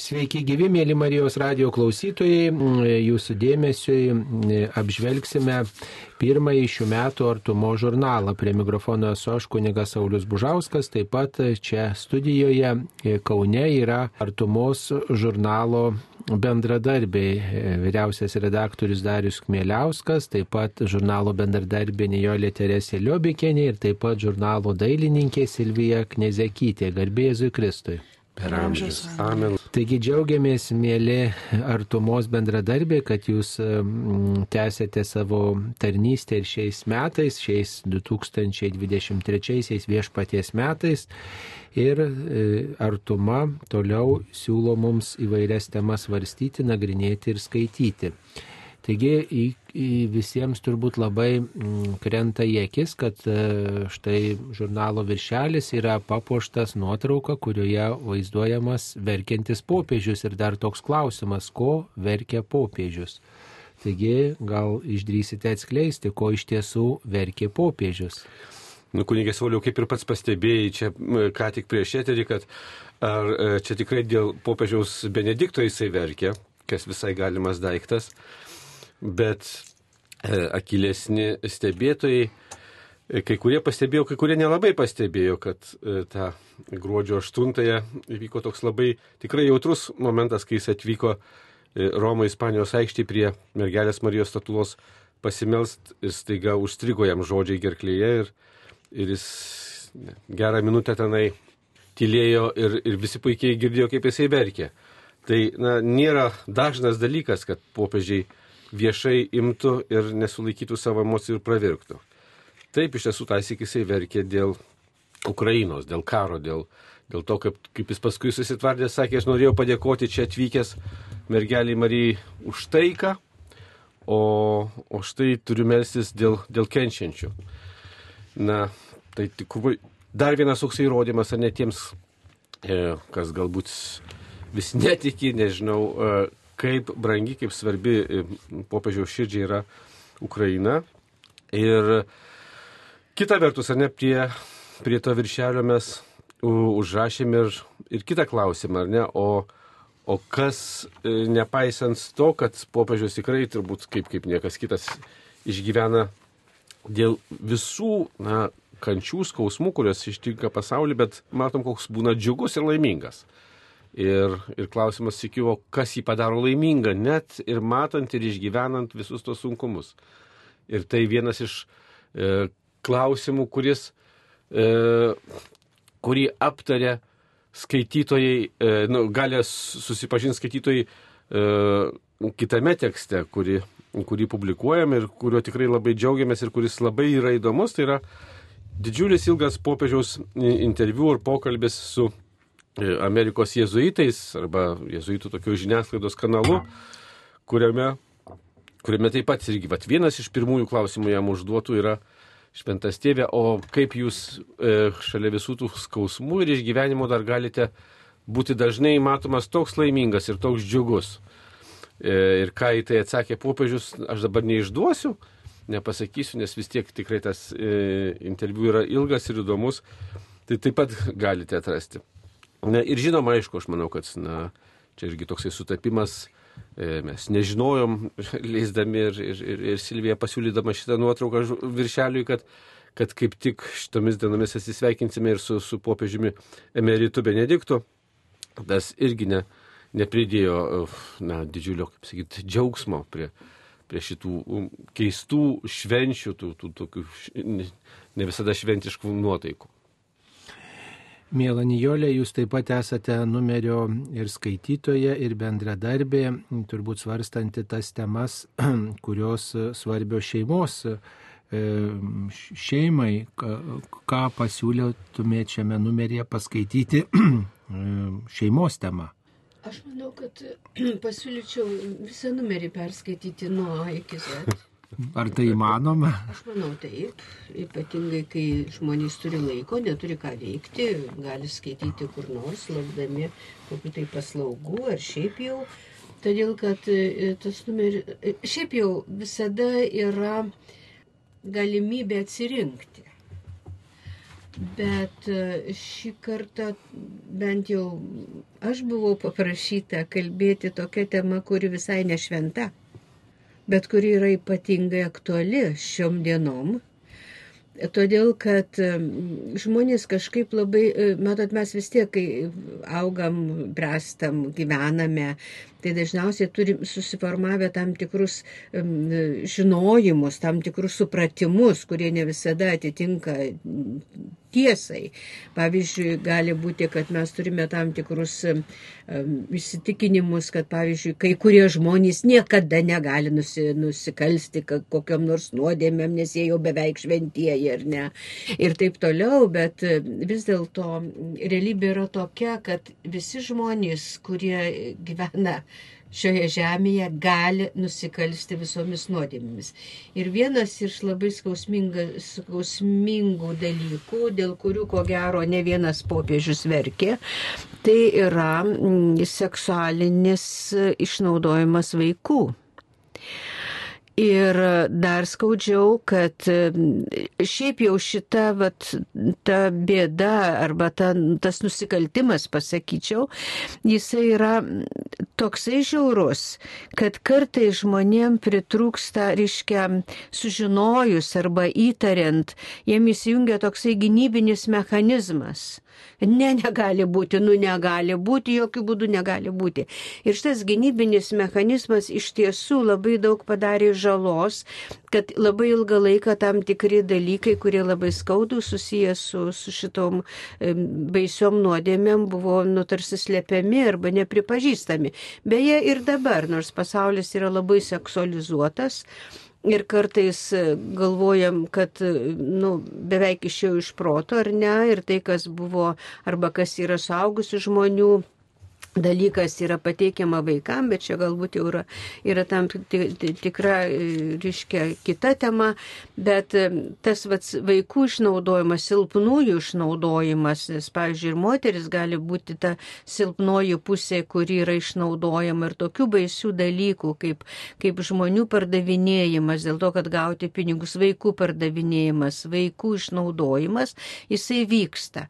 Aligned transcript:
Sveiki 0.00 0.40
gyvi, 0.48 0.70
mėly 0.72 0.94
Marijos 0.96 1.34
radio 1.36 1.68
klausytojai. 1.74 2.48
Jūsų 3.04 3.34
dėmesiui 3.36 4.62
apžvelgsime 4.80 5.58
pirmąjį 6.20 6.68
šių 6.72 6.86
metų 6.88 7.26
artumo 7.28 7.74
žurnalą. 7.76 8.32
Prie 8.38 8.54
mikrofono 8.56 9.10
esu 9.12 9.34
aš 9.34 9.48
kunigas 9.52 9.92
Saulis 9.92 10.24
Bužauskas, 10.30 10.88
taip 10.88 11.10
pat 11.12 11.36
čia 11.60 11.90
studijoje 11.92 12.72
Kaune 13.28 13.66
yra 13.74 14.06
artumos 14.24 14.86
žurnalo 15.10 15.90
bendradarbiai. 16.30 17.74
Vyriausias 17.84 18.38
redaktorius 18.40 19.02
Darius 19.04 19.42
Kmieliauskas, 19.44 20.30
taip 20.32 20.48
pat 20.56 20.80
žurnalo 20.80 21.34
bendradarbė 21.36 22.08
Nijolė 22.14 22.54
Teresė 22.56 23.02
Liobikienė 23.04 23.68
ir 23.74 23.82
taip 23.84 24.00
pat 24.06 24.24
žurnalo 24.24 24.72
dailininkė 24.72 25.44
Silvija 25.44 26.06
Knezekytė. 26.08 26.88
Garbėjai 26.96 27.52
Kristui 27.52 28.00
per 28.34 28.54
amžius. 28.56 29.04
Amen. 29.20 29.58
Taigi 29.70 30.00
džiaugiamės, 30.02 30.72
mėly 30.74 31.30
artumos 31.70 32.26
bendradarbė, 32.30 33.00
kad 33.06 33.28
jūs 33.30 33.52
tęsėte 34.50 35.04
savo 35.06 35.42
tarnystę 35.82 36.40
ir 36.40 36.48
šiais 36.50 36.80
metais, 36.90 37.38
šiais 37.42 37.76
2023 37.86 39.86
viešpaties 39.90 40.52
metais. 40.58 41.06
Ir 41.78 42.00
e, 42.02 42.08
artuma 42.82 43.44
toliau 43.70 44.24
siūlo 44.34 44.74
mums 44.74 45.12
įvairias 45.22 45.70
temas 45.70 46.08
varstyti, 46.10 46.66
nagrinėti 46.66 47.30
ir 47.30 47.38
skaityti. 47.38 48.10
Taigi 48.90 49.10
į, 49.30 49.42
į 49.78 49.88
visiems 50.10 50.58
turbūt 50.66 50.96
labai 50.98 51.36
mm, 51.38 52.00
krenta 52.02 52.42
į 52.42 52.56
akis, 52.64 52.96
kad 52.98 53.20
e, 53.22 53.84
štai 53.86 54.32
žurnalo 54.56 55.04
viršelis 55.06 55.68
yra 55.78 56.00
papuoštas 56.02 56.74
nuotrauka, 56.74 57.36
kurioje 57.38 57.84
vaizduojamas 58.02 58.96
verkiantis 58.98 59.62
popiežius 59.62 60.26
ir 60.26 60.34
dar 60.40 60.58
toks 60.58 60.82
klausimas, 60.82 61.52
ko 61.54 61.84
verkia 61.94 62.42
popiežius. 62.42 63.20
Taigi 63.84 64.34
gal 64.42 64.80
išdrysite 64.82 65.54
atskleisti, 65.54 66.10
ko 66.10 66.34
iš 66.34 66.48
tiesų 66.50 66.88
verkė 67.06 67.46
popiežius. 67.46 68.24
Nu, 68.90 69.06
kunigė 69.06 69.38
Sauliau, 69.38 69.62
kaip 69.62 69.78
ir 69.78 69.86
pats 69.86 70.02
pastebėjai 70.02 70.68
čia 70.74 70.92
ką 71.38 71.54
tik 71.54 71.70
prieš 71.70 72.00
eterį, 72.02 72.26
kad 72.34 72.50
ar 73.06 73.34
e, 73.38 73.50
čia 73.62 73.78
tikrai 73.78 74.02
dėl 74.02 74.34
popiežiaus 74.42 75.04
Benedikto 75.14 75.62
jisai 75.62 75.92
verkė, 75.94 76.34
kas 76.66 76.90
visai 76.90 77.14
galimas 77.14 77.62
daiktas 77.62 78.10
bet 79.00 79.48
e, 80.24 80.46
akilesni 80.56 81.32
stebėtojai, 81.42 82.28
e, 82.28 83.22
kai 83.26 83.36
kurie 83.40 83.60
pastebėjo, 83.64 84.06
kai 84.08 84.18
kurie 84.20 84.36
nelabai 84.38 84.72
pastebėjo, 84.76 85.38
kad 85.42 85.72
e, 85.80 86.02
tą 86.10 86.30
gruodžio 86.70 87.20
8-ąją 87.24 87.80
įvyko 88.16 88.44
toks 88.44 88.64
labai 88.66 88.94
tikrai 89.22 89.48
jautrus 89.48 89.88
momentas, 89.98 90.44
kai 90.44 90.60
jis 90.60 90.70
atvyko 90.74 91.16
Romo 92.02 92.24
Ispanijos 92.26 92.72
aikštį 92.74 93.04
prie 93.06 93.28
mergelės 93.54 94.00
Marijos 94.02 94.32
statulos 94.32 94.72
pasimelst 95.22 95.92
ir 96.02 96.10
staiga 96.10 96.56
užstrigo 96.58 97.06
jam 97.06 97.22
žodžiai 97.22 97.60
gerklėje 97.62 98.08
ir, 98.24 98.32
ir 98.90 99.12
jis 99.14 99.26
gerą 100.26 100.64
minutę 100.66 100.96
tenai 100.98 101.28
tylėjo 101.98 102.48
ir, 102.58 102.76
ir 102.86 102.98
visi 103.00 103.20
puikiai 103.22 103.58
girdėjo, 103.60 103.90
kaip 103.92 104.08
jisai 104.08 104.28
verkė. 104.32 104.70
Tai 105.28 105.40
na, 105.60 105.76
nėra 105.84 106.30
dažnas 106.48 106.98
dalykas, 107.00 107.44
kad 107.46 107.60
popiežiai 107.76 108.24
viešai 108.72 109.24
imtų 109.34 109.74
ir 109.90 110.12
nesulaikytų 110.16 110.78
savo 110.78 111.04
emocijų 111.04 111.38
ir 111.38 111.44
pravirktų. 111.46 111.98
Taip, 112.70 112.94
iš 112.94 113.08
tiesų, 113.08 113.26
tąsik 113.26 113.64
jisai 113.64 113.82
verkė 113.88 114.22
dėl 114.22 114.54
Ukrainos, 115.26 115.88
dėl 115.90 116.04
karo, 116.06 116.38
dėl, 116.38 116.66
dėl 117.10 117.24
to, 117.26 117.38
kaip, 117.42 117.56
kaip 117.74 117.90
jis 117.90 118.02
paskui 118.02 118.32
susitvardė, 118.34 118.88
sakė, 118.88 119.18
aš 119.18 119.26
norėjau 119.26 119.56
padėkoti 119.58 120.08
čia 120.10 120.28
atvykęs 120.28 120.76
mergeliai 121.30 121.78
Marijai 121.78 122.14
už 122.46 122.68
taiką, 122.70 123.16
o, 124.06 124.20
o 124.70 125.02
štai 125.02 125.34
turiu 125.42 125.66
melstis 125.68 126.14
dėl, 126.14 126.38
dėl 126.50 126.70
kenčiančių. 126.70 127.32
Na, 128.40 128.68
tai 129.18 129.28
tik 129.34 129.58
dar 130.14 130.38
vienas 130.38 130.62
toks 130.62 130.80
įrodymas, 130.82 131.34
ar 131.34 131.42
ne 131.42 131.50
tiems, 131.54 131.90
e, 132.62 132.96
kas 133.14 133.34
galbūt 133.34 133.70
vis 134.54 134.72
netiki, 134.78 135.34
nežinau, 135.36 135.80
e, 135.90 136.14
kaip 136.60 136.92
brangi, 136.96 137.36
kaip 137.40 137.54
svarbi 137.54 137.96
e, 138.02 138.22
popiežiaus 138.70 139.12
širdžiai 139.14 139.46
yra 139.46 139.62
Ukraina. 140.20 140.80
Ir 141.56 142.04
kita 143.18 143.40
vertus, 143.42 143.72
ar 143.72 143.80
ne, 143.80 143.88
prie, 143.88 144.28
prie 144.84 145.00
to 145.02 145.14
viršelio 145.16 145.64
mes 145.66 145.96
užrašėm 146.46 147.34
ir, 147.36 147.56
ir 147.92 148.04
kitą 148.06 148.26
klausimą, 148.28 148.84
ar 148.84 148.92
ne, 148.92 149.02
o, 149.14 149.44
o 150.06 150.16
kas, 150.32 150.86
e, 151.04 151.26
nepaisant 151.28 152.00
to, 152.16 152.32
kad 152.38 152.56
popiežius 152.72 153.18
tikrai 153.18 153.44
turbūt 153.50 153.88
kaip, 153.92 154.08
kaip 154.12 154.28
niekas 154.30 154.60
kitas 154.60 154.88
išgyvena 155.48 156.08
dėl 156.88 157.18
visų, 157.28 158.08
na, 158.22 158.48
kančių, 158.80 159.24
skausmų, 159.28 159.74
kurios 159.76 160.00
ištinka 160.08 160.48
pasaulį, 160.52 160.96
bet 161.02 161.20
matom, 161.36 161.64
koks 161.66 161.90
būna 161.92 162.14
džiugus 162.16 162.56
ir 162.56 162.64
laimingas. 162.64 163.24
Ir, 163.98 164.36
ir 164.54 164.68
klausimas 164.70 165.16
sikiu, 165.18 165.56
kas 165.74 165.96
jį 165.96 166.04
padaro 166.06 166.38
laimingą, 166.44 166.92
net 166.94 167.40
ir 167.42 167.58
matant 167.58 168.12
ir 168.14 168.22
išgyvenant 168.22 168.94
visus 168.94 169.24
tos 169.26 169.42
sunkumus. 169.42 169.96
Ir 170.70 170.84
tai 170.86 171.02
vienas 171.10 171.42
iš 171.42 171.64
e, 172.14 172.46
klausimų, 172.86 173.48
kuris, 173.50 173.88
e, 174.54 174.68
kurį 176.06 176.28
aptarė 176.38 177.00
skaitytojai, 177.56 178.38
e, 178.46 178.70
nu, 178.94 179.08
gali 179.10 179.42
susipažinti 179.42 180.38
skaitytojai 180.38 180.86
e, 180.86 181.44
kitame 182.38 182.76
tekste, 182.78 183.24
kurį, 183.34 183.58
kurį 184.06 184.30
publikuojam 184.30 184.94
ir 184.94 185.10
kuriuo 185.18 185.42
tikrai 185.42 185.66
labai 185.66 185.96
džiaugiamės 185.98 186.44
ir 186.44 186.54
kuris 186.54 186.78
labai 186.84 187.10
yra 187.16 187.34
įdomus. 187.34 187.74
Tai 187.74 187.88
yra 187.88 188.00
didžiulis 188.80 189.26
ilgas 189.26 189.58
popiežiaus 189.58 190.18
interviu 190.38 191.10
ir 191.16 191.24
pokalbis 191.26 191.74
su 191.74 192.10
Amerikos 192.78 193.56
jėzuitais 193.58 194.18
arba 194.38 194.76
jėzuitų 194.86 195.32
tokiu 195.32 195.56
žiniasklaidos 195.58 196.14
kanalu, 196.18 196.60
kuriame, 197.50 197.96
kuriame 198.86 199.10
taip 199.10 199.26
pat 199.26 199.42
irgi 199.50 199.70
vat, 199.70 199.86
vienas 199.90 200.20
iš 200.22 200.30
pirmųjų 200.30 200.68
klausimų 200.70 201.10
jam 201.10 201.32
užduotų 201.32 201.80
yra 201.80 201.96
šventas 202.56 202.98
tėvė, 203.02 203.26
o 203.26 203.58
kaip 203.74 203.96
jūs 203.98 204.40
e, 204.58 204.90
šalia 205.02 205.32
visų 205.34 205.56
tų 205.60 205.70
skausmų 205.82 206.44
ir 206.44 206.54
išgyvenimų 206.56 207.08
dar 207.10 207.26
galite 207.26 207.70
būti 208.30 208.54
dažnai 208.58 208.96
matomas 209.02 209.50
toks 209.50 209.76
laimingas 209.78 210.30
ir 210.30 210.38
toks 210.42 210.66
džiugus. 210.66 211.18
E, 211.98 212.46
ir 212.46 212.54
ką 212.56 212.72
į 212.78 212.86
tai 212.86 213.02
atsakė 213.02 213.38
popiežius, 213.40 213.92
aš 214.06 214.26
dabar 214.26 214.46
neišduosiu, 214.46 215.16
nepasakysiu, 215.70 216.38
nes 216.40 216.54
vis 216.58 216.70
tiek 216.70 216.86
tikrai 216.94 217.20
tas 217.22 217.50
e, 217.54 218.14
interviu 218.26 218.70
yra 218.72 218.86
ilgas 218.86 219.30
ir 219.30 219.42
įdomus, 219.44 219.82
tai 220.46 220.58
taip 220.58 220.78
pat 220.78 220.94
galite 221.18 221.58
atrasti. 221.58 222.02
Na, 222.66 222.82
ir 222.84 223.00
žinoma, 223.00 223.38
aišku, 223.38 223.60
aš 223.60 223.70
manau, 223.72 223.88
kad 223.92 224.08
na, 224.20 224.50
čia 225.00 225.08
irgi 225.08 225.28
toksai 225.28 225.52
sutapimas, 225.54 226.26
e, 226.76 227.00
mes 227.06 227.28
nežinojom, 227.32 228.10
leisdami 228.54 229.06
ir, 229.08 229.22
ir, 229.30 229.40
ir, 229.54 229.62
ir 229.72 229.80
Silvija 229.80 230.18
pasiūlydama 230.20 230.74
šitą 230.76 230.98
nuotrauką 231.00 231.44
viršeliui, 231.78 232.26
kad, 232.28 232.44
kad 232.98 233.14
kaip 233.16 233.38
tik 233.40 233.64
šitomis 233.80 234.20
dienomis 234.20 234.58
atsisveikinsime 234.60 235.32
ir 235.36 235.40
su, 235.40 235.56
su 235.64 235.80
popiežiumi 235.80 236.34
Emeritu 236.76 237.24
Benediktu. 237.24 237.80
Tas 238.60 238.90
irgi 239.00 239.30
ne, 239.30 239.44
nepridėjo 239.96 240.84
na, 241.24 241.42
didžiulio, 241.48 241.88
kaip 241.94 242.08
sakyti, 242.10 242.44
džiaugsmo 242.44 243.04
prie, 243.08 243.30
prie 243.88 244.04
šitų 244.04 244.36
um, 244.44 244.70
keistų 244.96 245.44
švenčių, 245.64 246.36
tų, 246.36 246.54
tų 246.60 246.72
tokių 246.82 247.06
ne 247.40 248.28
visada 248.28 248.52
šventiškų 248.52 249.16
nuotaikų. 249.16 249.70
Mėla 251.30 251.62
Nijolė, 251.62 252.08
jūs 252.10 252.32
taip 252.34 252.50
pat 252.50 252.72
esate 252.74 253.20
numerio 253.28 253.84
ir 254.18 254.26
skaitytoja, 254.30 255.12
ir 255.14 255.36
bendradarbė, 255.38 256.24
turbūt 256.70 257.04
svarstanti 257.04 257.62
tas 257.70 257.92
temas, 257.94 258.40
kurios 259.06 259.52
svarbios 259.78 260.26
šeimos 260.26 260.74
e, 260.90 260.96
šeimai, 262.66 263.12
ką 263.38 264.24
pasiūlytumėte 264.40 265.60
šiame 265.60 265.78
numeryje 265.84 266.26
paskaityti 266.26 267.04
šeimos 268.40 268.80
temą. 268.82 269.06
Aš 269.70 269.84
manau, 269.86 270.10
kad 270.18 270.42
pasiūlyčiau 271.06 271.68
visą 272.08 272.34
numerį 272.34 272.72
perskaityti 272.74 273.52
nuo 273.54 273.84
A 273.84 273.90
iki 273.94 274.18
Z. 274.18 274.58
Ar 275.14 275.28
tai 275.30 275.44
įmanoma? 275.52 276.08
Aš 276.32 276.40
manau 276.48 276.68
taip, 276.82 277.20
ypatingai 277.64 278.22
kai 278.32 278.46
žmonės 278.76 279.18
turi 279.22 279.38
laiko, 279.42 279.78
neturi 279.84 280.16
ką 280.24 280.32
veikti, 280.40 280.86
gali 281.26 281.50
skaityti 281.56 282.08
kur 282.16 282.26
nors, 282.36 282.64
laukdami 282.74 283.28
kokių 283.68 283.92
tai 283.98 284.04
paslaugų 284.14 284.80
ar 284.94 285.04
šiaip 285.10 285.38
jau. 285.44 285.60
Todėl, 286.24 286.56
kad 286.64 286.88
e, 286.96 287.30
tas 287.44 287.60
numeris, 287.68 288.10
e, 288.18 288.34
šiaip 288.54 288.74
jau 288.80 288.88
visada 289.22 289.68
yra 290.02 290.34
galimybė 291.58 292.18
atsirinkti. 292.26 293.06
Bet 294.82 295.30
e, 295.30 295.40
šį 295.84 296.12
kartą 296.26 296.72
bent 297.44 297.70
jau 297.72 297.86
aš 298.72 298.82
buvau 298.90 299.14
paprašyta 299.22 300.02
kalbėti 300.16 300.74
tokia 300.82 301.06
tema, 301.14 301.38
kuri 301.52 301.70
visai 301.78 302.02
nešventa, 302.10 302.72
bet 303.70 303.84
kuri 303.90 304.08
yra 304.18 304.28
ypatingai 304.36 305.02
aktuali 305.06 305.60
šiom 305.88 306.22
dienom. 306.26 306.78
Todėl, 307.96 308.34
kad 308.44 308.76
žmonės 309.62 310.04
kažkaip 310.10 310.52
labai, 310.56 310.82
e, 310.92 311.06
matot, 311.16 311.52
mes 311.56 311.70
vis 311.76 311.88
tiek, 311.94 312.10
kai 312.12 312.24
augam, 313.00 313.38
brestam, 313.78 314.42
gyvename, 314.58 315.30
tai 315.82 315.92
dažniausiai 315.96 316.50
turim 316.52 316.82
susiformavę 316.84 317.70
tam 317.72 317.94
tikrus 317.96 318.40
žinojimus, 319.54 320.38
tam 320.42 320.60
tikrus 320.66 320.98
supratimus, 321.00 321.86
kurie 321.88 322.10
ne 322.12 322.26
visada 322.28 322.68
atitinka 322.76 323.36
tiesai. 324.54 325.10
Pavyzdžiui, 325.56 326.16
gali 326.26 326.54
būti, 326.58 326.88
kad 326.92 327.10
mes 327.14 327.32
turime 327.36 327.66
tam 327.72 327.92
tikrus 327.96 328.34
įsitikinimus, 329.60 330.50
kad, 330.54 330.68
pavyzdžiui, 330.72 331.14
kai 331.22 331.32
kurie 331.44 331.64
žmonės 331.72 332.24
niekada 332.28 332.82
negali 332.86 333.32
nusi, 333.34 333.70
nusikalsti 333.78 334.64
kokiam 334.68 335.24
nors 335.30 335.50
nuodėmėm, 335.56 336.18
nes 336.20 336.34
jie 336.36 336.48
jau 336.50 336.58
beveik 336.62 337.00
šventieji 337.02 337.69
ar 337.76 337.86
ne. 337.94 338.08
Ir 338.58 338.76
taip 338.80 338.98
toliau, 339.02 339.46
bet 339.52 339.84
vis 340.32 340.48
dėlto 340.48 341.00
realybė 341.52 341.94
yra 341.94 342.08
tokia, 342.12 342.58
kad 342.64 342.92
visi 343.04 343.42
žmonės, 343.44 344.12
kurie 344.26 344.96
gyvena 345.06 345.60
šioje 346.10 346.48
žemėje 346.56 347.06
gali 347.22 347.68
nusikalsti 347.78 348.56
visomis 348.58 349.04
nuodėmėmis. 349.12 349.68
Ir 350.18 350.30
vienas 350.34 350.74
iš 350.82 351.02
labai 351.06 351.30
skausmingų 351.34 353.52
dalykų, 353.60 354.22
dėl 354.40 354.56
kurių 354.58 354.86
ko 354.90 355.04
gero 355.06 355.44
ne 355.46 355.62
vienas 355.66 356.02
popiežius 356.02 356.66
verkė, 356.70 357.18
tai 357.86 357.98
yra 358.26 358.64
seksualinis 359.36 360.44
išnaudojimas 361.06 361.94
vaikų. 361.94 362.42
Ir 364.20 364.56
dar 365.02 365.24
skaudžiau, 365.30 365.94
kad 366.10 366.44
šiaip 367.52 367.80
jau 367.86 367.94
šita 368.06 368.42
vat, 368.58 368.88
ta 369.48 369.60
bėda 369.90 370.32
arba 370.66 370.88
ta, 371.00 371.12
tas 371.46 371.62
nusikaltimas, 371.64 372.44
pasakyčiau, 372.52 373.28
jisai 373.92 374.24
yra 374.34 374.52
toksai 375.40 375.80
žiaurus, 375.92 376.42
kad 377.00 377.16
kartai 377.30 377.70
žmonėm 377.80 378.36
pritrūksta, 378.44 379.30
reiškia, 379.40 379.86
sužinojus 380.42 381.32
arba 381.44 381.68
įtariant, 381.86 382.52
jiem 382.92 383.08
įsijungia 383.14 383.60
toksai 383.64 383.96
gynybinis 384.04 384.66
mechanizmas 384.76 385.68
Ne, 386.20 386.50
negali 386.58 387.06
būti, 387.08 387.40
nu 387.40 387.54
negali 387.60 388.16
būti, 388.28 388.58
jokių 388.60 388.82
būdų 388.90 389.08
negali 389.14 389.52
būti. 389.62 389.86
Ir 390.28 390.36
šitas 390.36 390.64
gynybinis 390.68 391.30
mechanizmas 391.40 392.10
iš 392.12 392.30
tiesų 392.36 392.82
labai 392.92 393.16
daug 393.22 393.44
padarė 393.48 393.92
žalos, 393.96 394.62
kad 395.14 395.32
labai 395.36 395.70
ilgą 395.72 396.00
laiką 396.06 396.36
tam 396.44 396.60
tikri 396.70 397.00
dalykai, 397.12 397.56
kurie 397.62 397.82
labai 397.86 398.12
skaudų 398.12 398.60
susijęs 398.62 399.24
su, 399.32 399.46
su 399.56 399.72
šitom 399.74 400.20
baisiom 401.16 401.60
nuodėmėm, 401.64 402.28
buvo 402.32 402.60
nutarsi 402.68 403.18
slepiami 403.24 403.86
arba 403.94 404.12
nepripažįstami. 404.20 405.14
Beje, 405.54 405.80
ir 405.92 406.04
dabar, 406.06 406.48
nors 406.52 406.70
pasaulis 406.80 407.32
yra 407.38 407.48
labai 407.52 407.80
seksualizuotas, 407.84 409.04
Ir 409.68 409.82
kartais 409.84 410.38
e, 410.56 410.60
galvojam, 410.96 411.66
kad 411.68 412.00
e, 412.00 412.10
nu, 412.62 412.70
beveik 413.12 413.44
išėjau 413.50 413.80
iš 413.82 413.90
proto 413.98 414.38
ar 414.40 414.48
ne, 414.56 414.70
ir 414.88 415.02
tai, 415.04 415.18
kas 415.26 415.44
buvo, 415.58 415.90
arba 416.24 416.48
kas 416.58 416.78
yra 416.80 416.96
saugusių 417.02 417.60
žmonių 417.66 418.06
dalykas 418.96 419.60
yra 419.62 419.78
pateikiama 419.78 420.40
vaikam, 420.46 420.88
bet 420.90 421.04
čia 421.06 421.16
galbūt 421.20 421.56
jau 421.58 421.66
yra, 421.70 421.84
yra 422.26 422.42
tam 422.48 422.66
tikra, 422.68 423.76
reiškia, 424.42 424.96
kita 425.06 425.34
tema, 425.38 425.68
bet 426.18 426.56
e, 426.58 426.64
tas 427.04 427.22
vats, 427.30 427.54
vaikų 427.66 428.06
išnaudojimas, 428.08 428.88
silpnųjų 428.90 429.60
išnaudojimas, 429.62 430.66
nes, 430.74 430.90
pavyzdžiui, 430.96 431.30
ir 431.30 431.38
moteris 431.38 431.86
gali 431.92 432.18
būti 432.18 432.58
ta 432.58 432.74
silpnoji 433.06 433.78
pusė, 433.86 434.24
kuri 434.26 434.60
yra 434.64 434.74
išnaudojama 434.80 435.70
ir 435.70 435.78
tokių 435.84 436.10
baisių 436.16 436.52
dalykų, 436.58 437.14
kaip, 437.22 437.46
kaip 437.82 438.04
žmonių 438.10 438.48
pardavinėjimas, 438.50 439.70
dėl 439.70 439.78
to, 439.78 439.94
kad 439.94 440.10
gauti 440.10 440.50
pinigus, 440.50 440.98
vaikų 440.98 441.36
pardavinėjimas, 441.38 442.44
vaikų 442.50 442.94
išnaudojimas, 442.98 443.94
jisai 444.32 444.64
vyksta. 444.70 445.28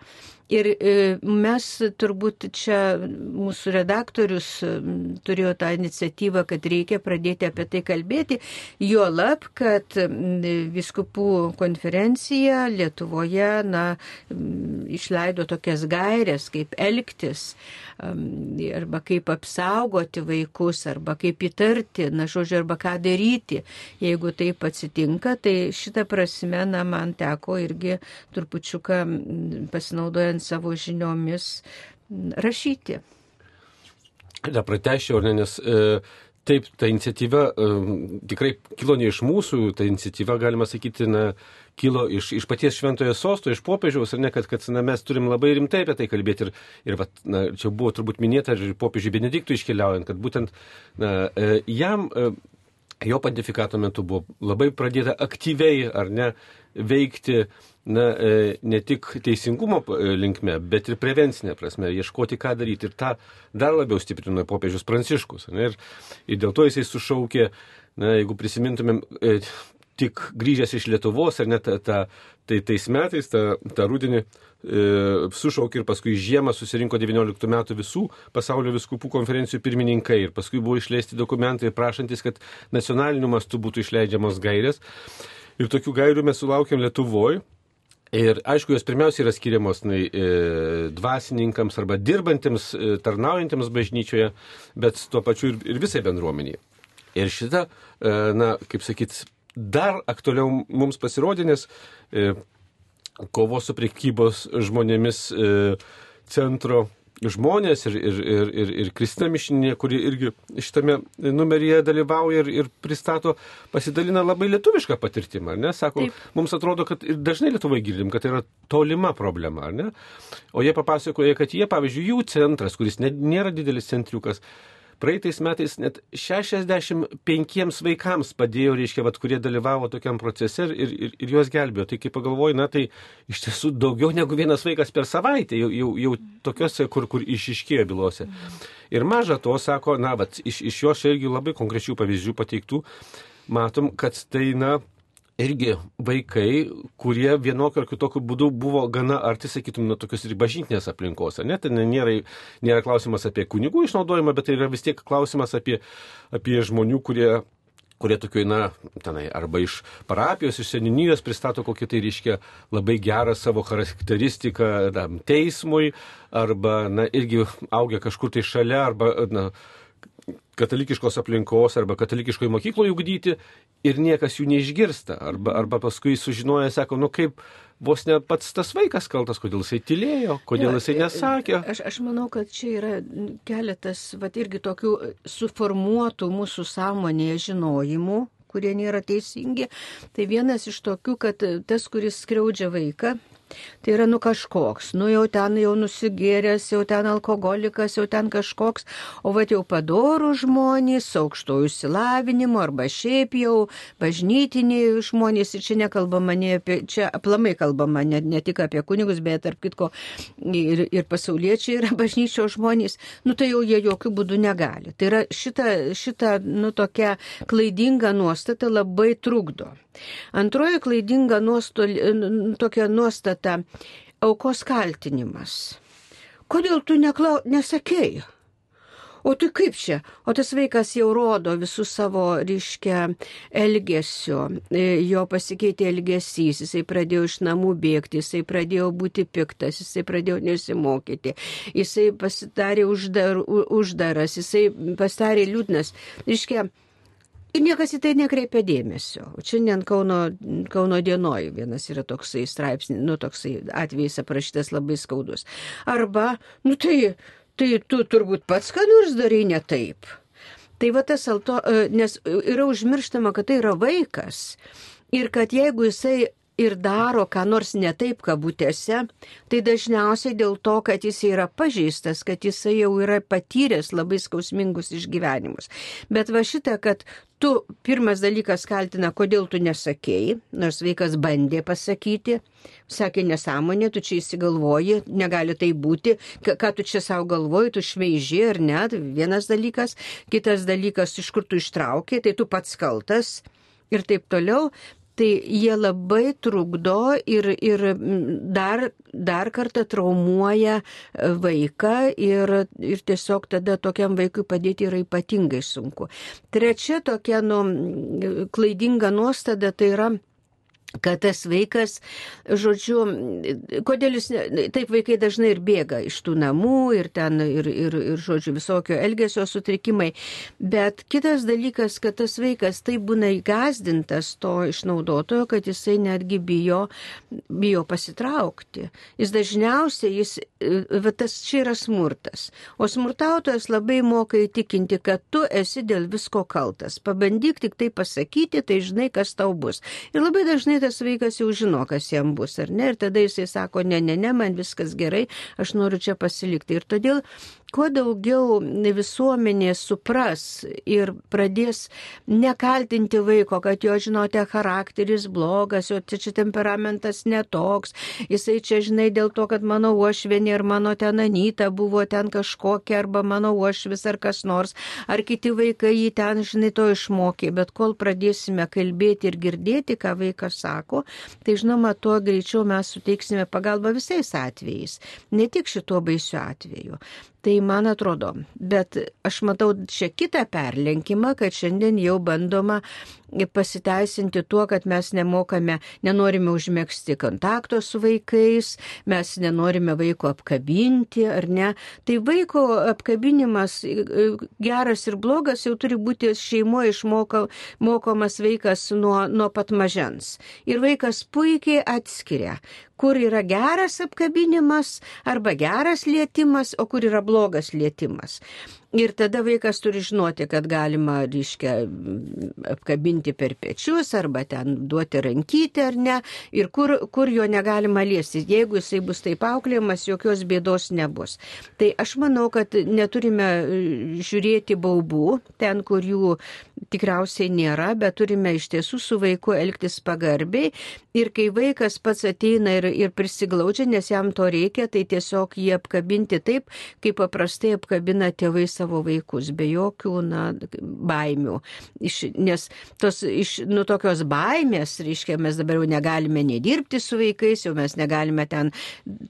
Ir 0.51 0.67
e, 0.75 0.93
mes 1.23 1.67
turbūt 2.03 2.49
čia 2.59 2.79
mūsų 3.01 3.75
redaktorius 3.77 4.49
turėjo 5.29 5.53
tą 5.61 5.69
iniciatyvą, 5.77 6.43
kad 6.51 6.67
reikia 6.73 6.99
pradėti 7.05 7.47
apie 7.49 7.67
tai 7.71 7.83
kalbėti, 7.87 8.41
jo 8.83 9.07
lab, 9.15 9.47
kad 9.59 9.95
viskupų 10.75 11.29
konferencija 11.61 12.65
Lietuvoje 12.75 13.51
na, 13.71 13.85
išleido 14.99 15.47
tokias 15.55 15.87
gairias, 15.91 16.49
kaip 16.55 16.75
elgtis 16.91 17.53
arba 18.01 19.01
kaip 19.05 19.31
apsaugoti 19.33 20.23
vaikus, 20.27 20.83
arba 20.91 21.17
kaip 21.21 21.45
įtarti, 21.51 22.09
na, 22.15 22.27
žodžiu, 22.31 22.61
arba 22.63 22.79
ką 22.81 22.97
daryti, 23.03 23.63
jeigu 24.03 24.33
taip 24.37 24.65
atsitinka, 24.69 25.37
tai 25.43 25.55
šitą 25.77 26.07
prasme, 26.09 26.65
na, 26.69 26.85
man 26.89 27.15
teko 27.19 27.59
irgi 27.61 27.99
trupučiuką 28.37 29.01
pasinaudojant 29.73 30.45
savo 30.45 30.75
žiniomis 30.77 31.53
rašyti. 32.41 33.01
Da, 34.49 34.63
pratešiau, 34.65 35.21
nes 35.21 35.59
e, 35.61 36.01
taip, 36.51 36.69
ta 36.81 36.91
iniciatyva 36.91 37.47
e, 37.51 37.71
tikrai 38.31 38.53
kilo 38.79 38.97
ne 38.99 39.09
iš 39.11 39.23
mūsų, 39.27 39.63
ta 39.79 39.87
iniciatyva, 39.89 40.37
galima 40.43 40.67
sakyti, 40.69 41.07
na, 41.11 41.25
kilo 41.81 42.05
iš, 42.13 42.33
iš 42.37 42.47
paties 42.51 42.77
šventojo 42.77 43.15
sosto, 43.17 43.53
iš 43.53 43.63
popiežiaus, 43.65 44.13
ar 44.15 44.23
ne, 44.25 44.31
kad, 44.35 44.49
kad 44.51 44.67
na, 44.75 44.83
mes 44.87 45.05
turim 45.07 45.31
labai 45.31 45.55
rimtai 45.57 45.85
apie 45.87 45.97
tai 45.97 46.09
kalbėti. 46.13 46.49
Ir, 46.49 46.53
ir 46.91 46.99
vat, 47.01 47.13
na, 47.25 47.47
čia 47.57 47.73
buvo 47.73 47.95
turbūt 47.97 48.21
minėta 48.23 48.57
ir 48.59 48.75
popiežiui 48.81 49.15
Benediktui 49.17 49.59
iškeliaujant, 49.59 50.09
kad 50.11 50.21
būtent 50.21 50.53
na, 51.01 51.31
e, 51.33 51.61
jam, 51.71 52.09
e, 52.11 52.33
jo 53.05 53.21
pontifikato 53.23 53.79
metu 53.79 54.05
buvo 54.05 54.25
labai 54.45 54.71
pradėta 54.77 55.15
aktyviai, 55.19 55.87
ar 55.89 56.11
ne, 56.13 56.31
veikti 56.75 57.45
na, 57.91 58.07
e, 58.13 58.59
ne 58.63 58.81
tik 58.87 59.09
teisingumo 59.25 59.81
linkme, 60.21 60.59
bet 60.73 60.91
ir 60.91 61.01
prevencinė 61.01 61.57
prasme, 61.59 61.91
ieškoti, 61.97 62.39
ką 62.41 62.55
daryti. 62.61 62.91
Ir 62.91 62.97
tą 62.99 63.15
dar 63.57 63.77
labiau 63.77 64.01
stiprino 64.03 64.45
popiežius 64.49 64.87
Pranciškus. 64.87 65.49
Ne, 65.55 65.71
ir, 65.71 65.79
ir 66.29 66.41
dėl 66.45 66.55
to 66.57 66.69
jisai 66.69 66.87
sušaukė, 66.87 67.51
na, 68.01 68.15
jeigu 68.21 68.37
prisimintumėm, 68.39 69.03
tik 70.01 70.23
grįžęs 70.41 70.75
iš 70.79 70.87
Lietuvos, 70.91 71.41
ar 71.43 71.51
net 71.51 71.67
ta, 71.67 71.77
ta, 71.85 71.99
tai 72.49 72.61
tais 72.67 72.87
metais, 72.93 73.29
tą, 73.31 73.43
tą 73.77 73.87
rudenį, 73.91 74.23
e, 74.23 74.85
sušaukė 75.37 75.83
ir 75.83 75.87
paskui 75.89 76.17
žiemą 76.19 76.55
susirinko 76.57 77.01
19 77.01 77.51
metų 77.55 77.77
visų 77.83 78.07
pasaulio 78.37 78.73
viskupų 78.77 79.13
konferencijų 79.13 79.63
pirmininkai 79.65 80.23
ir 80.25 80.35
paskui 80.37 80.63
buvo 80.63 80.81
išleisti 80.81 81.19
dokumentai 81.21 81.73
prašantis, 81.75 82.25
kad 82.27 82.41
nacionaliniu 82.75 83.31
mastu 83.31 83.61
būtų 83.63 83.85
išleidžiamos 83.85 84.41
gairės. 84.43 84.83
Ir 85.61 85.69
tokių 85.69 85.97
gairių 85.97 86.25
mes 86.25 86.41
sulaukėm 86.41 86.81
Lietuvoje. 86.81 87.43
Ir 88.17 88.41
aišku, 88.43 88.73
jos 88.75 88.83
pirmiausia 88.83 89.23
yra 89.23 89.31
skiriamos 89.31 89.85
na, 89.87 89.95
e, 89.95 90.89
dvasininkams 90.97 91.77
arba 91.79 91.95
dirbantiems, 91.95 92.73
e, 92.75 92.97
tarnaujantiems 93.05 93.69
bažnyčioje, 93.71 94.33
bet 94.75 94.99
tuo 95.13 95.23
pačiu 95.23 95.53
ir, 95.53 95.61
ir 95.71 95.79
visai 95.79 96.03
bendruomeniai. 96.03 96.59
Ir 97.15 97.31
šita, 97.31 97.69
e, 98.03 98.15
na, 98.35 98.57
kaip 98.71 98.83
sakyt, 98.83 99.15
dar 99.61 100.01
aktualiau 100.11 100.63
mums 100.69 101.01
pasirodė, 101.01 101.47
nes 101.49 101.67
e, 102.13 102.33
kovos 103.35 103.69
su 103.69 103.77
priekybos 103.77 104.47
žmonėmis 104.69 105.27
e, 105.35 105.53
centro 106.31 106.87
žmonės 107.21 107.85
ir, 107.91 107.97
ir, 108.01 108.19
ir, 108.25 108.51
ir, 108.63 108.71
ir 108.85 108.91
Kristina 108.97 109.29
Mišinė, 109.33 109.75
kuri 109.81 109.99
irgi 110.09 110.31
šitame 110.57 111.01
numeryje 111.21 111.83
dalyvauja 111.85 112.41
ir, 112.45 112.51
ir 112.63 112.71
pristato, 112.81 113.35
pasidalina 113.75 114.23
labai 114.25 114.49
lietuvišką 114.55 114.97
patirtimą, 115.01 115.59
ne? 115.61 115.75
Sako, 115.77 116.07
Taip. 116.07 116.25
mums 116.39 116.57
atrodo, 116.57 116.87
kad 116.89 117.05
ir 117.05 117.21
dažnai 117.21 117.53
Lietuvoje 117.53 117.85
girdim, 117.85 118.13
kad 118.13 118.25
tai 118.25 118.33
yra 118.33 118.43
tolima 118.73 119.13
problema, 119.17 119.69
ne? 119.75 119.91
O 120.57 120.65
jie 120.65 120.73
papasakoja, 120.77 121.37
kad 121.37 121.53
jie, 121.53 121.67
pavyzdžiui, 121.69 122.09
jų 122.15 122.25
centras, 122.33 122.79
kuris 122.81 122.97
ne, 123.05 123.13
nėra 123.13 123.53
didelis 123.53 123.91
centriukas, 123.93 124.41
Praeitais 125.01 125.39
metais 125.41 125.79
net 125.81 126.03
65 126.13 127.79
vaikams 127.87 128.35
padėjo, 128.37 128.75
reiškia, 128.77 129.05
vat, 129.07 129.17
kurie 129.23 129.39
dalyvavo 129.41 129.89
tokiam 129.93 130.19
procese 130.21 130.67
ir, 130.69 130.93
ir, 130.93 131.15
ir 131.17 131.33
juos 131.33 131.49
gelbėjo. 131.53 131.87
Tai 131.89 131.99
kai 132.03 132.13
pagalvoju, 132.13 132.59
na 132.59 132.67
tai 132.69 132.85
iš 133.33 133.47
tiesų 133.47 133.73
daugiau 133.81 134.13
negu 134.13 134.37
vienas 134.37 134.67
vaikas 134.67 134.93
per 134.93 135.09
savaitę, 135.09 135.57
jau, 135.57 135.71
jau, 135.73 135.95
jau 136.05 136.13
tokiuose, 136.45 136.85
kur, 136.93 137.09
kur 137.09 137.25
išiškėjo 137.25 137.89
bylose. 137.89 138.29
Ir 138.93 139.09
maža 139.09 139.41
to, 139.41 139.57
sako, 139.63 139.97
na, 140.03 140.13
vat, 140.21 140.43
iš, 140.45 140.61
iš 140.69 140.83
jo 140.85 140.95
čia 140.99 141.15
irgi 141.15 141.33
labai 141.33 141.57
konkrečių 141.57 141.97
pavyzdžių 141.97 142.37
pateiktų, 142.37 142.85
matom, 143.57 143.93
kad 143.97 144.21
tai, 144.29 144.51
na, 144.53 144.77
irgi 145.41 145.77
vaikai, 145.99 146.71
kurie 147.01 147.35
vienokiu 147.43 147.83
ar 147.83 147.89
kitokiu 147.91 148.23
būdu 148.25 148.51
buvo 148.53 148.83
gana 148.93 149.21
arti, 149.31 149.51
sakytum, 149.51 149.87
nuo 149.89 149.99
tokios 150.01 150.27
ir 150.29 150.37
bažnytinės 150.41 150.91
aplinkos. 150.93 151.41
Ne? 151.47 151.59
Tai 151.61 151.73
nėra, 151.77 152.21
nėra 152.67 152.85
klausimas 152.87 153.27
apie 153.29 153.47
kunigų 153.49 153.87
išnaudojimą, 153.89 154.37
bet 154.37 154.51
tai 154.51 154.59
yra 154.59 154.71
vis 154.73 154.85
tiek 154.87 155.01
klausimas 155.01 155.57
apie, 155.59 155.81
apie 156.35 156.61
žmonių, 156.67 157.01
kurie 157.07 157.33
kurie 158.01 158.17
tokioj, 158.17 158.47
na, 158.49 158.71
tenai, 159.05 159.27
arba 159.29 159.61
iš 159.61 159.83
parapijos, 160.09 160.57
iš 160.63 160.71
seninijos 160.73 161.21
pristato 161.21 161.61
kokį 161.67 161.89
tai 161.91 161.99
reiškia 162.01 162.39
labai 162.73 162.97
gerą 163.05 163.35
savo 163.37 163.61
charakteristiką 163.69 164.71
tam 164.97 165.19
teismui, 165.29 165.91
arba, 166.33 166.87
na, 166.89 167.05
irgi 167.13 167.45
augia 167.69 168.01
kažkur 168.01 168.33
tai 168.33 168.45
šalia, 168.47 168.87
arba, 168.89 169.11
na, 169.29 169.45
katalikiškos 170.61 171.19
aplinkos 171.21 171.79
arba 171.81 171.97
katalikiškoje 171.99 172.53
mokykloje 172.53 172.93
ugdyti 172.95 173.37
ir 173.87 174.01
niekas 174.01 174.39
jų 174.39 174.47
neišgirsta. 174.53 175.17
Arba, 175.31 175.57
arba 175.61 175.81
paskui 175.83 176.17
sužinoja, 176.21 176.71
sako, 176.75 176.99
nu 177.01 177.11
kaip 177.13 177.41
vos 177.81 178.05
ne 178.07 178.19
pats 178.21 178.53
tas 178.57 178.75
vaikas 178.77 179.09
kaltas, 179.13 179.41
kodėl 179.43 179.65
jisai 179.65 179.81
tylėjo, 179.91 180.41
kodėl 180.49 180.75
jo, 180.75 180.81
jisai 180.81 180.99
nesakė. 181.01 181.61
Aš, 181.75 181.83
aš 181.89 182.01
manau, 182.05 182.29
kad 182.33 182.53
čia 182.53 182.75
yra 182.77 182.93
keletas, 183.49 184.11
va 184.21 184.31
irgi 184.37 184.61
tokių 184.63 184.93
suformuotų 185.29 186.29
mūsų 186.35 186.67
sąmonėje 186.69 187.41
žinojimų, 187.51 188.21
kurie 188.51 188.75
nėra 188.77 189.01
teisingi. 189.07 189.71
Tai 190.17 190.29
vienas 190.31 190.67
iš 190.71 190.83
tokių, 190.87 191.17
kad 191.25 191.45
tas, 191.71 191.87
kuris 191.93 192.21
skriaudžia 192.25 192.71
vaiką, 192.75 193.17
Tai 193.81 193.95
yra 193.95 194.07
nu 194.07 194.19
kažkoks, 194.23 194.93
nu 194.99 195.09
jau 195.11 195.25
ten 195.33 195.57
jau 195.61 195.73
nusigėręs, 195.79 196.69
jau 196.73 196.83
ten 196.89 197.09
alkoholikas, 197.11 197.97
jau 197.99 198.07
ten 198.11 198.31
kažkoks, 198.33 198.87
o 199.25 199.33
va 199.37 199.47
jau 199.49 199.63
padorų 199.67 200.33
žmonės, 200.43 201.09
aukštojų 201.21 201.71
įsilavinimo 201.71 202.61
arba 202.63 202.87
šiaip 202.93 203.35
jau 203.41 203.55
bažnytiniai 204.03 205.01
žmonės, 205.07 205.55
ir 205.57 205.65
čia 205.67 205.79
nekalbama 205.85 206.37
ne 206.39 206.55
apie, 206.59 206.81
čia 206.87 207.09
aplamai 207.09 207.55
kalbama 207.59 208.05
ne, 208.05 208.21
ne 208.21 208.43
tik 208.45 208.63
apie 208.65 208.85
kunigus, 208.87 209.23
bet 209.25 209.47
tarp 209.47 209.61
kitko 209.65 209.91
ir, 210.39 210.87
ir 210.91 211.09
pasauliečiai 211.11 211.81
yra 211.81 211.95
bažnyčio 211.97 212.49
žmonės, 212.53 212.99
nu 213.25 213.35
tai 213.35 213.51
jau 213.53 213.65
jie 213.67 213.81
jokių 213.85 214.15
būdų 214.21 214.41
negali. 214.45 214.95
Tai 214.97 215.11
yra 215.11 215.23
šita, 215.31 215.95
šita 215.97 216.39
nu 216.45 216.75
tokia 216.77 217.17
klaidinga 217.51 218.13
nuostata 218.17 218.71
labai 218.71 219.15
trukdo. 219.17 219.73
Antroji 220.43 220.81
klaidinga 220.81 221.41
nuostol, 221.45 221.95
tokia 222.59 222.89
nuostata- 222.89 223.59
aukos 224.29 224.65
kaltinimas. 224.65 225.57
Kodėl 226.51 226.85
tu 226.85 226.99
neklau, 226.99 227.39
nesakėjai? 227.47 228.23
O 229.23 229.35
tai 229.37 229.51
kaip 229.53 229.75
čia? 229.77 229.99
O 230.27 230.33
tas 230.33 230.51
vaikas 230.57 230.95
jau 230.97 231.11
rodo 231.17 231.53
visų 231.61 231.85
savo, 231.89 232.23
reiškia, 232.49 233.01
elgesio, 233.63 234.47
e, 234.73 234.85
jo 235.11 235.27
pasikeitė 235.29 235.91
elgesys, 235.91 236.63
jisai 236.65 236.83
pradėjo 236.93 237.27
iš 237.29 237.37
namų 237.49 237.75
bėgti, 237.85 238.23
jisai 238.23 238.41
pradėjo 238.53 238.89
būti 239.03 239.27
piktas, 239.29 239.83
jisai 239.83 240.07
pradėjo 240.09 240.39
nesimokyti, 240.49 241.35
jisai 241.77 242.09
pasidarė 242.25 242.87
uždar, 242.95 243.43
uždaras, 243.81 244.39
jisai 244.41 244.65
pasidarė 245.03 245.45
liūdnas. 245.53 245.93
Reiškia, 246.31 246.71
Ir 247.51 247.65
niekas 247.65 247.95
į 247.97 248.01
tai 248.05 248.13
nekreipia 248.19 248.63
dėmesio. 248.67 249.27
Šiandien 249.43 249.83
Kauno, 249.87 250.21
Kauno 250.71 251.01
dienoj 251.03 251.51
vienas 251.57 251.89
yra 251.91 252.05
toksai 252.07 252.45
straipsnis, 252.47 253.01
nu 253.03 253.17
toksai 253.21 253.57
atvejis 253.75 254.21
aprašytas 254.23 254.71
labai 254.75 254.99
skaudus. 255.01 255.47
Arba, 255.91 256.37
nu 256.67 256.79
tai, 256.79 257.15
tai 257.59 257.73
tu 257.91 258.05
turbūt 258.07 258.47
pats 258.51 258.71
ką 258.75 258.87
nors 258.91 259.17
darai 259.19 259.43
ne 259.51 259.59
taip. 259.61 260.07
Tai 260.81 260.93
va 260.97 261.03
tas 261.05 261.27
alto, 261.29 261.59
e, 261.61 261.89
nes 261.93 262.17
yra 262.25 262.65
užmirštama, 262.71 263.35
kad 263.37 263.51
tai 263.51 263.59
yra 263.61 263.75
vaikas. 263.77 264.55
Ir 265.13 265.29
kad 265.35 265.53
jeigu 265.53 265.89
jisai 265.91 266.31
ir 266.61 266.77
daro 266.77 267.25
ką 267.31 267.47
nors 267.49 267.73
ne 267.79 267.93
taip 267.97 268.21
kabutėse, 268.27 269.07
tai 269.51 269.63
dažniausiai 269.65 270.37
dėl 270.37 270.59
to, 270.61 270.77
kad 270.85 271.07
jis 271.07 271.23
yra 271.31 271.49
pažeistas, 271.49 272.23
kad 272.27 272.45
jisai 272.45 272.77
jau 272.83 272.93
yra 273.01 273.21
patyręs 273.25 273.95
labai 273.97 274.21
skausmingus 274.21 274.93
išgyvenimus. 274.97 275.71
Bet 276.13 276.33
va 276.35 276.45
šitą, 276.45 276.77
kad 276.83 277.07
tu 277.41 277.53
pirmas 277.87 278.21
dalykas 278.21 278.67
kaltina, 278.69 279.13
kodėl 279.17 279.47
tu 279.49 279.61
nesakėjai, 279.65 280.37
nors 280.61 280.83
vaikas 280.85 281.17
bandė 281.17 281.63
pasakyti, 281.65 282.41
sakė 282.93 283.25
nesąmonė, 283.31 283.89
tu 283.95 284.03
čia 284.05 284.19
įsigalvoji, 284.21 285.01
negali 285.09 285.57
tai 285.57 285.71
būti, 285.73 286.19
ką, 286.45 286.75
tu 286.77 286.85
čia 286.85 287.01
savo 287.05 287.25
galvoji, 287.31 287.73
tu 287.79 287.85
šmeiži 287.93 288.43
ar 288.51 288.61
ne, 288.61 288.85
vienas 289.17 289.49
dalykas, 289.49 289.97
kitas 290.33 290.69
dalykas, 290.69 291.17
iš 291.23 291.33
kur 291.33 291.49
tu 291.49 291.57
ištraukė, 291.61 292.21
tai 292.27 292.37
tu 292.37 292.45
pats 292.51 292.77
kaltas 292.81 293.41
ir 293.91 294.05
taip 294.07 294.29
toliau, 294.31 294.69
tai 295.21 295.31
jie 295.45 295.77
labai 295.77 296.33
trukdo 296.41 297.13
ir, 297.29 297.51
ir 297.61 297.83
dar, 298.57 298.87
dar 299.13 299.51
kartą 299.53 299.85
traumuoja 299.85 300.79
vaiką 301.45 301.97
ir, 302.17 302.55
ir 302.81 303.05
tiesiog 303.05 303.51
tada 303.53 303.77
tokiam 303.77 304.17
vaikui 304.17 304.47
padėti 304.49 304.89
yra 304.89 305.03
ypatingai 305.05 305.61
sunku. 305.67 306.09
Trečia 306.55 307.03
tokia 307.05 307.43
nu, 307.45 307.61
klaidinga 308.49 309.13
nuostada 309.13 309.75
tai 309.77 309.93
yra 309.93 310.11
kad 310.99 311.21
tas 311.23 311.45
vaikas, 311.47 311.99
žodžiu, 312.49 313.05
kodėl 313.87 314.17
jūs, 314.19 314.29
taip 314.75 314.91
vaikai 314.91 315.19
dažnai 315.23 315.53
ir 315.55 315.61
bėga 315.63 316.01
iš 316.07 316.19
tų 316.27 316.35
namų 316.43 316.81
ir 316.99 317.11
ten, 317.15 317.39
ir, 317.45 317.69
ir, 317.71 317.95
ir 318.15 318.19
žodžiu, 318.21 318.57
visokio 318.57 318.99
elgesio 318.99 319.47
sutrikimai, 319.47 320.11
bet 320.59 321.05
kitas 321.13 321.47
dalykas, 321.49 322.01
kad 322.03 322.19
tas 322.19 322.35
vaikas 322.43 322.83
taip 322.87 323.05
būna 323.07 323.31
įgazdintas 323.37 324.33
to 324.43 324.57
išnaudotojo, 324.73 325.47
kad 325.51 325.71
jisai 325.71 325.99
netgi 326.03 326.41
bijo, 326.43 326.81
bijo 327.31 327.85
pasitraukti. 327.87 328.89
Jis 329.21 329.35
dažniausiai, 329.35 330.13
jis, 330.19 330.37
va, 330.91 331.15
tas 331.15 331.39
čia 331.47 331.63
yra 331.63 331.77
smurtas, 331.79 332.49
o 332.83 332.91
smurtautojas 332.91 333.71
labai 333.71 334.01
moka 334.07 334.41
įtikinti, 334.43 334.99
kad 334.99 335.23
tu 335.31 335.45
esi 335.47 335.85
dėl 335.87 336.11
visko 336.11 336.43
kaltas. 336.51 336.99
Pabandyk 336.99 337.63
tik 337.63 337.79
tai 337.79 337.93
pasakyti, 337.95 338.65
tai 338.67 338.81
žinai, 338.83 339.11
kas 339.15 339.37
tau 339.39 339.55
bus. 339.55 339.85
Ir 340.11 340.25
labai 340.25 340.43
dažnai 340.49 340.80
tas 340.83 341.01
vaikas 341.05 341.41
jau 341.41 341.51
žino, 341.57 341.83
kas 341.89 342.11
jam 342.13 342.35
bus, 342.39 342.59
ar 342.63 342.73
ne? 342.73 342.91
Ir 342.93 342.99
tada 343.01 343.23
jisai 343.23 343.47
sako, 343.51 343.85
ne, 343.87 344.01
ne, 344.05 344.17
ne, 344.21 344.33
man 344.37 344.57
viskas 344.59 344.97
gerai, 344.99 345.27
aš 345.61 345.75
noriu 345.79 346.01
čia 346.03 346.17
pasilikti. 346.19 346.81
Ir 346.81 346.87
todėl 346.89 347.23
kuo 347.75 347.87
daugiau 347.93 348.59
visuomenė 348.97 349.75
supras 349.79 350.65
ir 350.89 351.13
pradės 351.31 351.85
nekaltinti 352.27 353.21
vaiko, 353.27 353.61
kad 353.63 353.85
jo, 353.87 353.97
žinote, 354.03 354.43
charakteris 354.51 355.27
blogas, 355.31 355.91
jo 355.93 356.01
čia 356.03 356.33
temperamentas 356.37 357.23
netoks, 357.31 357.95
jisai 358.31 358.59
čia, 358.65 358.81
žinai, 358.85 359.09
dėl 359.15 359.31
to, 359.35 359.47
kad 359.51 359.63
mano 359.63 359.93
uošvienė 359.99 360.55
ir 360.57 360.65
mano 360.67 360.95
ten 360.99 361.23
anyta 361.23 361.71
buvo 361.71 362.05
ten 362.11 362.31
kažkokia, 362.35 363.01
arba 363.05 363.23
mano 363.23 363.53
uošvis 363.57 364.07
ar 364.11 364.19
kas 364.23 364.43
nors, 364.49 364.75
ar 365.07 365.23
kiti 365.27 365.55
vaikai 365.55 365.95
jį 365.95 366.11
ten, 366.19 366.43
žinai, 366.47 366.73
to 366.75 366.91
išmokė, 366.95 367.53
bet 367.55 367.75
kol 367.77 367.95
pradėsime 367.99 368.67
kalbėti 368.71 369.31
ir 369.31 369.39
girdėti, 369.47 369.99
ką 370.01 370.17
vaikas 370.25 370.61
sako, 370.65 371.05
tai 371.47 371.59
žinoma, 371.61 371.95
tuo 371.95 372.19
greičiau 372.25 372.67
mes 372.67 372.91
suteiksime 372.97 373.47
pagalbą 373.47 373.95
visais 373.97 374.35
atvejais, 374.35 374.99
ne 375.31 375.47
tik 375.47 375.71
šituo 375.71 376.03
baisiu 376.05 376.41
atveju. 376.43 376.99
Tai 377.41 377.55
man 377.65 377.87
atrodo, 377.89 378.35
bet 378.53 378.99
aš 379.25 379.39
matau 379.49 379.73
čia 379.89 380.11
kitą 380.13 380.43
perlenkimą, 380.53 381.33
kad 381.39 381.57
šiandien 381.57 381.97
jau 382.03 382.19
bandoma 382.21 382.81
pasiteisinti 383.53 384.43
tuo, 384.49 384.67
kad 384.67 384.87
mes 384.91 385.13
nemokame, 385.17 385.79
nenorime 386.07 386.53
užmėgsti 386.55 387.17
kontakto 387.21 387.81
su 387.85 388.01
vaikais, 388.03 388.77
mes 389.11 389.33
nenorime 389.43 389.95
vaiko 389.99 390.31
apkabinti, 390.31 391.27
ar 391.31 391.49
ne. 391.49 391.73
Tai 392.05 392.19
vaiko 392.27 392.65
apkabinimas 392.91 393.81
geras 394.63 395.07
ir 395.09 395.17
blogas 395.17 395.67
jau 395.67 395.77
turi 395.81 395.99
būti 396.01 396.35
šeimoje 396.37 396.95
išmokomas 396.95 398.41
vaikas 398.43 398.91
nuo, 398.97 399.27
nuo 399.29 399.51
pat 399.55 399.71
mažens. 399.71 400.39
Ir 400.67 400.83
vaikas 400.83 401.25
puikiai 401.25 401.85
atskiria, 401.87 402.59
kur 403.01 403.17
yra 403.17 403.43
geras 403.47 404.01
apkabinimas 404.05 405.01
arba 405.25 405.55
geras 405.55 406.07
lietimas, 406.07 406.75
o 406.79 406.87
kur 406.87 407.05
yra 407.07 407.23
blogas 407.25 407.73
lietimas. 407.75 408.41
Ir 408.91 409.13
tada 409.15 409.45
vaikas 409.47 409.79
turi 409.79 410.01
žinoti, 410.03 410.49
kad 410.51 410.65
galima, 410.67 411.21
reiškia, 411.31 411.77
apkabinti 412.73 413.31
per 413.39 413.53
pečius 413.55 414.09
arba 414.19 414.43
ten 414.51 414.89
duoti 414.91 415.21
rankytę 415.23 415.85
ar 415.87 415.99
ne, 416.07 416.17
ir 416.51 416.73
kur, 416.75 416.97
kur 417.15 417.31
jo 417.31 417.47
negalima 417.47 418.03
liesti. 418.03 418.43
Jeigu 418.51 418.81
jisai 418.81 418.99
bus 419.07 419.23
taip 419.23 419.47
auklėjamas, 419.47 420.09
jokios 420.09 420.43
bėdos 420.43 420.89
nebus. 420.91 421.37
Tai 421.79 421.93
aš 422.03 422.17
manau, 422.19 422.49
kad 422.51 422.75
neturime 422.75 423.47
e, 423.61 423.79
žiūrėti 424.27 424.75
baubų 424.75 425.39
ten, 425.63 425.85
kur 425.87 426.03
jų 426.03 426.35
tikriausiai 426.91 427.47
nėra, 427.55 427.93
bet 427.95 428.19
turime 428.19 428.57
iš 428.59 428.67
tiesų 428.75 428.99
su 428.99 429.21
vaiku 429.23 429.55
elgtis 429.55 430.01
pagarbiai 430.03 430.75
Ir 431.17 431.33
kai 431.35 431.49
vaikas 431.51 431.99
pats 431.99 432.23
ateina 432.29 432.77
ir, 432.79 432.87
ir 432.87 433.11
prisiglaudžia, 433.11 433.89
nes 433.91 434.11
jam 434.13 434.31
to 434.37 434.47
reikia, 434.53 434.87
tai 434.87 435.03
tiesiog 435.11 435.57
jį 435.59 435.73
apkabinti 435.75 436.39
taip, 436.47 436.71
kaip 437.03 437.19
paprastai 437.19 437.73
apkabina 437.75 438.29
tėvai 438.31 438.67
savo 438.71 439.01
vaikus, 439.07 439.51
be 439.57 439.67
jokių 439.73 440.13
na, 440.29 440.45
baimių. 441.11 441.57
Iš, 442.07 442.19
nes 442.39 442.69
tos, 443.03 443.23
iš, 443.27 443.57
nu, 443.67 443.83
tokios 443.89 444.23
baimės, 444.31 444.99
reiškia, 445.03 445.39
mes 445.43 445.59
dabar 445.59 445.81
jau 445.81 445.89
negalime 445.91 446.45
nedirbti 446.47 447.01
su 447.03 447.19
vaikais, 447.19 447.67
jau 447.67 447.75
mes 447.79 447.97
negalime 447.99 448.47
ten. 448.51 448.71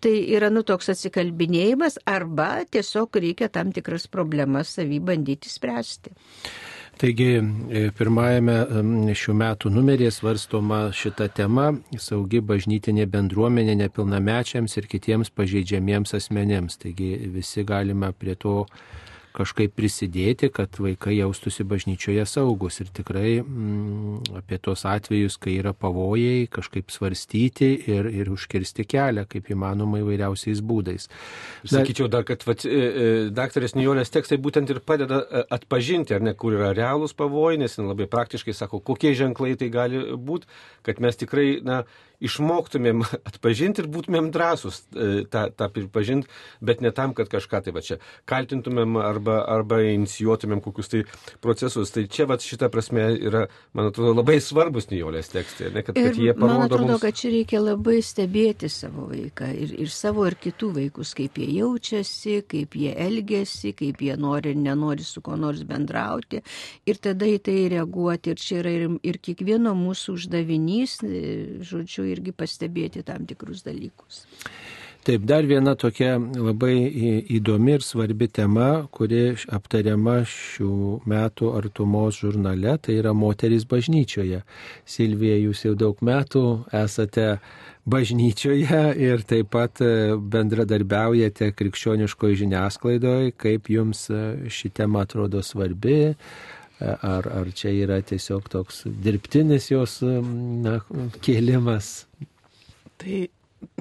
Tai 0.04 0.14
yra 0.36 0.50
nu 0.52 0.64
toks 0.68 0.92
atsikalbinėjimas 0.92 1.96
arba 2.04 2.66
tiesiog 2.68 3.22
reikia 3.24 3.48
tam 3.48 3.72
tikras 3.72 4.04
problemas 4.10 4.76
savy 4.76 5.00
bandyti 5.00 5.48
spręsti. 5.48 6.12
Taigi 7.00 7.30
e, 7.32 7.86
pirmajame 7.96 8.54
šių 9.16 9.32
metų 9.40 9.70
numeryje 9.72 10.10
svarstoma 10.12 10.80
šita 10.92 11.30
tema- 11.32 11.70
saugi 12.06 12.42
bažnytinė 12.44 13.06
bendruomenė 13.08 13.78
nepilnamečiams 13.80 14.76
ir 14.76 14.88
kitiems 14.90 15.32
pažeidžiamiems 15.32 16.12
asmenėms. 16.18 16.76
Taigi 16.82 17.14
visi 17.32 17.64
galime 17.64 18.12
prie 18.12 18.34
to 18.36 18.66
kažkaip 19.36 19.74
prisidėti, 19.78 20.50
kad 20.52 20.74
vaikai 20.80 21.16
jaustųsi 21.18 21.64
bažnyčioje 21.68 22.24
saugus 22.28 22.80
ir 22.82 22.90
tikrai 22.94 23.38
mm, 23.40 24.40
apie 24.40 24.58
tos 24.62 24.82
atvejus, 24.88 25.36
kai 25.40 25.56
yra 25.60 25.72
pavojai, 25.76 26.48
kažkaip 26.52 26.90
svarstyti 26.92 27.70
ir, 27.92 28.10
ir 28.10 28.32
užkirsti 28.34 28.86
kelią, 28.90 29.26
kaip 29.30 29.50
įmanoma 29.54 30.02
įvairiausiais 30.02 30.62
būdais. 30.66 31.08
Sakyčiau 31.70 32.10
dar, 32.12 32.26
kad 32.28 32.44
vat, 32.48 32.66
e, 32.66 32.74
e, 32.74 33.08
daktarės 33.34 33.76
Nijolės 33.78 34.12
tekstai 34.12 34.40
būtent 34.42 34.72
ir 34.74 34.82
padeda 34.84 35.22
e, 35.22 35.44
atpažinti, 35.58 36.16
ar 36.16 36.26
ne, 36.26 36.34
kur 36.34 36.58
yra 36.58 36.74
realūs 36.76 37.14
pavojai, 37.18 37.60
nes 37.62 37.78
labai 37.80 38.10
praktiškai 38.10 38.56
sako, 38.56 38.82
kokie 38.84 39.14
ženklai 39.18 39.54
tai 39.60 39.70
gali 39.72 40.02
būti, 40.18 40.50
kad 40.86 41.02
mes 41.02 41.18
tikrai, 41.20 41.48
na, 41.64 41.84
išmoktumėm 42.20 43.02
atpažinti 43.30 43.82
ir 43.82 43.88
būtumėm 43.92 44.30
drąsus 44.34 44.82
e, 44.92 45.24
tą, 45.30 45.46
tą 45.56 45.70
pripažinti, 45.72 46.28
bet 46.64 46.84
ne 46.84 46.92
tam, 46.96 47.14
kad 47.16 47.30
kažką 47.32 47.62
tai 47.64 47.74
va 47.74 47.82
čia 47.84 47.98
kaltintumėm 48.30 48.98
arba, 49.02 49.40
arba 49.48 49.80
inicijuotumėm 49.88 50.62
kokius 50.64 50.92
tai 50.92 51.02
procesus. 51.42 51.92
Tai 51.94 52.04
čia 52.12 52.28
va 52.30 52.38
šita 52.40 52.70
prasme 52.72 53.06
yra, 53.16 53.46
man 53.76 53.90
atrodo, 53.90 54.14
labai 54.20 54.38
svarbus 54.44 54.90
Nijolės 54.90 55.32
tekstai, 55.32 55.70
ne, 55.74 55.84
kad, 55.86 55.98
ir 55.98 56.10
kad 56.10 56.20
jie 56.20 56.34
parodo. 56.36 56.60
Man 56.60 56.66
atrodo, 56.66 56.88
mums... 56.94 57.04
kad 57.04 57.18
čia 57.20 57.32
reikia 57.34 57.62
labai 57.62 57.98
stebėti 58.04 58.70
savo 58.72 59.08
vaiką 59.10 59.50
ir, 59.56 59.74
ir 59.86 59.92
savo 59.94 60.26
ir 60.28 60.36
kitų 60.40 60.72
vaikus, 60.76 61.14
kaip 61.18 61.40
jie 61.40 61.48
jaučiasi, 61.60 62.40
kaip 62.50 62.76
jie 62.78 62.94
elgesi, 63.06 63.74
kaip 63.76 64.02
jie 64.04 64.16
nori 64.20 64.54
ir 64.54 64.60
nenori 64.60 65.06
su 65.06 65.22
kuo 65.24 65.38
nors 65.40 65.62
bendrauti 65.68 66.42
ir 66.88 67.00
tada 67.02 67.28
į 67.28 67.38
tai 67.46 67.58
reaguoti. 67.72 68.34
Ir 68.34 68.40
čia 68.40 68.60
yra 68.60 68.72
ir, 68.76 68.86
ir 69.06 69.18
kiekvieno 69.22 69.72
mūsų 69.78 70.16
uždavinys, 70.18 70.98
žodžiu, 71.66 72.09
irgi 72.12 72.36
pastebėti 72.36 73.04
tam 73.06 73.26
tikrus 73.28 73.64
dalykus. 73.66 74.24
Taip, 75.00 75.22
dar 75.24 75.46
viena 75.48 75.72
tokia 75.80 76.18
labai 76.20 76.74
įdomi 77.32 77.78
ir 77.78 77.84
svarbi 77.84 78.26
tema, 78.28 78.84
kuri 78.92 79.30
aptariama 79.48 80.18
šių 80.28 80.74
metų 81.08 81.54
artumos 81.56 82.18
žurnale, 82.20 82.74
tai 82.84 82.98
yra 83.00 83.14
moteris 83.16 83.64
bažnyčioje. 83.70 84.42
Silvija, 84.84 85.38
jūs 85.40 85.64
jau 85.64 85.72
daug 85.86 86.04
metų 86.04 86.44
esate 86.82 87.30
bažnyčioje 87.88 88.82
ir 89.00 89.24
taip 89.24 89.48
pat 89.56 89.80
e, 89.80 90.12
bendradarbiaujate 90.20 91.48
krikščioniškoje 91.56 92.42
žiniasklaidoje, 92.42 93.32
kaip 93.40 93.72
jums 93.72 94.04
e, 94.12 94.50
ši 94.52 94.68
tema 94.82 95.06
atrodo 95.08 95.40
svarbi, 95.40 96.12
ar, 96.80 97.28
ar 97.28 97.50
čia 97.56 97.72
yra 97.84 98.00
tiesiog 98.04 98.48
toks 98.52 98.84
dirbtinis 99.04 99.70
jos 99.70 100.00
na, 100.02 100.80
kėlimas? 101.24 101.90
Tai 103.00 103.18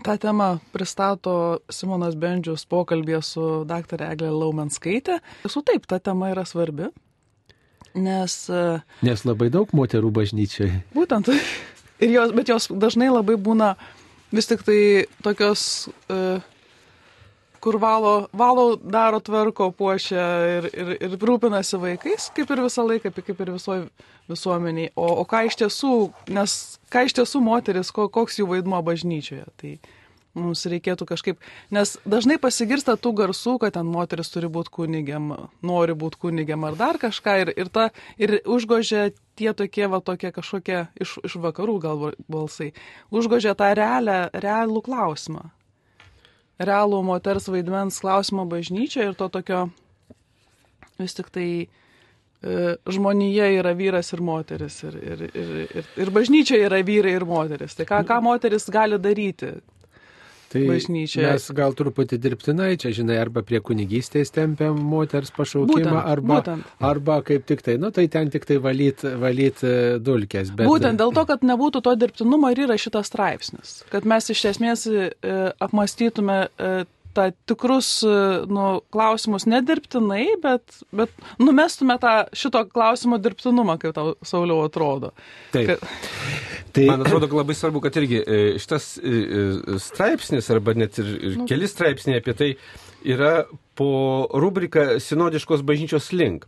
tą 0.04 0.16
temą 0.20 0.50
pristato 0.74 1.36
Simonas 1.72 2.18
Bendžius 2.20 2.66
pokalbėje 2.70 3.22
su 3.26 3.46
dr. 3.70 4.04
Eglė 4.10 4.32
Laumenskaitė. 4.36 5.20
Esu 5.48 5.64
taip, 5.66 5.88
ta 5.90 6.02
tema 6.04 6.32
yra 6.34 6.46
svarbi, 6.48 6.90
nes... 7.96 8.38
Nes 9.06 9.26
labai 9.28 9.50
daug 9.54 9.72
moterų 9.76 10.12
bažnyčiai. 10.20 10.84
Būtent. 10.96 11.32
Ir 12.04 12.14
jos, 12.16 12.36
bet 12.36 12.52
jos 12.52 12.70
dažnai 12.72 13.10
labai 13.12 13.36
būna 13.40 13.74
vis 14.36 14.48
tik 14.52 14.64
tai 14.68 14.80
tokios... 15.26 15.90
Uh, 16.12 16.40
kur 17.64 17.78
valo, 17.82 18.14
valo 18.34 18.76
daro 18.76 19.20
tvarko, 19.20 19.72
puošia 19.76 20.26
ir, 20.58 20.70
ir, 20.74 20.92
ir 20.98 21.16
rūpinasi 21.20 21.80
vaikais, 21.82 22.30
kaip 22.36 22.52
ir 22.56 22.64
visą 22.66 22.86
laiką, 22.88 23.14
kaip 23.16 23.46
ir 23.46 23.54
visoje 23.56 23.86
visuomeniai. 24.32 24.92
O, 24.96 25.08
o 25.22 25.28
ką 25.28 25.46
iš 25.50 25.60
tiesų, 25.64 25.94
nes 26.36 26.58
ką 26.94 27.06
iš 27.08 27.18
tiesų 27.20 27.42
moteris, 27.44 27.92
koks 27.96 28.40
jų 28.40 28.50
vaidmo 28.54 28.82
bažnyčioje. 28.86 29.48
Tai 29.60 29.74
mums 30.40 30.64
reikėtų 30.70 31.08
kažkaip, 31.10 31.40
nes 31.74 31.96
dažnai 32.08 32.38
pasigirsta 32.42 32.96
tų 33.02 33.14
garsų, 33.18 33.58
kad 33.64 33.76
ten 33.76 33.90
moteris 33.90 34.32
turi 34.32 34.50
būti 34.52 34.72
kunigiam, 34.78 35.32
nori 35.66 35.98
būti 35.98 36.22
kunigiam 36.22 36.64
ar 36.70 36.78
dar 36.80 37.00
kažką 37.02 37.36
ir, 37.44 37.54
ir, 37.58 37.72
ta, 37.74 37.90
ir 38.22 38.38
užgožia 38.46 39.10
tie 39.40 39.52
tokie, 39.58 39.88
va 39.92 40.02
tokie 40.06 40.32
kažkokie 40.36 40.86
iš, 41.02 41.18
iš 41.26 41.40
vakarų 41.42 41.80
gal 41.84 42.10
balsai, 42.32 42.72
užgožia 43.10 43.56
tą 43.58 43.74
realią, 43.78 44.28
realų 44.38 44.86
klausimą 44.86 45.50
realų 46.60 47.02
moters 47.08 47.48
vaidmens 47.52 48.00
klausimą 48.04 48.46
bažnyčioje 48.50 49.12
ir 49.12 49.18
to 49.20 49.30
tokio 49.32 49.68
vis 51.00 51.16
tik 51.16 51.30
tai 51.32 51.50
e, 51.64 52.76
žmonija 52.92 53.48
yra 53.60 53.74
vyras 53.78 54.12
ir 54.16 54.24
moteris 54.26 54.82
ir, 54.84 54.98
ir, 55.00 55.26
ir, 55.32 55.54
ir, 55.80 55.92
ir 56.04 56.12
bažnyčioje 56.16 56.68
yra 56.68 56.82
vyrai 56.86 57.16
ir 57.16 57.26
moteris. 57.28 57.78
Tai 57.78 57.88
ką, 57.88 58.02
ką 58.08 58.20
moteris 58.26 58.68
gali 58.74 59.00
daryti? 59.00 59.54
Tai 60.50 60.64
bažnyčia. 60.66 61.24
Mes 61.28 61.46
gal 61.54 61.76
truputį 61.78 62.18
dirbtinai 62.22 62.72
čia, 62.82 62.92
žinai, 62.96 63.20
arba 63.22 63.44
prie 63.46 63.62
kunigystės 63.62 64.34
tempiam 64.34 64.80
moters 64.82 65.30
pašaukimą, 65.36 65.76
būtent, 65.76 66.00
arba, 66.02 66.40
būtent. 66.40 66.72
arba 66.92 67.20
kaip 67.28 67.46
tik 67.50 67.62
tai, 67.66 67.78
nu 67.82 67.92
tai 67.94 68.08
ten 68.10 68.32
tik 68.34 68.48
tai 68.50 68.58
valyt, 68.64 69.06
valyt 69.22 69.62
e, 69.62 69.74
dulkės. 70.02 70.50
Bet... 70.56 70.66
Būtent 70.70 71.02
dėl 71.02 71.14
to, 71.14 71.26
kad 71.30 71.46
nebūtų 71.46 71.84
to 71.86 71.94
dirbtinumo 72.02 72.50
ir 72.54 72.64
yra 72.66 72.80
šitas 72.82 73.12
straipsnis. 73.12 73.76
Kad 73.94 74.10
mes 74.10 74.32
iš 74.34 74.46
esmės 74.56 74.88
e, 74.90 75.12
apmastytume 75.62 76.40
e, 76.50 76.74
tą 77.18 77.30
tikrus 77.50 77.90
nu, 78.50 78.68
klausimus 78.94 79.48
nedirbtinai, 79.50 80.26
bet, 80.44 80.82
bet 80.96 81.14
numestume 81.42 81.98
tą 82.02 82.14
šito 82.38 82.64
klausimo 82.70 83.20
dirbtinumą, 83.22 83.80
kaip 83.82 83.96
tau 83.98 84.14
Sauliau 84.26 84.64
atrodo. 84.68 85.14
Taip. 85.56 85.74
Kad... 85.74 86.50
Tai 86.74 86.86
man 86.86 87.02
atrodo 87.02 87.30
labai 87.34 87.56
svarbu, 87.58 87.82
kad 87.82 87.98
irgi 87.98 88.22
e, 88.22 88.38
šitas 88.62 88.92
e, 88.98 89.10
e, 89.10 89.80
straipsnis 89.82 90.50
arba 90.54 90.76
net 90.78 91.00
ir, 91.02 91.10
ir 91.18 91.38
nu. 91.42 91.48
keli 91.50 91.68
straipsniai 91.70 92.22
apie 92.22 92.36
tai 92.38 92.50
yra 93.08 93.34
po 93.80 93.92
rubrika 94.34 95.00
Sinodiškos 95.02 95.64
bažnyčios 95.66 96.12
link. 96.14 96.46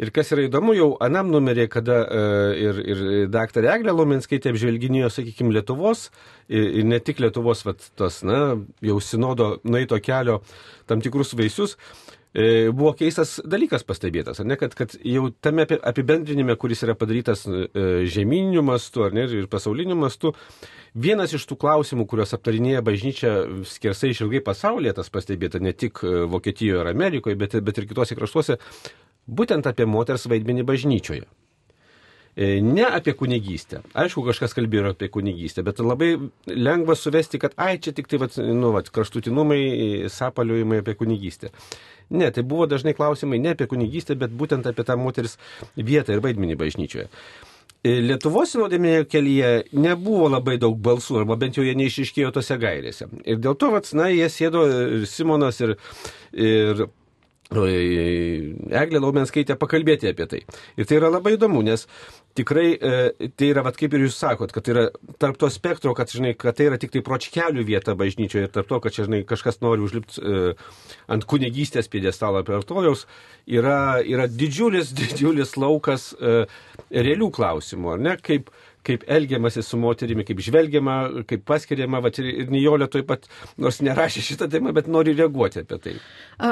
Ir 0.00 0.08
kas 0.16 0.30
yra 0.32 0.46
įdomu, 0.46 0.72
jau 0.72 0.94
anam 1.04 1.28
numerė, 1.28 1.66
kada 1.68 1.96
uh, 2.06 2.52
ir, 2.56 2.78
ir 2.88 3.00
daktarė 3.28 3.68
Eglė 3.74 3.92
Lomenskaitė 3.92 4.54
apžvelginėjo, 4.54 5.10
sakykime, 5.12 5.52
Lietuvos 5.52 6.06
ir, 6.48 6.70
ir 6.80 6.86
ne 6.88 7.00
tik 7.04 7.20
Lietuvos, 7.20 7.66
vat, 7.68 7.84
tos, 8.00 8.22
na, 8.24 8.54
jau 8.80 8.96
sinodo 9.04 9.58
nueito 9.68 9.98
kelio 10.00 10.38
tam 10.88 11.02
tikrus 11.04 11.34
vaisius, 11.36 11.76
e, 12.32 12.70
buvo 12.72 12.94
keistas 12.96 13.36
dalykas 13.44 13.84
pastebėtas, 13.86 14.40
ar 14.40 14.48
ne, 14.48 14.56
kad, 14.58 14.72
kad 14.78 14.94
jau 15.04 15.28
tame 15.44 15.66
apibendrinime, 15.68 16.56
kuris 16.56 16.80
yra 16.86 16.96
padarytas 16.98 17.44
e, 17.44 17.66
žemyniniu 18.08 18.64
mastu, 18.66 19.04
ar 19.04 19.14
ne, 19.14 19.26
ir 19.36 19.50
pasauliniu 19.52 19.98
mastu, 20.00 20.32
vienas 20.96 21.36
iš 21.36 21.44
tų 21.50 21.60
klausimų, 21.60 22.08
kuriuos 22.08 22.32
aptarinėja 22.38 22.80
bažnyčia 22.86 23.34
skersai 23.68 24.14
išilgai 24.14 24.40
pasaulyje, 24.48 24.96
tas 24.96 25.12
pastebėta 25.12 25.60
ne 25.60 25.76
tik 25.76 26.00
Vokietijoje 26.32 26.80
ar 26.86 26.90
Amerikoje, 26.94 27.38
bet, 27.38 27.60
bet 27.68 27.84
ir 27.84 27.90
kitose 27.92 28.18
kraštuose, 28.18 28.58
būtent 29.30 29.68
apie 29.70 29.86
moters 29.86 30.26
vaidmenį 30.30 30.66
bažnyčioje. 30.68 31.28
E, 32.36 32.60
ne 32.62 32.84
apie 32.86 33.12
kunigystę. 33.18 33.80
Aišku, 33.98 34.22
kažkas 34.28 34.54
kalbėjo 34.54 34.92
apie 34.94 35.10
kunigystę, 35.10 35.64
bet 35.66 35.82
labai 35.82 36.12
lengva 36.46 36.94
suvesti, 36.94 37.40
kad 37.42 37.56
ai, 37.58 37.74
čia 37.82 37.92
tik 37.96 38.06
tai 38.10 38.20
vat, 38.22 38.38
nu, 38.38 38.70
vat, 38.76 38.90
kraštutinumai, 38.94 40.06
sapaliojimai 40.14 40.78
apie 40.84 40.94
kunigystę. 40.98 41.50
Ne, 42.10 42.30
tai 42.34 42.44
buvo 42.46 42.68
dažnai 42.70 42.94
klausimai 42.94 43.42
ne 43.42 43.56
apie 43.56 43.66
kunigystę, 43.70 44.14
bet 44.18 44.34
būtent 44.34 44.66
apie 44.70 44.86
tą 44.86 44.96
moters 44.98 45.36
vietą 45.74 46.14
ir 46.14 46.22
vaidmenį 46.22 46.58
bažnyčioje. 46.62 47.08
E, 47.82 47.96
Lietuvos 48.04 48.54
sinodėmėje 48.54 49.08
kelyje 49.10 49.50
nebuvo 49.72 50.30
labai 50.30 50.54
daug 50.62 50.78
balsų, 50.78 51.22
arba 51.22 51.34
bent 51.40 51.58
jau 51.58 51.66
jie 51.66 51.74
neišiškėjo 51.80 52.30
tose 52.38 52.60
gairėse. 52.62 53.10
Ir 53.24 53.42
dėl 53.42 53.58
to, 53.58 53.74
vat, 53.74 53.90
na, 53.98 54.06
jie 54.14 54.30
sėdo 54.30 54.64
ir 54.70 55.06
Simonas 55.10 55.58
ir, 55.64 55.76
ir 56.30 56.86
Eglė 57.50 59.00
Laumenskaitė 59.02 59.56
pakalbėti 59.58 60.06
apie 60.12 60.26
tai. 60.30 60.40
Ir 60.78 60.86
tai 60.86 61.00
yra 61.00 61.08
labai 61.10 61.32
įdomu, 61.34 61.64
nes 61.66 61.82
tikrai 62.38 62.76
e, 62.76 63.30
tai 63.34 63.48
yra, 63.50 63.64
vat, 63.66 63.74
kaip 63.78 63.96
ir 63.96 64.04
jūs 64.04 64.18
sakot, 64.22 64.52
kad 64.54 64.62
tai 64.62 64.74
yra 64.76 64.84
tarp 65.18 65.40
to 65.40 65.50
spektro, 65.50 65.90
kad, 65.98 66.12
žinai, 66.14 66.36
kad 66.38 66.54
tai 66.54 66.68
yra 66.68 66.78
tik 66.78 66.94
tai 66.94 67.02
pročkelių 67.06 67.64
vieta 67.66 67.96
bažnyčioje 67.98 68.46
ir 68.46 68.54
tarp 68.54 68.70
to, 68.70 68.78
kad 68.84 68.94
žinai, 68.94 69.24
kažkas 69.26 69.58
nori 69.64 69.82
užlipti 69.82 70.22
e, 70.22 70.54
ant 71.10 71.26
kunigystės 71.26 71.90
pėdestalo 71.90 72.44
per 72.46 72.62
tojos, 72.68 73.08
yra, 73.50 73.98
yra 74.06 74.28
didžiulis, 74.30 74.94
didžiulis 75.00 75.56
laukas 75.58 76.12
e, 76.14 76.44
realių 76.94 77.32
klausimų, 77.34 77.96
ar 77.96 78.06
ne, 78.06 78.14
kaip, 78.22 78.54
kaip 78.86 79.04
elgiamasi 79.08 79.62
su 79.62 79.78
moterimi, 79.80 80.24
kaip 80.28 80.40
žvelgiama, 80.44 80.96
kaip 81.28 81.44
paskiriama, 81.48 82.00
va, 82.04 82.12
ir, 82.22 82.28
ir 82.44 82.52
Nijolė 82.52 82.88
toj 82.90 83.04
pat, 83.08 83.26
nors 83.60 83.80
nerašė 83.84 84.24
šitą 84.24 84.48
temą, 84.52 84.72
bet 84.76 84.88
nori 84.88 85.14
reaguoti 85.18 85.64
apie 85.64 85.78
tai. 85.84 85.94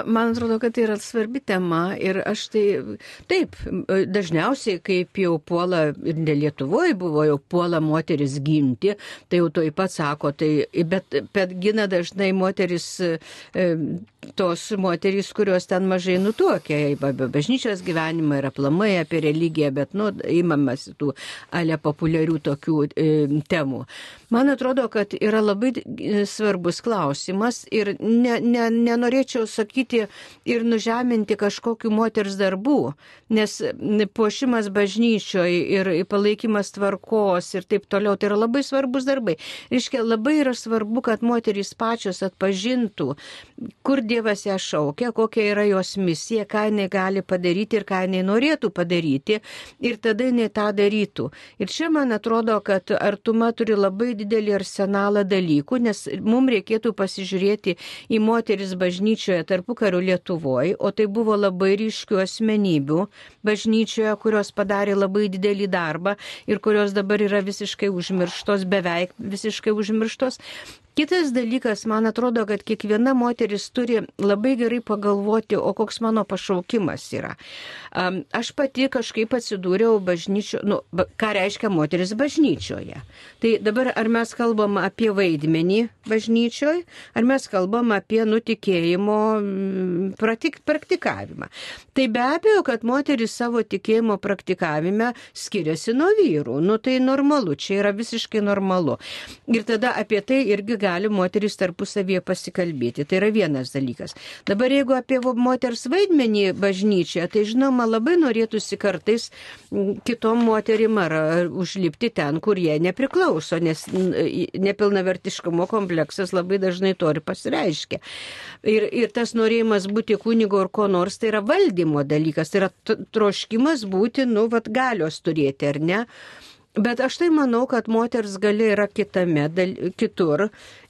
Man 0.05 0.35
atrodo, 0.35 0.59
kad 0.61 0.75
tai 0.77 0.85
yra 0.85 0.99
svarbi 1.01 1.41
tema 1.41 1.83
ir 1.97 2.21
aš 2.29 2.45
tai, 2.53 2.65
taip, 3.31 3.57
dažniausiai, 3.89 4.83
kaip 4.85 5.23
jau 5.23 5.39
puola 5.41 5.89
ir 5.93 6.21
ne 6.21 6.37
Lietuvoje 6.39 6.95
buvo, 6.99 7.25
jau 7.27 7.39
puola 7.41 7.81
moteris 7.85 8.37
ginti, 8.45 8.95
tai 9.29 9.43
jau 9.43 9.49
to 9.55 9.65
pat 9.75 9.95
sako, 9.95 10.33
tai, 10.37 10.53
bet, 10.89 11.21
bet 11.35 11.57
gina 11.63 11.89
dažnai 11.91 12.31
moteris, 12.37 12.87
e, 13.01 13.17
tos 14.37 14.69
moterys, 14.77 15.33
kurios 15.37 15.69
ten 15.71 15.89
mažai 15.89 16.19
nutuokia, 16.21 16.81
apie 16.93 17.29
bažnyčios 17.33 17.83
gyvenimą 17.87 18.43
ir 18.43 18.51
aplamai 18.51 18.93
apie 19.01 19.23
religiją, 19.25 19.73
bet, 19.81 19.97
nu, 19.97 20.11
įmamas 20.13 20.89
tų 21.01 21.15
ale 21.55 21.79
populiarių 21.81 22.18
populiarių 22.19 22.39
tokių 22.43 22.77
e, 22.99 23.07
temų. 23.49 23.85
Man 24.31 24.51
atrodo, 24.53 24.87
kad 24.93 25.15
yra 25.15 25.41
labai 25.41 25.71
e, 25.79 26.25
svarbus 26.27 26.81
klausimas 26.85 27.63
ir 27.73 27.95
ne, 28.01 28.39
ne, 28.41 28.69
nenorėčiau 28.71 29.47
sakyti 29.49 30.07
ir 30.45 30.65
nužeminti 30.65 31.37
kažkokių 31.41 31.91
moters 31.91 32.37
darbų, 32.39 32.95
nes 33.31 33.59
puošimas 34.15 34.69
bažnyčioje 34.75 35.63
ir 35.79 35.93
palaikymas 36.09 36.73
tvarkos 36.77 37.55
ir 37.57 37.65
taip 37.69 37.87
toliau, 37.89 38.17
tai 38.17 38.29
yra 38.31 38.41
labai 38.45 38.63
svarbus 38.67 39.07
darbai. 39.09 39.39
Iškia, 39.71 40.03
labai 40.05 40.39
yra 40.43 40.55
svarbu, 40.55 41.03
kad 41.03 41.23
moterys 41.23 41.75
pačios 41.79 42.23
atpažintų, 42.27 43.15
kur 43.83 44.03
Dievas 44.09 44.45
ją 44.47 44.59
šaukia, 44.61 45.13
kokia 45.17 45.49
yra 45.55 45.65
jos 45.69 45.97
misija, 46.01 46.45
ką 46.49 46.69
jinai 46.69 46.89
gali 46.93 47.23
padaryti 47.23 47.81
ir 47.81 47.89
ką 47.89 48.05
jinai 48.07 48.23
norėtų 48.29 48.71
padaryti 48.75 49.41
ir 49.81 49.99
tada 50.03 50.29
jinai 50.29 50.49
tą 50.53 50.69
darytų. 50.77 51.31
Ir 51.59 51.73
čia 51.73 51.89
man 51.93 52.08
atrodo, 52.15 52.57
kad 52.65 52.91
artuma 52.95 53.51
turi 53.57 53.77
labai 53.79 54.15
didelį 54.19 54.55
arsenalą 54.59 55.25
dalykų, 55.29 55.81
nes 55.87 56.05
mums 56.23 56.53
reikėtų 56.55 56.93
pasižiūrėti 56.99 57.77
į 58.13 58.21
moteris 58.25 58.75
bažnyčioje 58.79 59.45
tarpu 59.49 59.77
karių 59.79 60.03
Lietuvoje, 60.09 60.75
o 60.79 60.91
tai 60.91 61.07
buvo 61.07 61.37
labai 61.37 61.75
ryškių 61.81 62.23
asmenybių 62.25 63.05
bažnyčioje, 63.47 64.17
kurios 64.23 64.53
padarė 64.53 64.97
labai 64.99 65.29
didelį 65.33 65.71
darbą 65.73 66.17
ir 66.47 66.61
kurios 66.65 66.97
dabar 66.97 67.23
yra 67.25 67.43
visiškai 67.45 67.91
užmirštos, 67.93 68.67
beveik 68.69 69.17
visiškai 69.19 69.75
užmirštos. 69.77 70.41
Kitas 70.99 71.31
dalykas, 71.31 71.85
man 71.87 72.11
atrodo, 72.11 72.43
kad 72.43 72.65
kiekviena 72.67 73.13
moteris 73.15 73.69
turi 73.71 74.01
labai 74.19 74.57
gerai 74.59 74.81
pagalvoti, 74.83 75.55
o 75.55 75.71
koks 75.79 76.01
mano 76.03 76.25
pašaukimas 76.27 77.05
yra. 77.15 77.37
Aš 78.35 78.51
pati 78.59 78.89
kažkaip 78.91 79.37
atsidūriau 79.39 80.01
bažnyčio, 80.03 80.65
nu, 80.67 80.81
ką 80.91 81.29
reiškia 81.37 81.71
moteris 81.71 82.17
bažnyčioje. 82.19 82.99
Tai 83.39 83.53
dabar 83.63 83.93
ar 83.95 84.11
mes 84.11 84.35
kalbam 84.35 84.81
apie 84.83 85.13
vaidmenį 85.15 85.85
bažnyčioje, 86.11 86.83
ar 87.15 87.31
mes 87.31 87.47
kalbam 87.47 87.95
apie 87.95 88.25
nutikėjimo 88.27 89.21
pratik, 90.19 90.59
praktikavimą. 90.67 91.47
Tai 91.95 92.09
be 92.11 92.27
abejo, 92.27 92.67
kad 92.67 92.83
moteris 92.83 93.39
savo 93.39 93.63
tikėjimo 93.63 94.19
praktikavime 94.19 95.13
skiriasi 95.31 95.95
nuo 95.95 96.11
vyrų. 96.19 96.59
Nu 96.59 96.83
tai 96.83 96.99
normalu, 96.99 97.55
čia 97.55 97.85
yra 97.85 97.95
visiškai 97.95 98.43
normalu. 98.43 98.99
Ir 99.47 99.63
tada 99.63 99.95
apie 99.95 100.25
tai 100.27 100.43
irgi 100.51 100.75
galime 100.75 100.87
gali 100.89 101.13
moteris 101.13 101.59
tarpusavėje 101.61 102.25
pasikalbėti. 102.27 103.07
Tai 103.09 103.21
yra 103.21 103.31
vienas 103.35 103.73
dalykas. 103.75 104.17
Dabar 104.49 104.73
jeigu 104.73 104.97
apie 104.97 105.21
moters 105.21 105.87
vaidmenį 105.91 106.53
bažnyčioje, 106.59 107.29
tai 107.35 107.45
žinoma, 107.49 107.87
labai 107.89 108.17
norėtųsi 108.21 108.79
kartais 108.81 109.29
kitom 110.09 110.45
moterim 110.49 110.99
ar 111.01 111.15
užlipti 111.49 112.11
ten, 112.15 112.41
kur 112.45 112.59
jie 112.61 112.79
nepriklauso, 112.83 113.61
nes 113.63 113.85
nepilnavertiškumo 113.89 115.69
kompleksas 115.71 116.35
labai 116.37 116.61
dažnai 116.63 116.95
to 116.99 117.13
ir 117.13 117.23
pasireiškia. 117.25 118.01
Ir, 118.69 118.89
ir 119.03 119.13
tas 119.15 119.35
norėjimas 119.39 119.89
būti 119.93 120.19
kunigo 120.21 120.61
ar 120.63 120.73
ko 120.73 120.89
nors, 120.91 121.19
tai 121.21 121.33
yra 121.33 121.45
valdymo 121.45 122.05
dalykas, 122.09 122.53
tai 122.53 122.65
yra 122.65 122.71
troškimas 123.15 123.85
būti, 123.89 124.27
nu, 124.29 124.49
vad 124.53 124.71
galios 124.73 125.21
turėti, 125.25 125.69
ar 125.69 125.83
ne? 125.83 126.05
Bet 126.79 127.01
aš 127.03 127.17
tai 127.19 127.29
manau, 127.35 127.65
kad 127.67 127.89
moters 127.91 128.37
galia 128.43 128.75
yra 128.77 128.87
kitame, 128.87 129.49
dal, 129.51 129.75
kitur. 129.99 130.49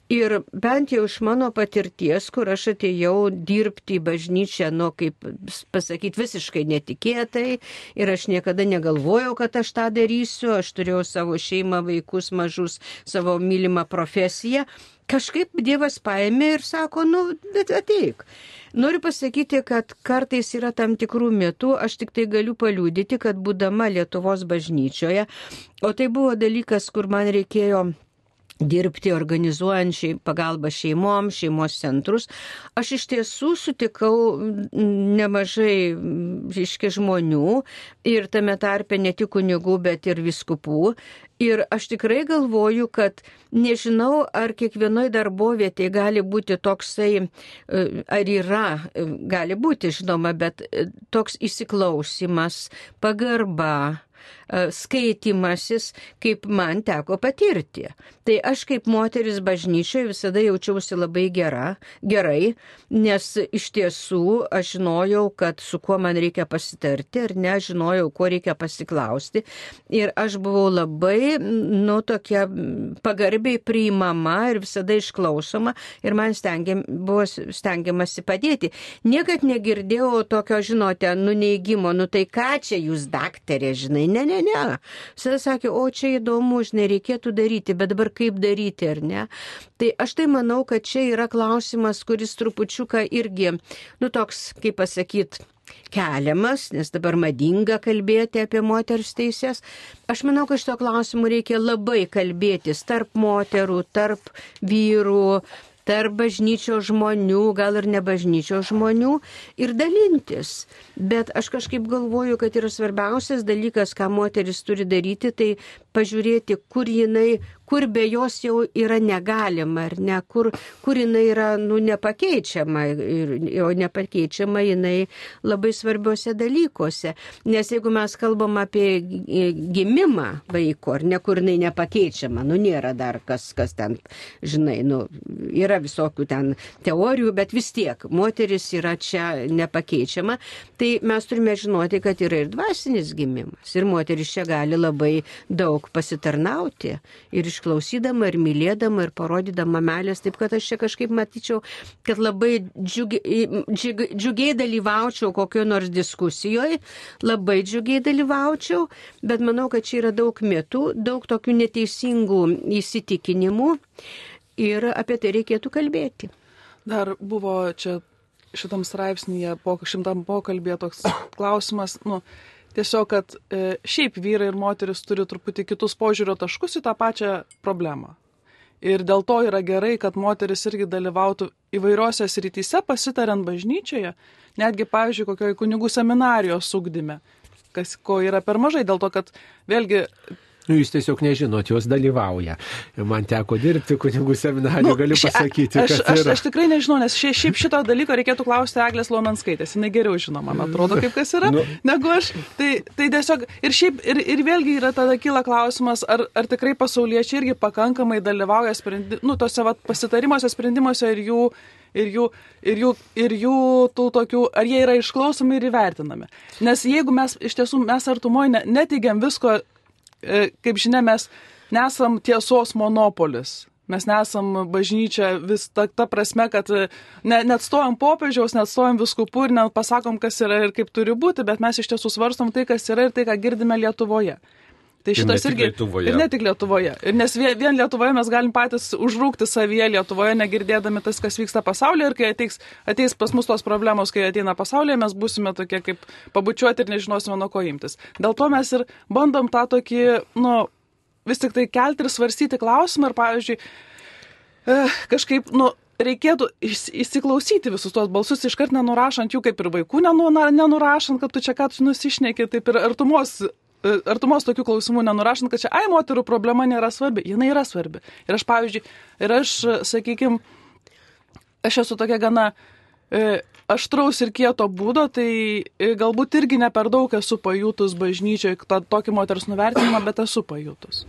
Ir 0.09 0.33
bent 0.49 0.89
jau 0.89 1.03
iš 1.05 1.19
mano 1.21 1.51
patirties, 1.53 2.31
kur 2.33 2.49
aš 2.49 2.63
atėjau 2.71 3.27
dirbti 3.29 3.99
į 3.99 4.05
bažnyčią, 4.07 4.71
nu, 4.73 4.87
kaip 4.97 5.27
pasakyti, 5.69 6.17
visiškai 6.17 6.63
netikėtai 6.71 7.59
ir 7.93 8.11
aš 8.15 8.25
niekada 8.31 8.65
negalvojau, 8.65 9.35
kad 9.37 9.59
aš 9.61 9.69
tą 9.77 9.85
darysiu, 9.93 10.55
aš 10.55 10.73
turėjau 10.79 11.03
savo 11.05 11.37
šeimą, 11.37 11.83
vaikus 11.91 12.31
mažus, 12.33 12.79
savo 13.05 13.37
mylimą 13.37 13.85
profesiją. 13.93 14.65
Kažkaip 15.13 15.53
Dievas 15.61 16.01
paėmė 16.01 16.55
ir 16.55 16.65
sako, 16.65 17.05
nu, 17.05 17.23
bet 17.53 17.69
ateik. 17.69 18.25
Noriu 18.73 19.05
pasakyti, 19.05 19.61
kad 19.61 19.93
kartais 20.01 20.49
yra 20.57 20.73
tam 20.73 20.97
tikrų 20.97 21.29
metų, 21.37 21.75
aš 21.85 22.01
tik 22.01 22.17
tai 22.17 22.25
galiu 22.25 22.57
paliūdyti, 22.57 23.21
kad 23.21 23.37
būdama 23.37 23.93
Lietuvos 23.93 24.49
bažnyčioje, 24.49 25.29
o 25.85 25.93
tai 25.93 26.09
buvo 26.09 26.33
dalykas, 26.33 26.89
kur 26.89 27.05
man 27.13 27.29
reikėjo 27.29 27.91
dirbti 28.59 29.13
organizuojančiai 29.15 30.17
pagalbą 30.23 30.71
šeimom, 30.73 31.29
šeimos 31.31 31.77
centrus. 31.79 32.27
Aš 32.79 32.91
iš 32.97 33.05
tiesų 33.13 33.53
sutikau 33.59 34.15
nemažai, 34.73 35.95
reiškia, 36.55 36.91
žmonių 36.99 37.61
ir 38.09 38.27
tame 38.31 38.57
tarpe 38.59 38.99
ne 38.99 39.13
tik 39.15 39.31
kunigų, 39.37 39.79
bet 39.87 40.09
ir 40.11 40.19
viskupų. 40.25 40.93
Ir 41.39 41.63
aš 41.71 41.87
tikrai 41.93 42.25
galvoju, 42.27 42.89
kad 42.91 43.21
nežinau, 43.55 44.25
ar 44.35 44.51
kiekvienoje 44.59 45.13
darbovietėje 45.13 45.93
gali 45.95 46.23
būti 46.25 46.57
toksai, 46.59 47.13
e, 47.23 47.85
ar 48.11 48.31
yra, 48.33 48.65
e, 48.91 49.05
gali 49.31 49.55
būti, 49.55 49.93
žinoma, 50.01 50.33
bet 50.35 50.65
e, 50.67 50.89
toks 51.15 51.39
įsiklausimas, 51.39 52.67
pagarba 52.99 54.03
skaitimasis, 54.73 55.91
kaip 56.23 56.47
man 56.49 56.83
teko 56.85 57.19
patirti. 57.21 57.87
Tai 58.25 58.37
aš 58.45 58.63
kaip 58.69 58.87
moteris 58.89 59.39
bažnyčioje 59.41 60.09
visada 60.11 60.41
jaučiausi 60.43 60.97
labai 60.97 61.27
gera, 61.33 61.75
gerai, 62.05 62.53
nes 62.93 63.29
iš 63.45 63.69
tiesų 63.73 64.23
aš 64.53 64.75
žinojau, 64.75 65.23
kad 65.33 65.61
su 65.63 65.79
kuo 65.81 65.97
man 66.01 66.17
reikia 66.19 66.45
pasitarti 66.49 67.23
ir 67.25 67.35
nežinojau, 67.37 68.11
ko 68.13 68.29
reikia 68.29 68.53
pasiklausti. 68.53 69.43
Ir 69.89 70.13
aš 70.19 70.37
buvau 70.41 70.67
labai, 70.69 71.39
nu, 71.39 71.99
tokia 72.05 72.45
pagarbiai 73.05 73.61
priimama 73.61 74.37
ir 74.53 74.61
visada 74.63 74.97
išklausoma 74.97 75.73
ir 76.05 76.17
man 76.17 76.35
stengiam, 76.37 76.83
buvo 76.87 77.25
stengiamasi 77.25 78.25
padėti. 78.27 78.71
Niekad 79.09 79.45
negirdėjau 79.47 80.23
tokio, 80.29 80.61
žinote, 80.65 81.11
nuneigimo, 81.17 81.93
nu 81.97 82.09
tai 82.11 82.25
ką 82.29 82.51
čia 82.63 82.79
jūs 82.79 83.07
daktarė, 83.11 83.73
žinai, 83.77 84.05
ne, 84.11 84.25
ne, 84.29 84.38
ne. 84.45 84.63
Visada 85.17 85.39
sakė, 85.41 85.71
o 85.73 85.85
čia 85.89 86.15
įdomu, 86.17 86.63
žinai, 86.67 86.87
reikėtų 86.95 87.33
daryti, 87.35 87.75
bet 87.77 87.93
dabar 87.93 88.11
kaip 88.15 88.39
daryti, 88.41 88.89
ar 88.89 89.03
ne? 89.03 89.27
Tai 89.79 89.93
aš 90.05 90.17
tai 90.19 90.27
manau, 90.31 90.63
kad 90.67 90.85
čia 90.87 91.05
yra 91.11 91.29
klausimas, 91.31 92.03
kuris 92.07 92.35
trupučiuką 92.39 93.05
irgi, 93.21 93.55
nu 94.01 94.11
toks, 94.13 94.49
kaip 94.63 94.79
pasakyti, 94.81 95.45
keliamas, 95.93 96.69
nes 96.73 96.91
dabar 96.93 97.17
madinga 97.19 97.79
kalbėti 97.83 98.43
apie 98.43 98.61
moters 98.65 99.13
teisės. 99.17 99.63
Aš 100.09 100.23
manau, 100.27 100.45
kad 100.49 100.61
šito 100.61 100.77
klausimu 100.81 101.29
reikia 101.31 101.59
labai 101.61 102.03
kalbėtis 102.11 102.83
tarp 102.89 103.13
moterų, 103.17 103.83
tarp 103.93 104.31
vyrų, 104.61 105.41
tarp 105.89 106.13
bažnyčio 106.19 106.77
žmonių, 106.85 107.41
gal 107.57 107.79
ir 107.79 107.87
ne 107.89 108.01
bažnyčio 108.05 108.61
žmonių 108.67 109.15
ir 109.57 109.73
dalintis. 109.77 110.67
Bet 110.95 111.31
aš 111.33 111.49
kažkaip 111.55 111.87
galvoju, 111.89 112.37
kad 112.37 112.53
yra 112.59 112.69
svarbiausias 112.69 113.41
dalykas, 113.47 113.95
ką 113.97 114.11
moteris 114.13 114.61
turi 114.67 114.85
daryti, 114.85 115.33
tai 115.33 115.49
pažiūrėti, 115.97 116.59
kur 116.69 116.85
jinai, 116.85 117.39
kur 117.69 117.85
be 117.87 118.05
jos 118.09 118.39
jau 118.43 118.63
yra 118.73 118.97
negalima, 118.99 119.85
ar 119.89 119.95
ne, 120.01 120.17
kur, 120.27 120.49
kur 120.81 120.97
jinai 120.97 121.25
yra 121.29 121.49
nu, 121.61 121.77
nepakeičiama, 121.85 122.85
ir, 122.89 123.33
o 123.61 123.69
nepakeičiama 123.77 124.63
jinai 124.65 124.95
labai 125.45 125.71
svarbiuose 125.75 126.33
dalykuose. 126.39 127.13
Nes 127.49 127.69
jeigu 127.69 127.93
mes 127.93 128.15
kalbam 128.19 128.57
apie 128.61 128.87
gimimą 129.75 130.29
vaiko, 130.49 130.95
ar 130.97 131.05
ne, 131.05 131.19
kur 131.21 131.43
jinai 131.43 131.59
nepakeičiama, 131.67 132.45
nu 132.47 132.57
nėra 132.61 132.95
dar 132.97 133.21
kas, 133.25 133.51
kas 133.57 133.75
ten, 133.77 133.99
žinai, 134.41 134.79
nu, 134.87 135.03
yra 135.53 135.77
visokių 135.83 136.25
ten 136.29 136.51
teorijų, 136.87 137.35
bet 137.37 137.53
vis 137.53 137.69
tiek 137.75 138.07
moteris 138.09 138.65
yra 138.77 138.95
čia 138.97 139.29
nepakeičiama, 139.45 140.39
tai 140.79 140.95
mes 141.05 141.29
turime 141.29 141.53
žinoti, 141.59 142.01
kad 142.01 142.21
yra 142.25 142.43
ir 142.43 142.51
dvasinis 142.55 143.13
gimimas. 143.17 143.75
Ir 143.77 143.85
moteris 143.85 144.33
čia 144.33 144.47
gali 144.49 144.79
labai 144.79 145.13
daug 145.49 145.85
pasitarnauti 145.93 146.97
ir 147.35 147.49
iš 147.49 147.58
išklausydama 147.59 148.29
ir 148.31 148.37
mylėdama 148.39 149.05
ir 149.05 149.11
parodydama 149.15 149.81
meilės. 149.83 150.23
Taip 150.23 150.39
kad 150.39 150.55
aš 150.55 150.71
čia 150.71 150.79
kažkaip 150.79 151.11
matyčiau, 151.11 151.59
kad 152.07 152.21
labai 152.21 152.63
džiugiai, 152.79 153.63
džiugiai, 153.67 154.15
džiugiai 154.15 154.55
dalyvaučiau 154.57 155.33
kokio 155.35 155.65
nors 155.67 155.91
diskusijoje, 155.91 156.79
labai 157.23 157.59
džiugiai 157.63 158.03
dalyvaučiau, 158.05 158.87
bet 159.21 159.43
manau, 159.43 159.67
kad 159.69 159.83
čia 159.83 159.99
yra 160.03 160.13
daug 160.15 160.39
mitų, 160.39 160.93
daug 160.95 161.25
tokių 161.27 161.57
neteisingų 161.59 162.43
įsitikinimų 162.79 163.73
ir 164.59 164.91
apie 164.93 165.19
tai 165.19 165.35
reikėtų 165.39 165.71
kalbėti. 165.73 166.31
Dar 166.89 167.13
buvo 167.19 167.73
čia 167.75 167.99
šitam 168.57 168.85
straipsnėje, 168.87 169.57
po 169.61 169.75
šimtam 169.83 170.23
pokalbėje 170.25 170.79
toks 170.81 171.03
klausimas, 171.37 171.99
nu, 172.07 172.23
tiesiog, 172.79 173.11
kad 173.11 173.35
e, 173.35 173.75
šiaip 173.83 174.17
vyrai 174.23 174.49
ir 174.49 174.57
moteris 174.57 175.03
turi 175.05 175.27
truputį 175.27 175.67
kitus 175.69 175.95
požiūrio 175.99 176.37
taškus 176.39 176.79
į 176.79 176.85
tą 176.87 176.95
pačią 176.97 177.35
problemą. 177.65 178.15
Ir 178.79 179.03
dėl 179.03 179.25
to 179.27 179.41
yra 179.43 179.59
gerai, 179.65 179.97
kad 179.99 180.15
moteris 180.15 180.63
irgi 180.69 180.87
dalyvautų 180.87 181.49
įvairiose 181.75 182.29
srityse, 182.31 182.79
pasitariant 182.87 183.43
bažnyčioje, 183.47 184.13
netgi, 184.59 184.87
pavyzdžiui, 184.87 185.27
kokioje 185.27 185.57
kunigų 185.59 185.89
seminarijos 185.91 186.69
sugdyme, 186.71 187.19
kas 187.75 187.97
ko 187.99 188.21
yra 188.23 188.39
per 188.41 188.59
mažai, 188.61 188.85
dėl 188.87 189.01
to, 189.03 189.11
kad 189.11 189.33
vėlgi 189.67 190.05
Nu, 190.69 190.77
jūs 190.77 190.91
tiesiog 190.93 191.23
nežinot, 191.25 191.71
jos 191.71 191.87
dalyvauja. 191.89 192.53
Man 193.09 193.25
teko 193.29 193.57
dirbti 193.57 193.95
kunigų 193.97 194.35
seminarijoje, 194.37 194.85
nu, 194.85 194.95
galiu 194.99 195.17
pasakyti. 195.17 195.79
Aš, 195.81 195.95
aš, 196.13 196.21
aš 196.35 196.43
tikrai 196.45 196.67
nežinau, 196.69 196.99
nes 197.01 197.15
šia, 197.17 197.31
šiaip 197.33 197.57
šito 197.57 197.79
dalyko 197.87 198.13
reikėtų 198.19 198.45
klausti 198.45 198.83
Eglės 198.85 199.09
Lomenskaitės. 199.09 199.73
Jis 199.73 199.93
geriau 199.95 200.19
žino, 200.21 200.43
man 200.45 200.61
atrodo, 200.67 200.99
kaip 201.01 201.15
kas 201.17 201.33
yra, 201.39 201.49
nu. 201.55 201.63
negu 201.89 202.13
aš. 202.13 202.29
Tai, 202.59 202.69
tai 202.93 203.09
tiesiog 203.15 203.47
ir 203.65 203.75
šiaip, 203.79 204.03
ir, 204.13 204.21
ir 204.35 204.45
vėlgi 204.45 204.77
yra 204.77 204.93
tada 204.93 205.17
kyla 205.21 205.41
klausimas, 205.47 206.05
ar, 206.05 206.27
ar 206.37 206.49
tikrai 206.51 206.75
pasauliečiai 206.77 207.41
irgi 207.41 207.57
pakankamai 207.57 208.21
dalyvauja 208.21 208.75
sprendi, 208.77 209.17
nu, 209.25 209.39
tose 209.41 209.65
vat, 209.65 209.81
pasitarimuose, 209.89 210.53
sprendimuose 210.53 211.09
ir 211.15 211.25
jų 211.31 211.41
ir 211.97 212.11
jų, 212.13 212.27
ir 212.69 212.83
jų, 212.83 212.93
ir 213.17 213.33
jų 213.41 213.57
tų 213.97 214.05
tokių, 214.19 214.43
ar 214.53 214.69
jie 214.69 214.83
yra 214.83 214.93
išklausomi 214.99 215.57
ir 215.57 215.69
įvertinami. 215.71 216.29
Nes 216.65 216.85
jeigu 216.85 217.15
mes 217.15 217.33
iš 217.41 217.57
tiesų 217.57 217.81
mes 217.81 218.05
artumoje 218.11 218.61
neteigiam 218.69 219.17
visko 219.23 219.57
kaip 220.21 220.79
žinia, 220.81 221.01
mes 221.05 221.29
nesam 221.71 222.19
tiesos 222.21 222.75
monopolis. 222.75 223.65
Mes 223.89 224.05
nesam 224.05 224.51
bažnyčia 224.69 225.39
vis 225.41 225.65
ta, 225.73 225.87
ta 225.89 226.05
prasme, 226.05 226.45
kad 226.53 226.67
e, 226.69 226.83
ne, 227.25 227.39
net 227.41 227.63
stojam 227.65 227.95
popiežiaus, 227.97 228.53
net 228.53 228.69
stojam 228.69 228.99
viskupų 229.01 229.47
ir 229.47 229.55
net 229.57 229.73
pasakom, 229.73 230.19
kas 230.21 230.37
yra 230.45 230.59
ir 230.67 230.73
kaip 230.75 230.91
turi 230.93 231.15
būti, 231.17 231.41
bet 231.47 231.57
mes 231.63 231.81
iš 231.81 231.89
tiesų 231.89 232.11
svarstom 232.13 232.51
tai, 232.53 232.67
kas 232.69 232.85
yra 232.93 233.07
ir 233.07 233.15
tai, 233.15 233.25
ką 233.25 233.33
girdime 233.41 233.79
Lietuvoje. 233.81 234.37
Tai 235.03 235.13
šitas 235.15 235.45
ir 235.45 235.53
irgi. 235.53 235.67
Lietuvoje. 235.69 236.11
Ir 236.11 236.17
ne 236.19 236.25
tik 236.31 236.43
Lietuvoje. 236.43 236.93
Ir 237.07 237.15
nes 237.15 237.35
vien, 237.39 237.53
vien 237.59 237.77
Lietuvoje 237.77 238.11
mes 238.17 238.29
galim 238.31 238.51
patys 238.55 238.89
užrūkti 238.97 239.47
savyje 239.47 239.87
Lietuvoje, 239.93 240.35
negirdėdami 240.41 241.01
tas, 241.05 241.21
kas 241.23 241.39
vyksta 241.39 241.63
pasaulyje. 241.63 242.09
Ir 242.11 242.17
kai 242.17 242.31
ateis, 242.33 242.59
ateis 242.89 243.15
pas 243.15 243.31
mus 243.35 243.47
tos 243.47 243.63
problemos, 243.63 244.11
kai 244.11 244.27
ateina 244.27 244.57
pasaulyje, 244.59 244.99
mes 244.99 245.15
būsime 245.15 245.53
tokie 245.55 245.79
kaip 245.85 246.03
pabučiuoti 246.35 246.83
ir 246.83 246.91
nežinosime 246.91 247.39
nuo 247.39 247.47
ko 247.53 247.63
imtis. 247.63 247.95
Dėl 248.19 248.35
to 248.35 248.49
mes 248.51 248.73
ir 248.75 248.83
bandom 249.07 249.47
tą 249.53 249.63
tokį, 249.71 250.01
nu, 250.43 250.55
vis 251.29 251.39
tik 251.39 251.55
tai 251.55 251.69
kelti 251.71 252.03
ir 252.03 252.11
svarstyti 252.11 252.59
klausimą. 252.59 253.13
Ir 253.13 253.15
pavyzdžiui, 253.21 253.57
eh, 254.67 254.99
kažkaip, 255.15 255.53
nu, 255.55 255.71
reikėtų 255.99 256.49
įsiklausyti 256.63 257.71
visus 257.71 257.95
tuos 257.95 258.11
balsus, 258.11 258.43
iškart 258.47 258.75
nenurašant 258.75 259.31
jų, 259.31 259.41
kaip 259.47 259.59
ir 259.59 259.71
vaikų 259.79 260.03
nenurašant, 260.03 261.19
kad 261.19 261.31
tu 261.31 261.43
čia 261.43 261.55
ką 261.55 261.71
tu 261.71 261.87
nusišneki, 261.87 262.47
taip 262.51 262.71
ir 262.71 262.79
artumos 262.83 263.41
artumos 263.83 264.47
tokių 264.47 264.65
klausimų 264.67 265.03
nenurašant, 265.07 265.51
kad 265.51 265.63
čia, 265.63 265.71
ai, 265.71 265.85
moterų 265.91 266.25
problema 266.27 266.67
nėra 266.69 266.91
svarbi. 266.93 267.23
Jis 267.27 267.39
yra 267.49 267.63
svarbi. 267.67 268.01
Ir 268.27 268.37
aš, 268.37 268.45
pavyzdžiui, 268.49 268.83
ir 269.23 269.35
aš, 269.39 269.53
sakykime, 269.87 270.39
aš 271.65 271.81
esu 271.85 271.97
tokia 271.99 272.19
gana 272.21 272.49
e, 273.11 273.39
aštraus 273.69 274.19
ir 274.25 274.33
kieto 274.35 274.67
būdo, 274.67 275.05
tai 275.13 275.29
e, 275.63 275.93
galbūt 275.99 276.39
irgi 276.41 276.59
ne 276.61 276.69
per 276.73 276.89
daug 276.91 277.13
esu 277.15 277.39
pajutus 277.41 277.95
bažnyčioje 277.99 278.59
tokį 278.67 279.15
moters 279.15 279.47
nuvertinimą, 279.49 280.01
bet 280.05 280.23
esu 280.25 280.43
pajutus. 280.43 281.05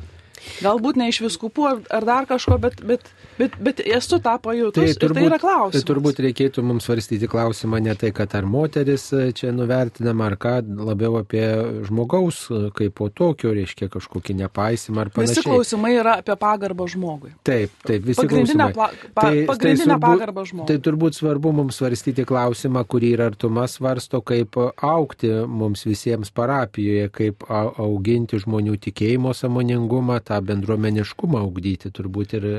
Galbūt 0.64 0.96
ne 0.96 1.10
iš 1.10 1.20
viskupų 1.26 1.66
ar, 1.68 1.82
ar 1.92 2.06
dar 2.08 2.28
kažko, 2.28 2.56
bet, 2.60 2.80
bet, 2.86 3.10
bet, 3.40 3.56
bet 3.62 3.82
esu 3.84 4.20
tą 4.22 4.36
pajutus. 4.42 4.78
Tai, 4.80 4.98
turbūt, 5.04 5.18
tai 5.18 5.26
yra 5.28 5.40
klausimas. 5.42 5.76
Tai 5.76 5.88
turbūt 5.90 6.22
reikėtų 6.26 6.64
mums 6.66 6.86
svarstyti 6.88 7.30
klausimą 7.30 7.80
ne 7.84 7.94
tai, 7.98 8.12
kad 8.16 8.34
ar 8.38 8.48
moteris 8.48 9.08
čia 9.36 9.52
nuvertinama, 9.56 10.30
ar 10.30 10.36
ką, 10.40 10.54
labiau 10.90 11.18
apie 11.20 11.44
žmogaus 11.88 12.46
kaip 12.76 12.96
po 13.00 13.08
tokio, 13.08 13.52
reiškia 13.56 13.90
kažkokį 13.92 14.36
nepaisimą 14.42 15.04
ar 15.04 15.12
panašiai. 15.14 15.38
Visi 15.38 15.46
klausimai 15.46 15.92
yra 15.98 16.16
apie 16.20 16.36
pagarbą 16.40 16.86
žmogui. 16.90 17.32
Taip, 17.46 17.72
taip, 17.86 18.04
visi 18.06 18.20
pagrindinė 18.20 18.70
klausimai. 18.74 19.12
Pa, 19.14 19.26
tai, 19.26 19.44
pagrindinė 19.48 19.96
tai 19.96 20.00
pagarbą 20.04 20.46
žmogui. 20.50 20.68
Tai 20.70 20.78
turbūt 20.86 21.18
svarbu 21.18 21.54
mums 21.60 21.80
svarstyti 21.80 22.26
klausimą, 22.28 22.84
kurį 22.90 23.14
ir 23.16 23.24
artumas 23.30 23.78
svarsto, 23.78 24.22
kaip 24.26 24.58
aukti 24.60 25.32
mums 25.48 25.84
visiems 25.88 26.32
parapijoje, 26.34 27.10
kaip 27.14 27.46
auginti 27.50 28.40
žmonių 28.40 28.76
tikėjimo 28.86 29.34
samoningumą 29.36 30.20
tą 30.26 30.40
bendruomeniškumą 30.46 31.40
augdyti, 31.44 31.92
turbūt 31.94 32.36
ir 32.38 32.46
e, 32.50 32.56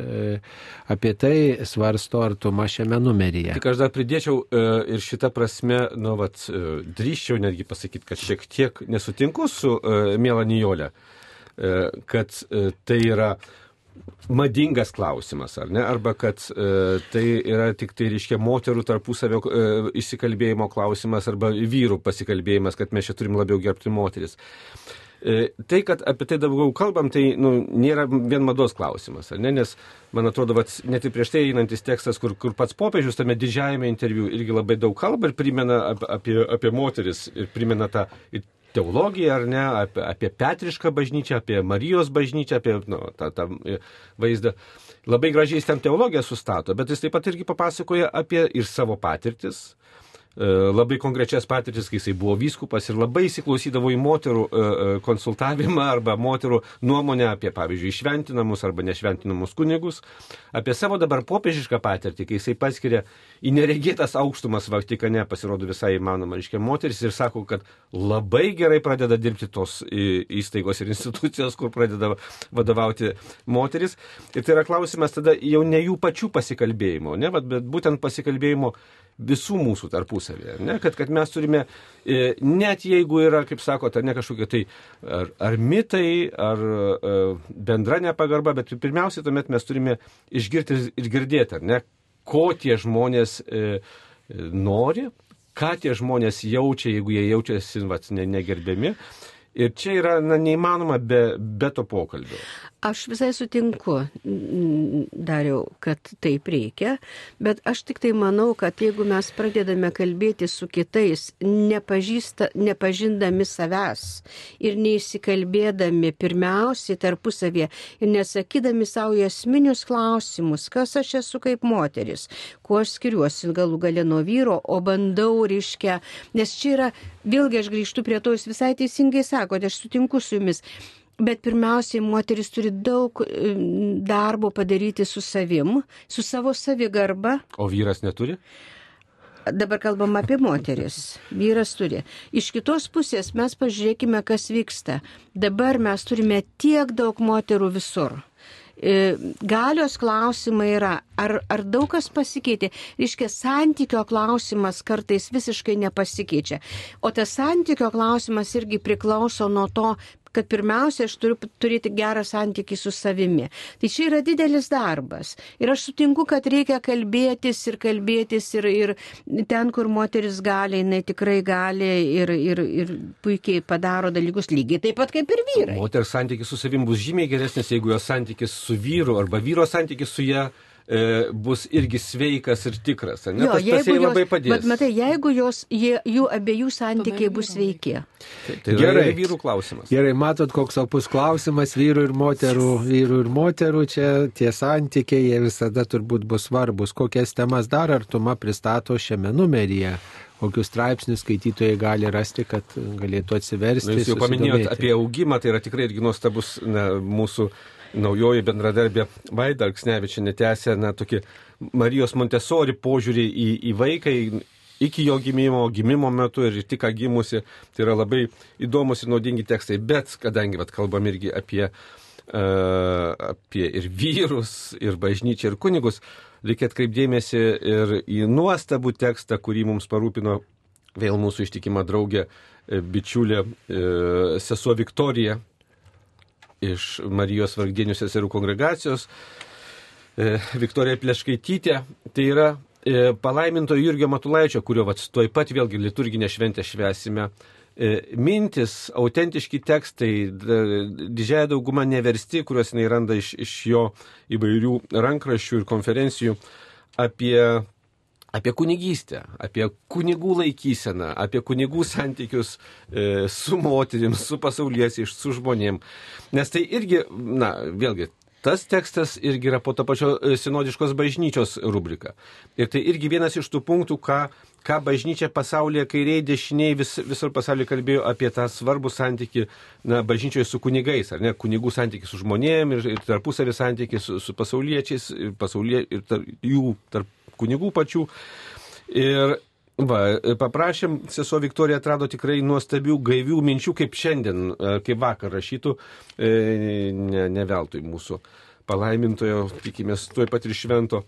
apie 0.92 1.14
tai 1.14 1.36
svarsto 1.68 2.22
artuma 2.26 2.68
šiame 2.72 3.00
numeryje. 3.02 3.56
Tik 3.58 3.70
aš 3.74 3.80
dar 3.82 3.94
pridėčiau 3.94 4.42
e, 4.44 4.66
ir 4.96 5.04
šitą 5.04 5.32
prasme, 5.36 5.84
nu, 6.00 6.16
vat, 6.20 6.46
e, 6.50 6.82
drįščiau 6.98 7.42
netgi 7.42 7.68
pasakyti, 7.68 8.08
kad 8.12 8.22
šiek 8.22 8.46
tiek 8.52 8.84
nesutinku 8.92 9.48
su 9.52 9.78
Mėla 10.22 10.44
Nijolė, 10.48 10.92
kad 12.10 12.38
tai 12.88 12.98
yra 13.06 13.36
madingas 14.30 14.94
klausimas, 14.96 15.58
ar 15.60 15.72
ne? 15.74 15.82
Arba 15.84 16.14
kad 16.18 16.40
e, 16.56 17.00
tai 17.12 17.26
yra 17.42 17.72
tik 17.78 17.94
tai, 17.98 18.08
reiškia, 18.14 18.40
moterų 18.42 18.86
tarpusavio 18.88 19.42
e, 19.44 19.64
įsikalbėjimo 20.02 20.70
klausimas 20.72 21.28
arba 21.32 21.52
vyrų 21.52 22.00
pasikalbėjimas, 22.06 22.80
kad 22.80 22.96
mes 22.96 23.10
čia 23.10 23.18
turim 23.18 23.36
labiau 23.40 23.60
gerbti 23.62 23.92
moteris. 23.94 24.38
E, 24.38 25.11
tai, 25.22 25.82
kad 25.86 26.02
apie 26.08 26.26
tai 26.26 26.38
daugiau 26.42 26.72
kalbam, 26.74 27.10
tai 27.14 27.36
nu, 27.38 27.54
nėra 27.62 28.08
vien 28.10 28.42
mados 28.46 28.74
klausimas, 28.78 29.30
ne? 29.38 29.52
nes, 29.54 29.76
man 30.18 30.30
atrodo, 30.30 30.56
vat, 30.58 30.74
net 30.90 31.06
ir 31.06 31.14
prieš 31.14 31.34
tai 31.36 31.44
einantis 31.50 31.86
tekstas, 31.86 32.18
kur, 32.22 32.34
kur 32.40 32.56
pats 32.58 32.74
popiežius 32.78 33.20
tame 33.20 33.36
didžiajame 33.38 33.90
interviu 33.92 34.30
irgi 34.34 34.56
labai 34.56 34.80
daug 34.82 34.96
kalba 34.98 35.30
ir 35.30 35.36
primena 35.38 35.84
apie, 35.94 36.40
apie, 36.42 36.74
moteris 36.74 37.28
ir 37.36 37.52
primena 37.54 37.90
tą 37.92 38.08
teologiją, 38.74 39.34
ar 39.36 39.46
ne, 39.52 39.66
apie, 39.84 40.06
apie 40.08 40.32
Petrišką 40.42 40.94
bažnyčią, 40.96 41.42
apie 41.42 41.60
Marijos 41.62 42.10
bažnyčią, 42.14 42.62
apie 42.62 42.80
nu, 42.90 43.04
tą, 43.20 43.30
tą 43.36 43.50
e, 43.68 43.78
vaizdą. 44.22 44.56
Labai 45.12 45.34
gražiai 45.36 45.60
jis 45.60 45.68
ten 45.68 45.82
teologiją 45.84 46.24
sustato, 46.26 46.74
bet 46.78 46.90
jis 46.90 47.04
taip 47.04 47.14
pat 47.14 47.30
irgi 47.30 47.46
papasakoja 47.46 48.10
apie 48.16 48.46
ir 48.58 48.70
savo 48.70 48.96
patirtis, 49.02 49.74
E, 49.74 49.81
labai 50.40 50.98
konkrečias 50.98 51.46
patirtis, 51.46 51.90
kai 51.92 52.00
jisai 52.00 52.14
buvo 52.16 52.38
vyskupas 52.40 52.86
ir 52.88 52.96
labai 52.96 53.26
įsiklausydavo 53.28 53.90
į 53.92 53.98
moterų 54.00 54.44
e, 54.48 54.62
e, 54.62 54.94
konsultavimą 55.04 55.84
arba 55.84 56.16
moterų 56.16 56.62
nuomonę 56.88 57.28
apie, 57.34 57.52
pavyzdžiui, 57.52 57.92
šventinamus 57.98 58.64
arba 58.64 58.86
nešventinamus 58.88 59.52
kunigus, 59.58 60.00
apie 60.56 60.76
savo 60.78 60.96
dabar 61.02 61.26
popiežišką 61.28 61.82
patirtį, 61.84 62.30
kai 62.30 62.40
jisai 62.40 62.56
paskiria 62.56 63.04
į 63.44 63.52
neregėtas 63.58 64.16
aukštumas 64.20 64.70
Vatikane, 64.72 65.26
pasirodo 65.28 65.68
visai 65.68 65.98
įmanoma, 65.98 66.40
reiškia, 66.40 66.64
moteris 66.64 67.04
ir 67.04 67.12
sako, 67.12 67.44
kad 67.50 67.68
labai 67.92 68.54
gerai 68.56 68.80
pradeda 68.80 69.20
dirbti 69.20 69.52
tos 69.52 69.82
įstaigos 69.92 70.80
ir 70.80 70.94
institucijos, 70.96 71.60
kur 71.60 71.74
pradeda 71.76 72.14
vadovauti 72.56 73.12
moteris. 73.52 73.98
Ir 74.32 74.46
tai 74.48 74.56
yra 74.56 74.64
klausimas 74.64 75.12
tada 75.12 75.36
jau 75.36 75.66
ne 75.68 75.84
jų 75.84 76.00
pačių 76.00 76.32
pasikalbėjimo, 76.32 77.20
ne, 77.20 77.36
bet 77.36 77.68
būtent 77.68 78.00
pasikalbėjimo 78.00 78.72
visų 79.28 79.60
mūsų 79.62 79.90
tarpusavėje. 79.94 80.58
Ne? 80.66 80.78
Kad, 80.82 80.98
kad 81.00 81.12
mes 81.14 81.34
turime, 81.34 81.64
e, 82.06 82.34
net 82.42 82.86
jeigu 82.88 83.22
yra, 83.26 83.44
kaip 83.50 83.64
sakote, 83.64 84.04
ne 84.06 84.16
kažkokie 84.18 84.48
tai 84.50 84.62
ar, 85.06 85.32
ar 85.40 85.58
mitai, 85.58 86.30
ar 86.32 86.62
e, 86.68 87.16
bendra 87.72 88.02
nepagarba, 88.04 88.56
bet 88.58 88.74
pirmiausia, 88.82 89.24
tuomet 89.26 89.52
mes 89.54 89.68
turime 89.68 89.98
išgirti 90.32 90.80
ir 90.98 91.12
girdėti, 91.14 91.60
ar 91.60 91.68
ne, 91.68 91.82
ko 92.28 92.52
tie 92.58 92.78
žmonės 92.80 93.40
e, 93.48 93.82
nori, 94.32 95.10
ką 95.58 95.76
tie 95.84 95.94
žmonės 95.98 96.44
jaučia, 96.48 96.96
jeigu 96.96 97.14
jie 97.16 97.28
jaučiasi 97.30 97.86
vat, 97.90 98.10
ne, 98.16 98.26
negerbiami. 98.38 98.96
Ir 99.60 99.74
čia 99.76 99.98
yra 100.00 100.14
na, 100.24 100.38
neįmanoma 100.40 100.96
be, 101.04 101.24
be 101.38 101.70
to 101.76 101.84
pokalbio. 101.84 102.40
Aš 102.82 103.04
visai 103.12 103.28
sutinku, 103.30 104.00
dariau, 105.14 105.68
kad 105.86 106.02
taip 106.18 106.48
reikia, 106.50 106.96
bet 107.38 107.60
aš 107.70 107.84
tik 107.86 108.00
tai 108.02 108.10
manau, 108.18 108.56
kad 108.58 108.74
jeigu 108.82 109.06
mes 109.06 109.28
pradedame 109.38 109.92
kalbėti 109.94 110.48
su 110.50 110.66
kitais, 110.66 111.28
nepažindami 111.46 113.46
savęs 113.46 114.26
ir 114.66 114.80
neįsikalbėdami 114.82 116.10
pirmiausiai 116.24 116.98
tarpusavėje 117.04 117.68
ir 118.02 118.10
nesakydami 118.16 118.88
savo 118.90 119.14
esminius 119.28 119.86
klausimus, 119.86 120.66
kas 120.74 120.98
aš 121.04 121.14
esu 121.22 121.38
kaip 121.44 121.62
moteris, 121.62 122.26
kuo 122.66 122.82
aš 122.82 122.96
skiriuosi 122.96 123.54
galų 123.62 123.78
galę 123.86 124.08
nuo 124.10 124.24
vyro, 124.26 124.58
o 124.58 124.82
bandau, 124.82 125.46
reiškia, 125.54 126.02
nes 126.34 126.58
čia 126.58 126.74
yra, 126.74 126.90
vėlgi 127.30 127.62
aš 127.62 127.70
grįžtu 127.76 128.02
prie 128.10 128.18
to, 128.18 128.34
jūs 128.34 128.50
visai 128.50 128.74
teisingai 128.82 129.22
sakote, 129.22 129.70
aš 129.70 129.78
sutinku 129.84 130.18
su 130.18 130.42
jumis 130.42 130.66
Bet 131.22 131.44
pirmiausiai 131.46 132.02
moteris 132.02 132.50
turi 132.50 132.72
daug 132.74 133.22
darbo 134.08 134.50
padaryti 134.50 135.06
su 135.06 135.22
savim, 135.22 135.82
su 136.08 136.24
savo 136.26 136.54
savigarba. 136.58 137.38
O 137.58 137.70
vyras 137.70 138.02
neturi? 138.02 138.38
Dabar 139.46 139.80
kalbam 139.82 140.16
apie 140.16 140.38
moteris. 140.38 141.18
Vyras 141.34 141.74
turi. 141.78 142.04
Iš 142.32 142.52
kitos 142.54 142.86
pusės 142.94 143.32
mes 143.38 143.56
pažiūrėkime, 143.58 144.22
kas 144.26 144.50
vyksta. 144.54 145.00
Dabar 145.34 145.80
mes 145.82 146.06
turime 146.06 146.44
tiek 146.62 146.94
daug 146.94 147.18
moterų 147.22 147.72
visur. 147.78 148.20
E, 148.82 149.16
galios 149.46 149.98
klausimai 150.02 150.72
yra, 150.76 150.94
ar, 151.18 151.36
ar 151.54 151.62
daug 151.66 151.90
kas 151.92 152.08
pasikeitė. 152.14 152.72
Iškia, 153.02 153.30
santykio 153.30 154.02
klausimas 154.10 154.82
kartais 154.86 155.30
visiškai 155.34 155.76
nepasikeičia. 155.84 156.62
O 157.02 157.12
tas 157.14 157.34
santykio 157.38 157.92
klausimas 157.94 158.54
irgi 158.58 158.82
priklauso 158.82 159.50
nuo 159.50 159.68
to, 159.74 159.96
kad 160.36 160.48
pirmiausia, 160.52 161.08
aš 161.10 161.18
turiu 161.22 161.38
turėti 161.62 161.92
gerą 161.96 162.24
santykį 162.28 162.78
su 162.80 162.94
savimi. 162.96 163.50
Tai 163.82 163.90
čia 163.92 164.08
yra 164.10 164.22
didelis 164.26 164.70
darbas. 164.72 165.36
Ir 165.62 165.72
aš 165.74 165.88
sutinku, 165.90 166.26
kad 166.30 166.48
reikia 166.52 166.80
kalbėtis 166.84 167.62
ir 167.72 167.78
kalbėtis 167.82 168.50
ir, 168.60 168.70
ir 168.72 168.96
ten, 169.50 169.72
kur 169.76 169.90
moteris 169.92 170.42
gali, 170.44 170.82
jinai 170.82 171.02
tikrai 171.08 171.40
gali 171.46 171.92
ir, 172.16 172.32
ir, 172.32 172.64
ir 172.84 172.96
puikiai 173.24 173.64
padaro 173.66 174.12
dalykus 174.14 174.52
lygiai 174.54 174.82
taip 174.88 175.00
pat 175.02 175.14
kaip 175.14 175.32
ir 175.32 175.46
vyrai. 175.52 175.78
Moters 175.80 176.16
santykis 176.16 176.52
su 176.52 176.60
savim 176.60 176.86
bus 176.88 177.02
žymiai 177.04 177.30
geresnis, 177.32 177.72
jeigu 177.74 177.94
jos 177.94 178.08
santykis 178.08 178.56
su 178.68 178.78
vyru 178.80 179.20
arba 179.20 179.42
vyro 179.44 179.68
santykis 179.68 180.16
su 180.16 180.28
ją 180.28 180.50
e, 180.92 181.02
bus 181.32 181.64
irgi 181.72 182.00
sveikas 182.04 182.66
ir 182.68 182.78
tikras. 182.84 183.24
Ne? 183.32 183.46
Jo, 183.46 183.54
Tas, 183.54 183.64
tas 183.64 183.68
jai 183.70 183.80
jeigu 183.80 184.04
labai 184.04 184.24
jos, 184.26 184.32
padės. 184.34 184.52
bet 184.58 184.68
matai, 184.68 184.90
jeigu 184.98 185.32
jos, 185.38 185.62
jie, 185.72 185.94
jų 186.06 186.26
abiejų 186.38 186.72
santykiai 186.76 187.30
bus 187.34 187.52
sveiki. 187.56 187.94
Tai, 188.48 188.56
tai 188.66 188.76
Gerai. 188.80 189.06
Vyrų 189.18 189.38
klausimas. 189.42 189.92
Gerai, 189.92 190.12
matot, 190.18 190.52
koks 190.56 190.82
opus 190.84 191.08
klausimas 191.12 191.76
vyrų 191.80 192.08
ir 192.10 192.16
moterų, 192.24 192.72
vyrų 192.90 193.22
ir 193.26 193.32
moterų, 193.38 193.86
čia 193.96 194.10
tie 194.36 194.52
santykiai, 194.56 195.30
jie 195.32 195.40
visada 195.48 195.88
turbūt 195.88 196.28
bus 196.28 196.50
svarbus. 196.52 196.94
Kokias 196.98 197.34
temas 197.38 197.72
dar 197.72 197.94
artuma 197.96 198.36
pristato 198.40 199.00
šiame 199.00 199.32
numeryje? 199.36 199.96
Kokius 200.42 200.72
straipsnius 200.72 201.22
skaitytojai 201.22 201.76
gali 201.78 202.10
rasti, 202.10 202.42
kad 202.50 202.66
galėtų 202.74 203.36
atsiversti. 203.38 203.92
Na, 203.94 204.00
Jūs 204.02 204.08
jau 204.10 204.16
paminėjot 204.18 204.72
apie 204.74 204.90
augimą, 204.96 205.38
tai 205.38 205.52
yra 205.52 205.60
tikrai 205.62 205.86
irgi 205.86 206.02
nuostabus 206.02 206.56
na, 206.66 206.88
mūsų 206.98 207.46
naujoji 207.94 208.46
bendradarbė 208.48 209.08
Vaida 209.36 209.68
Alksnevičinė 209.68 210.34
tęsė 210.38 210.76
na, 210.80 210.94
tokį 210.98 211.22
Marijos 211.78 212.16
Montesori 212.18 212.76
požiūrį 212.78 213.26
į, 213.28 213.48
į 213.72 213.74
vaiką 213.78 214.14
iki 214.82 215.06
jo 215.06 215.18
gimimo, 215.22 215.70
gimimo 215.70 216.10
metu 216.10 216.46
ir 216.48 216.62
tik 216.66 216.82
ką 216.84 216.92
gimusi. 216.98 217.44
Tai 217.76 217.86
yra 217.86 217.98
labai 218.00 218.26
įdomus 218.62 219.04
ir 219.04 219.12
naudingi 219.14 219.46
tekstai, 219.48 219.78
bet 219.78 220.16
kadangi 220.22 220.60
vat, 220.62 220.74
kalbam 220.74 221.06
irgi 221.12 221.30
apie, 221.30 221.68
uh, 221.70 223.12
apie 223.32 223.68
ir 223.70 223.90
vyrus, 223.90 224.74
ir 224.82 224.98
bažnyčią, 225.02 225.52
ir 225.52 225.60
kunigus, 225.62 226.02
reikia 226.44 226.72
atkreipdėmėsi 226.72 227.44
ir 227.76 228.00
į 228.08 228.26
nuostabų 228.32 228.96
tekstą, 228.98 229.38
kurį 229.38 229.68
mums 229.70 229.90
parūpino 229.92 230.40
vėl 230.98 231.22
mūsų 231.22 231.46
ištikima 231.46 231.86
draugė, 231.88 232.26
e, 232.26 232.82
bičiulė 232.82 233.44
e, 233.46 233.46
sesuo 234.44 234.74
Viktorija 234.76 235.38
iš 236.62 236.84
Marijos 237.10 237.56
Vargdienių 237.58 237.96
seserų 237.98 238.30
kongregacijos, 238.32 239.08
e, 240.18 240.36
Viktorija 240.62 241.00
Pleškaitytė. 241.02 241.80
Tai 242.14 242.26
yra 242.30 242.48
e, 242.86 243.12
palaiminto 243.22 243.78
Jurgio 243.80 244.10
Matulaičio, 244.12 244.62
kurio 244.66 244.86
vat, 244.90 245.02
tuoj 245.14 245.32
pat 245.34 245.54
vėlgi 245.58 245.82
liturginę 245.82 246.30
šventę 246.30 246.66
švesime. 246.66 247.30
E, 247.72 247.92
Mintis, 248.20 248.90
autentiški 249.00 249.62
tekstai, 249.66 250.12
d- 250.30 251.08
didžiąją 251.18 251.48
daugumą 251.56 251.86
neversti, 251.88 252.44
kuriuos 252.46 252.74
jinai 252.76 252.90
randa 252.92 253.18
iš, 253.18 253.34
iš 253.42 253.54
jo 253.72 253.86
įvairių 254.38 254.76
rankraščių 255.08 255.62
ir 255.62 255.68
konferencijų 255.70 256.36
apie 257.00 257.38
apie 258.36 258.54
kunigystę, 258.56 259.26
apie 259.40 259.68
kunigų 259.92 260.38
laikyseną, 260.42 261.12
apie 261.20 261.42
kunigų 261.44 261.84
santykius 261.88 262.56
e, 262.56 263.28
su 263.32 263.60
moterim, 263.60 264.16
su 264.16 264.40
pasauliečiais, 264.42 265.12
su 265.12 265.36
žmonėm. 265.36 265.82
Nes 266.36 266.54
tai 266.54 266.64
irgi, 266.64 267.04
na, 267.12 267.54
vėlgi, 267.76 268.08
tas 268.46 268.64
tekstas 268.66 269.18
irgi 269.22 269.52
yra 269.52 269.60
po 269.64 269.76
to 269.76 269.86
pačio 269.88 270.16
e, 270.18 270.38
sinodiškos 270.40 270.96
bažnyčios 270.98 271.58
rubrika. 271.62 272.16
Ir 272.58 272.72
tai 272.72 272.84
irgi 272.94 273.12
vienas 273.12 273.36
iš 273.40 273.52
tų 273.52 273.64
punktų, 273.68 274.00
ką, 274.00 274.22
ką 274.68 274.78
bažnyčia 274.86 275.30
pasaulyje, 275.34 275.86
kairiai, 275.90 276.24
dešiniai, 276.26 276.76
vis, 276.78 276.96
visur 277.08 277.32
pasaulyje 277.34 277.70
kalbėjo 277.70 278.06
apie 278.10 278.30
tą 278.34 278.46
svarbų 278.52 278.92
santyki, 278.94 279.48
na, 279.88 280.02
bažnyčioje 280.06 280.46
su 280.46 280.62
kunigais, 280.62 281.12
ar 281.16 281.24
ne, 281.24 281.34
kunigų 281.34 281.74
santyki 281.74 282.10
su 282.10 282.20
žmonėm 282.22 282.76
ir, 282.78 282.90
ir 282.94 283.06
tarpusavį 283.08 283.56
santyki 283.58 284.02
su, 284.02 284.20
su 284.22 284.36
pasauliečiais 284.38 285.10
pasaulie, 285.42 285.86
ir 285.90 286.04
tar, 286.10 286.26
jų 286.46 286.76
tarp 286.94 287.10
kunigų 287.42 287.72
pačių. 287.74 288.06
Ir 289.02 289.38
va, 289.82 290.02
paprašėm, 290.40 291.02
sesuo 291.12 291.42
Viktorija 291.42 291.80
atrado 291.82 292.10
tikrai 292.12 292.42
nuostabių, 292.46 293.00
gaivių 293.08 293.42
minčių, 293.48 293.74
kaip 293.82 293.98
šiandien, 293.98 294.52
e, 294.54 294.76
kaip 294.86 295.02
vakar 295.02 295.34
rašytų, 295.34 295.74
e, 296.18 296.32
ne, 296.98 297.26
ne 297.34 297.48
veltui 297.50 297.82
mūsų 297.86 298.22
palaimintojo, 298.70 299.48
tikimės, 299.66 300.06
tuoj 300.14 300.30
pat 300.32 300.46
ir 300.46 300.56
švento 300.56 301.02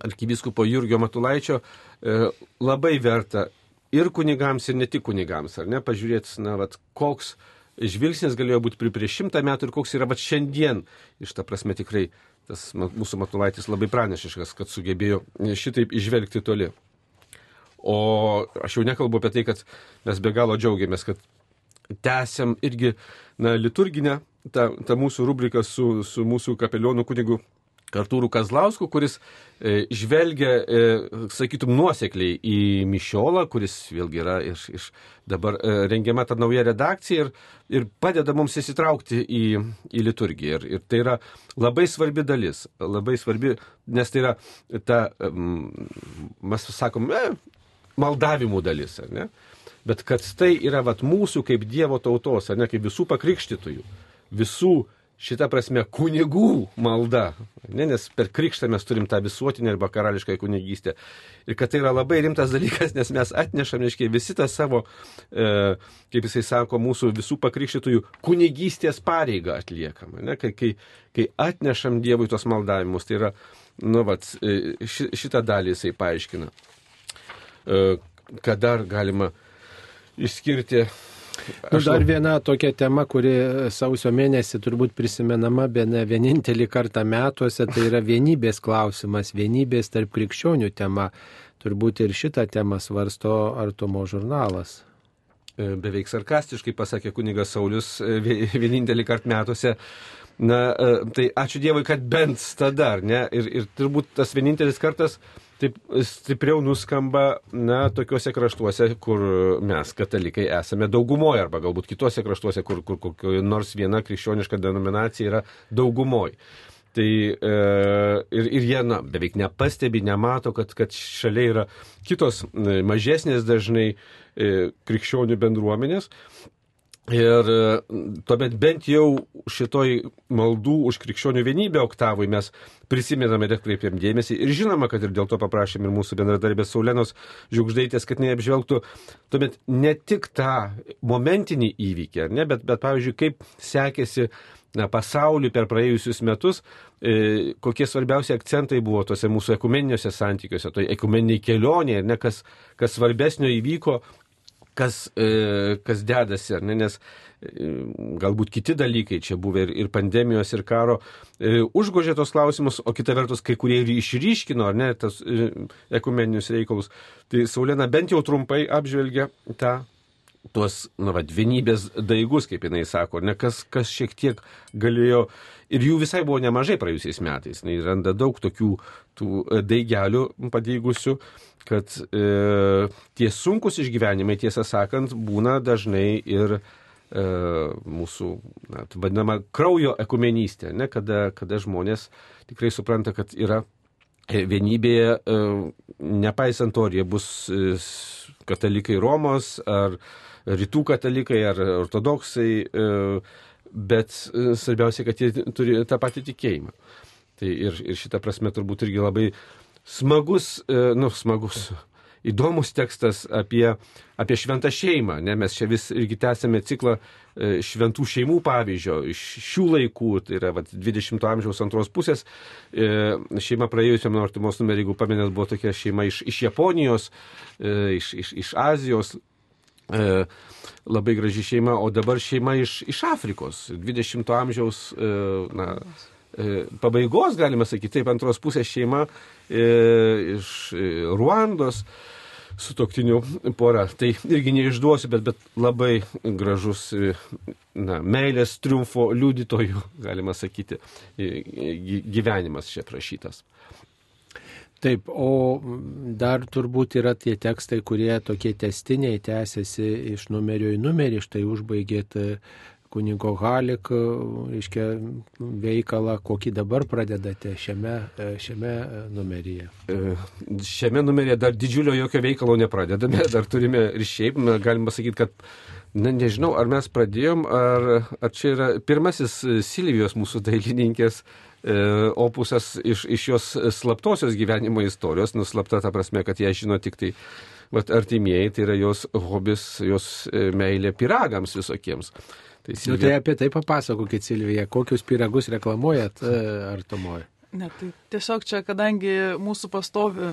arkivyskupo 0.00 0.64
Jurgio 0.64 0.98
Matulaičio, 0.98 1.60
e, 2.02 2.30
labai 2.60 2.98
verta 3.02 3.48
ir 3.92 4.08
kunigams, 4.10 4.68
ir 4.68 4.78
ne 4.80 4.86
tik 4.88 5.04
kunigams, 5.04 5.58
ar 5.60 5.68
ne, 5.68 5.82
pažiūrėti, 5.84 6.38
na, 6.40 6.56
vat, 6.60 6.78
koks 6.96 7.34
žvilgsnis 7.80 8.36
galėjo 8.38 8.60
būti 8.64 8.78
pri- 8.80 8.92
prieš 8.92 9.20
šimtą 9.20 9.42
metų 9.44 9.68
ir 9.68 9.74
koks 9.74 9.94
yra 9.96 10.08
vat 10.08 10.20
šiandien. 10.20 10.84
Iš 11.20 11.34
ta 11.36 11.44
prasme 11.44 11.74
tikrai 11.76 12.10
tas 12.48 12.72
mūsų 12.74 13.20
Matulaitis 13.20 13.68
labai 13.68 13.88
pranešiškas, 13.88 14.54
kad 14.58 14.68
sugebėjo 14.68 15.22
šitaip 15.38 15.92
išvelgti 15.92 16.42
toli. 16.42 16.72
O 17.82 18.46
aš 18.62 18.76
jau 18.78 18.84
nekalbu 18.86 19.18
apie 19.18 19.30
tai, 19.34 19.44
kad 19.44 19.64
mes 20.06 20.20
be 20.22 20.32
galo 20.34 20.56
džiaugiamės, 20.56 21.04
kad 21.06 21.18
tęsiam 22.02 22.56
irgi 22.62 22.94
na, 23.38 23.56
liturginę 23.58 24.20
tą, 24.54 24.68
tą 24.86 24.96
mūsų 24.98 25.26
rubriką 25.26 25.62
su, 25.66 26.02
su 26.06 26.24
mūsų 26.26 26.56
kapelionu 26.60 27.04
kunigu 27.04 27.40
Kartūrų 27.92 28.30
Kazlausku, 28.32 28.88
kuris 28.92 29.18
e, 29.60 29.84
žvelgia, 29.92 30.52
e, 30.64 30.80
sakytum, 31.32 31.74
nuosekliai 31.76 32.38
į 32.40 32.58
Mišiolą, 32.88 33.44
kuris 33.52 33.76
vėlgi 33.92 34.22
yra 34.22 34.38
iš, 34.48 34.66
iš 34.72 34.88
dabar 35.28 35.58
e, 35.60 35.74
rengiama 35.92 36.24
ta 36.28 36.36
nauja 36.38 36.64
redakcija 36.66 37.26
ir, 37.26 37.32
ir 37.72 37.86
padeda 38.02 38.34
mums 38.36 38.56
įsitraukti 38.60 39.22
į, 39.22 39.44
į 39.92 40.06
liturgiją. 40.08 40.62
Ir, 40.62 40.68
ir 40.78 40.84
tai 40.88 41.02
yra 41.04 41.18
labai 41.60 41.86
svarbi 41.90 42.24
dalis, 42.26 42.66
labai 42.80 43.18
svarbi, 43.20 43.56
nes 43.92 44.12
tai 44.12 44.24
yra 44.24 44.36
ta, 44.88 45.02
mes 45.28 46.68
sakom, 46.72 47.10
e, 47.12 47.34
maldavimų 48.00 48.62
dalis, 48.64 48.98
ar 49.02 49.12
ne? 49.12 49.28
Bet 49.84 50.04
kad 50.06 50.22
tai 50.38 50.54
yra 50.62 50.82
vat, 50.86 51.02
mūsų 51.02 51.42
kaip 51.46 51.64
Dievo 51.68 51.98
tautos, 52.02 52.48
ar 52.50 52.58
ne, 52.60 52.68
kaip 52.70 52.84
visų 52.84 53.06
pakrikštytųjų, 53.10 53.82
visų 54.38 54.74
šitą 55.22 55.46
prasme 55.50 55.84
kunigų 55.86 56.66
malda, 56.82 57.32
ne, 57.70 57.86
nes 57.92 58.08
per 58.16 58.30
krikštą 58.34 58.68
mes 58.72 58.86
turim 58.86 59.06
tą 59.10 59.20
visuotinę 59.22 59.70
arba 59.70 59.88
karališką 59.92 60.34
kunigystę. 60.40 60.96
Ir 61.46 61.56
kad 61.58 61.70
tai 61.70 61.82
yra 61.82 61.92
labai 61.94 62.20
rimtas 62.26 62.50
dalykas, 62.54 62.94
nes 62.96 63.12
mes 63.14 63.34
atnešam, 63.44 63.84
reiškia, 63.86 64.10
visi 64.12 64.34
tą 64.38 64.48
savo, 64.50 64.82
e, 65.30 65.46
kaip 66.12 66.26
jisai 66.26 66.42
sako, 66.48 66.80
mūsų 66.82 67.12
visų 67.20 67.38
pakrikštytųjų 67.44 68.02
kunigystės 68.24 68.98
pareigą 69.04 69.54
atliekam. 69.60 70.18
Ne, 70.26 70.36
kai, 70.40 70.52
kai, 70.58 70.74
kai 71.14 71.28
atnešam 71.46 72.02
Dievui 72.02 72.26
tos 72.30 72.46
maldavimus, 72.50 73.06
tai 73.06 73.20
yra, 73.20 73.32
nu, 73.86 74.02
vat, 74.08 74.26
e, 74.42 74.74
ši, 74.82 75.12
šitą 75.22 75.44
dalį 75.46 75.76
jisai 75.76 75.94
paaiškina. 76.02 76.50
E, 76.50 77.80
ką 78.42 78.58
dar 78.58 78.82
galima 78.90 79.30
išskirti. 80.18 80.86
Nu, 81.72 81.80
dar 81.80 81.98
lab- 82.00 82.06
viena 82.06 82.40
tokia 82.40 82.72
tema, 82.76 83.04
kuri 83.08 83.32
sausio 83.72 84.12
mėnesį 84.14 84.60
turbūt 84.62 84.94
prisimenama, 84.98 85.68
be 85.72 85.84
ne 85.86 86.04
vienintelį 86.06 86.68
kartą 86.70 87.04
metuose, 87.08 87.66
tai 87.66 87.86
yra 87.88 88.00
vienybės 88.04 88.60
klausimas, 88.62 89.32
vienybės 89.34 89.90
tarp 89.90 90.12
krikščionių 90.14 90.70
tema. 90.74 91.10
Turbūt 91.62 92.00
ir 92.02 92.10
šitą 92.10 92.46
temą 92.50 92.78
svarsto 92.82 93.54
Artumo 93.62 94.02
žurnalas. 94.10 94.82
E, 95.56 95.74
beveik 95.76 96.08
sarkastiškai 96.10 96.72
pasakė 96.74 97.12
kunigas 97.14 97.52
Saulis 97.54 98.00
e, 98.00 98.18
vie- 98.24 98.48
vienintelį 98.64 99.04
kartą 99.06 99.30
metuose. 99.30 99.76
Na, 100.42 100.58
e, 100.74 101.04
tai 101.14 101.28
ačiū 101.38 101.60
Dievui, 101.62 101.84
kad 101.86 102.02
bent 102.08 102.40
tada, 102.58 102.96
ne? 103.04 103.26
Ir, 103.32 103.46
ir 103.60 103.66
turbūt 103.78 104.14
tas 104.16 104.32
vienintelis 104.34 104.80
kartas 104.82 105.18
taip 105.62 105.78
stipriau 106.06 106.60
nuskamba, 106.64 107.38
na, 107.54 107.84
tokiuose 107.94 108.32
kraštuose, 108.34 108.90
kur 109.02 109.22
mes, 109.62 109.94
katalikai, 109.98 110.48
esame 110.58 110.88
daugumoje, 110.90 111.44
arba 111.44 111.62
galbūt 111.62 111.88
kitose 111.92 112.24
kraštuose, 112.26 112.64
kur, 112.66 112.82
kur 112.86 112.98
kokio 113.02 113.38
nors 113.46 113.72
viena 113.78 114.02
krikščioniška 114.04 114.60
denominacija 114.62 115.30
yra 115.30 115.42
daugumoje. 115.70 116.36
Tai 116.92 117.08
e, 117.08 117.52
ir, 118.36 118.48
ir 118.58 118.66
jie 118.68 118.80
na, 118.84 118.98
beveik 119.14 119.38
nepastebi, 119.40 120.02
nemato, 120.04 120.52
kad, 120.56 120.74
kad 120.76 120.92
šalia 120.92 121.44
yra 121.54 121.62
kitos 122.04 122.42
e, 122.44 122.82
mažesnės 122.84 123.46
dažnai 123.48 123.86
e, 123.92 124.50
krikščionių 124.88 125.38
bendruomenės. 125.40 126.10
Ir 127.10 127.48
e, 127.50 127.80
tuomet 128.22 128.52
bent 128.62 128.86
jau 128.86 129.24
šitoj 129.50 129.96
maldų 130.30 130.74
už 130.86 131.00
krikščionių 131.02 131.42
vienybę 131.42 131.80
oktavui 131.82 132.28
mes 132.30 132.52
prisimename 132.92 133.48
ir 133.48 133.56
atkreipiam 133.56 133.98
dėmesį. 133.98 134.36
Ir 134.38 134.54
žinoma, 134.54 134.86
kad 134.86 135.02
ir 135.02 135.10
dėl 135.10 135.26
to 135.26 135.40
paprašėm 135.42 135.88
ir 135.88 135.94
mūsų 135.96 136.20
bendradarbės 136.20 136.70
Saulenos 136.70 137.16
Žiūkždaitės, 137.50 138.06
kad 138.06 138.22
neapžvelgtų 138.22 138.80
tuomet 139.34 139.58
ne 139.66 139.96
tik 139.98 140.30
tą 140.30 140.70
momentinį 141.02 141.72
įvykį, 141.90 142.28
ne, 142.38 142.46
bet, 142.46 142.62
bet 142.70 142.84
pavyzdžiui, 142.86 143.18
kaip 143.18 143.42
sekėsi 143.58 144.28
na, 144.78 144.86
pasauliu 144.86 145.50
per 145.52 145.66
praėjusius 145.68 146.22
metus, 146.24 146.62
e, 147.02 147.58
kokie 147.60 147.86
svarbiausi 147.88 148.36
akcentai 148.36 148.78
buvo 148.84 149.02
tuose 149.10 149.26
mūsų 149.26 149.56
ekumeniniuose 149.58 150.14
santykiuose, 150.14 150.70
toj 150.72 150.86
ekumeniniai 150.94 151.42
kelionėje, 151.42 152.06
ne, 152.06 152.16
kas, 152.20 152.44
kas 152.80 152.94
svarbesnio 152.96 153.50
įvyko 153.58 153.98
kas, 154.78 155.06
e, 155.16 155.78
kas 155.84 156.02
dedasi, 156.08 156.56
ne, 156.64 156.76
nes 156.78 156.96
e, 156.96 157.68
galbūt 158.22 158.52
kiti 158.54 158.76
dalykai 158.78 159.20
čia 159.24 159.36
buvę 159.40 159.66
ir, 159.66 159.74
ir 159.84 159.90
pandemijos, 159.92 160.52
ir 160.56 160.64
karo 160.68 160.98
e, 161.38 161.60
užgožė 161.66 162.16
tos 162.18 162.32
klausimus, 162.34 162.80
o 162.84 162.94
kita 162.96 163.16
vertus 163.18 163.44
kai 163.44 163.56
kurie 163.60 163.82
ir 163.82 163.92
išryškino, 163.96 164.68
ar 164.70 164.78
ne, 164.78 164.92
tas 164.98 165.20
ekumeninius 165.92 166.52
reikalus. 166.54 166.92
Tai 167.32 167.46
Saulėna 167.50 167.88
bent 167.92 168.14
jau 168.14 168.22
trumpai 168.24 168.64
apžvelgia 168.66 169.28
tą 169.60 169.80
tuos, 170.50 170.88
na, 170.98 171.14
vad, 171.14 171.30
vienybės 171.30 171.90
daigus, 171.94 172.48
kaip 172.50 172.66
jinai 172.66 172.82
sako, 172.88 173.22
ne 173.22 173.36
kas, 173.38 173.62
kas 173.70 173.90
šiek 173.92 174.14
tiek 174.18 174.42
galėjo, 174.74 175.28
ir 175.72 175.86
jų 175.86 176.00
visai 176.02 176.24
buvo 176.26 176.40
nemažai 176.42 176.78
praėjusiais 176.82 177.22
metais, 177.22 177.62
jinai 177.62 177.78
randa 177.84 178.14
daug 178.16 178.38
tokių 178.42 178.74
tų 179.18 179.44
daigelių 179.68 180.24
padeigusių, 180.52 181.16
kad 181.68 181.94
e, 182.10 182.88
tie 183.18 183.28
sunkus 183.30 183.78
išgyvenimai, 183.82 184.38
tiesą 184.40 184.64
sakant, 184.66 185.14
būna 185.14 185.60
dažnai 185.62 186.18
ir 186.18 186.56
e, 186.58 186.62
mūsų, 187.86 188.32
na, 188.72 188.86
vadinama, 188.96 189.38
kraujo 189.54 189.94
ekumenystė, 190.02 190.72
ne, 190.74 190.90
kada, 190.90 191.28
kada 191.36 191.60
žmonės 191.62 192.08
tikrai 192.50 192.72
supranta, 192.74 193.14
kad 193.16 193.36
yra 193.38 193.62
e, 194.26 194.42
vienybėje, 194.50 195.14
e, 195.22 195.38
nepaisant 196.26 196.74
to, 196.74 196.88
ar 196.90 196.98
jie 196.98 197.06
bus 197.06 197.30
e, 197.52 197.78
katalikai 198.48 198.98
Romos, 199.02 199.54
ar 199.70 200.00
rytų 200.46 200.84
katalikai, 200.92 201.42
ar 201.52 201.62
ortodoksai, 201.82 202.50
e, 202.66 202.88
bet 203.72 204.12
e, 204.32 204.52
svarbiausia, 204.58 205.06
kad 205.06 205.22
jie 205.22 205.46
turi 205.54 205.80
tą 205.88 206.00
patį 206.02 206.26
tikėjimą. 206.32 206.74
Tai 207.40 207.48
ir, 207.48 207.78
ir 207.86 207.98
šitą 207.98 208.20
prasme 208.22 208.52
turbūt 208.54 208.86
irgi 208.86 209.00
labai 209.02 209.30
smagus, 209.88 210.58
e, 210.68 210.92
nu, 210.98 211.10
smagus, 211.14 211.70
įdomus 212.30 212.74
tekstas 212.74 213.24
apie, 213.34 213.64
apie 214.20 214.38
šventą 214.38 214.70
šeimą. 214.70 215.20
Ne? 215.24 215.34
Mes 215.38 215.56
čia 215.58 215.66
vis 215.70 215.88
irgi 215.94 216.18
tęsėme 216.22 216.60
ciklą 216.66 216.98
šventų 217.32 218.04
šeimų 218.06 218.34
pavyzdžio 218.44 218.98
iš 219.08 219.20
šių 219.40 219.62
laikų, 219.72 220.10
tai 220.26 220.36
yra 220.36 220.50
vat, 220.52 220.68
20-ojo 220.70 221.30
amžiaus 221.30 221.62
antros 221.64 221.88
pusės. 221.88 222.26
Šeima 222.76 223.70
praėjusiam 223.72 224.12
nuo 224.12 224.26
artimos 224.26 224.60
numerį, 224.60 224.84
jeigu 224.84 224.98
pamenės, 225.00 225.32
buvo 225.32 225.48
tokia 225.54 225.72
šeima 225.74 226.04
iš, 226.10 226.20
iš 226.28 226.42
Japonijos, 226.44 227.08
iš, 227.58 228.12
iš, 228.20 228.34
iš 228.44 228.52
Azijos. 228.60 229.14
Labai 230.82 231.14
graži 231.14 231.42
šeima, 231.46 231.76
o 231.78 231.90
dabar 231.94 232.18
šeima 232.18 232.56
iš, 232.58 232.80
iš 232.90 233.02
Afrikos, 233.06 233.68
20-ojo 233.70 234.38
amžiaus 234.38 234.80
na, 235.54 235.76
E, 236.38 236.64
pabaigos, 236.80 237.36
galima 237.36 237.66
sakyti, 237.68 237.98
taip, 237.98 238.08
antros 238.08 238.38
pusės 238.40 238.64
šeima 238.64 239.02
e, 239.04 239.64
iš 240.38 240.48
e, 240.72 240.86
Ruandos 241.12 241.82
su 242.56 242.72
toktiniu 242.76 243.20
pora. 243.58 243.84
Tai 243.98 244.08
irgi 244.30 244.54
neišduosiu, 244.56 245.10
bet, 245.12 245.26
bet 245.28 245.44
labai 245.60 246.00
gražus 246.24 246.86
na, 247.76 248.00
meilės 248.00 248.56
triumfo 248.64 249.10
liudytojų, 249.16 249.84
galima 250.04 250.32
sakyti, 250.36 250.80
gyvenimas 251.18 252.70
čia 252.72 252.84
prašytas. 252.88 253.42
Taip, 254.82 255.06
o 255.06 255.62
dar 256.18 256.42
turbūt 256.50 256.96
yra 256.98 257.14
tie 257.14 257.36
tekstai, 257.38 257.78
kurie 257.86 258.16
tokie 258.26 258.50
testiniai 258.58 259.20
tęsiasi 259.22 259.88
iš 260.16 260.26
numerio 260.34 260.72
į 260.74 260.80
numerį, 260.82 261.20
štai 261.22 261.44
užbaigėt 261.46 262.18
kunigo 262.92 263.32
Halik, 263.40 263.88
reiškia, 264.52 264.86
veikalą, 265.38 266.18
kokį 266.26 266.52
dabar 266.58 266.84
pradedate 266.90 267.54
šiame, 267.56 267.94
šiame 268.42 268.72
numeryje? 269.14 269.68
E, 269.88 270.16
šiame 270.66 271.04
numeryje 271.06 271.38
dar 271.40 271.56
didžiulio 271.56 271.94
jokio 271.96 272.20
veikalo 272.26 272.58
nepradedame, 272.60 273.22
dar 273.34 273.48
turime 273.48 273.86
ir 273.94 274.04
šiaip, 274.08 274.42
galima 274.66 274.94
sakyti, 274.94 275.22
kad 275.24 275.46
Na, 275.92 276.08
nežinau, 276.08 276.54
ar 276.56 276.70
mes 276.72 276.86
pradėjom, 276.88 277.42
ar, 277.52 277.82
ar 278.24 278.30
čia 278.32 278.54
yra 278.54 278.68
pirmasis 278.80 279.34
Silvijos 279.68 280.14
mūsų 280.16 280.40
dailininkės 280.46 281.18
e, 281.20 281.51
opusas 282.18 282.74
iš, 282.84 283.04
iš 283.06 283.28
jos 283.28 283.44
slaptosios 283.70 284.34
gyvenimo 284.34 284.82
istorijos, 284.82 285.36
nuslapta 285.38 285.78
ta 285.80 285.92
prasme, 285.94 286.24
kad 286.26 286.40
ją 286.40 286.50
žino 286.56 286.78
tik 286.82 286.96
tai 286.98 287.12
vat, 287.72 287.90
artimieji, 287.90 288.50
tai 288.56 288.66
yra 288.66 288.76
jos 288.76 289.06
hobis, 289.14 289.66
jos 289.86 290.08
e, 290.32 290.50
meilė 290.56 290.92
piragams 290.96 291.56
visokiems. 291.56 292.12
Tai, 292.62 292.76
Silvija... 292.76 292.92
nu, 292.92 293.00
tai 293.02 293.14
apie 293.18 293.36
tai 293.38 293.48
papasakokit, 293.52 294.26
Silvija, 294.26 294.66
kokius 294.70 295.04
piragus 295.06 295.50
reklamuojat 295.52 296.22
e, 296.26 296.34
ar 296.72 296.84
tomoje? 296.86 297.26
Ne, 297.58 297.68
tai 297.78 297.90
tiesiog 298.12 298.46
čia, 298.48 298.62
kadangi 298.66 299.14
mūsų 299.42 299.70
pastovi 299.72 300.32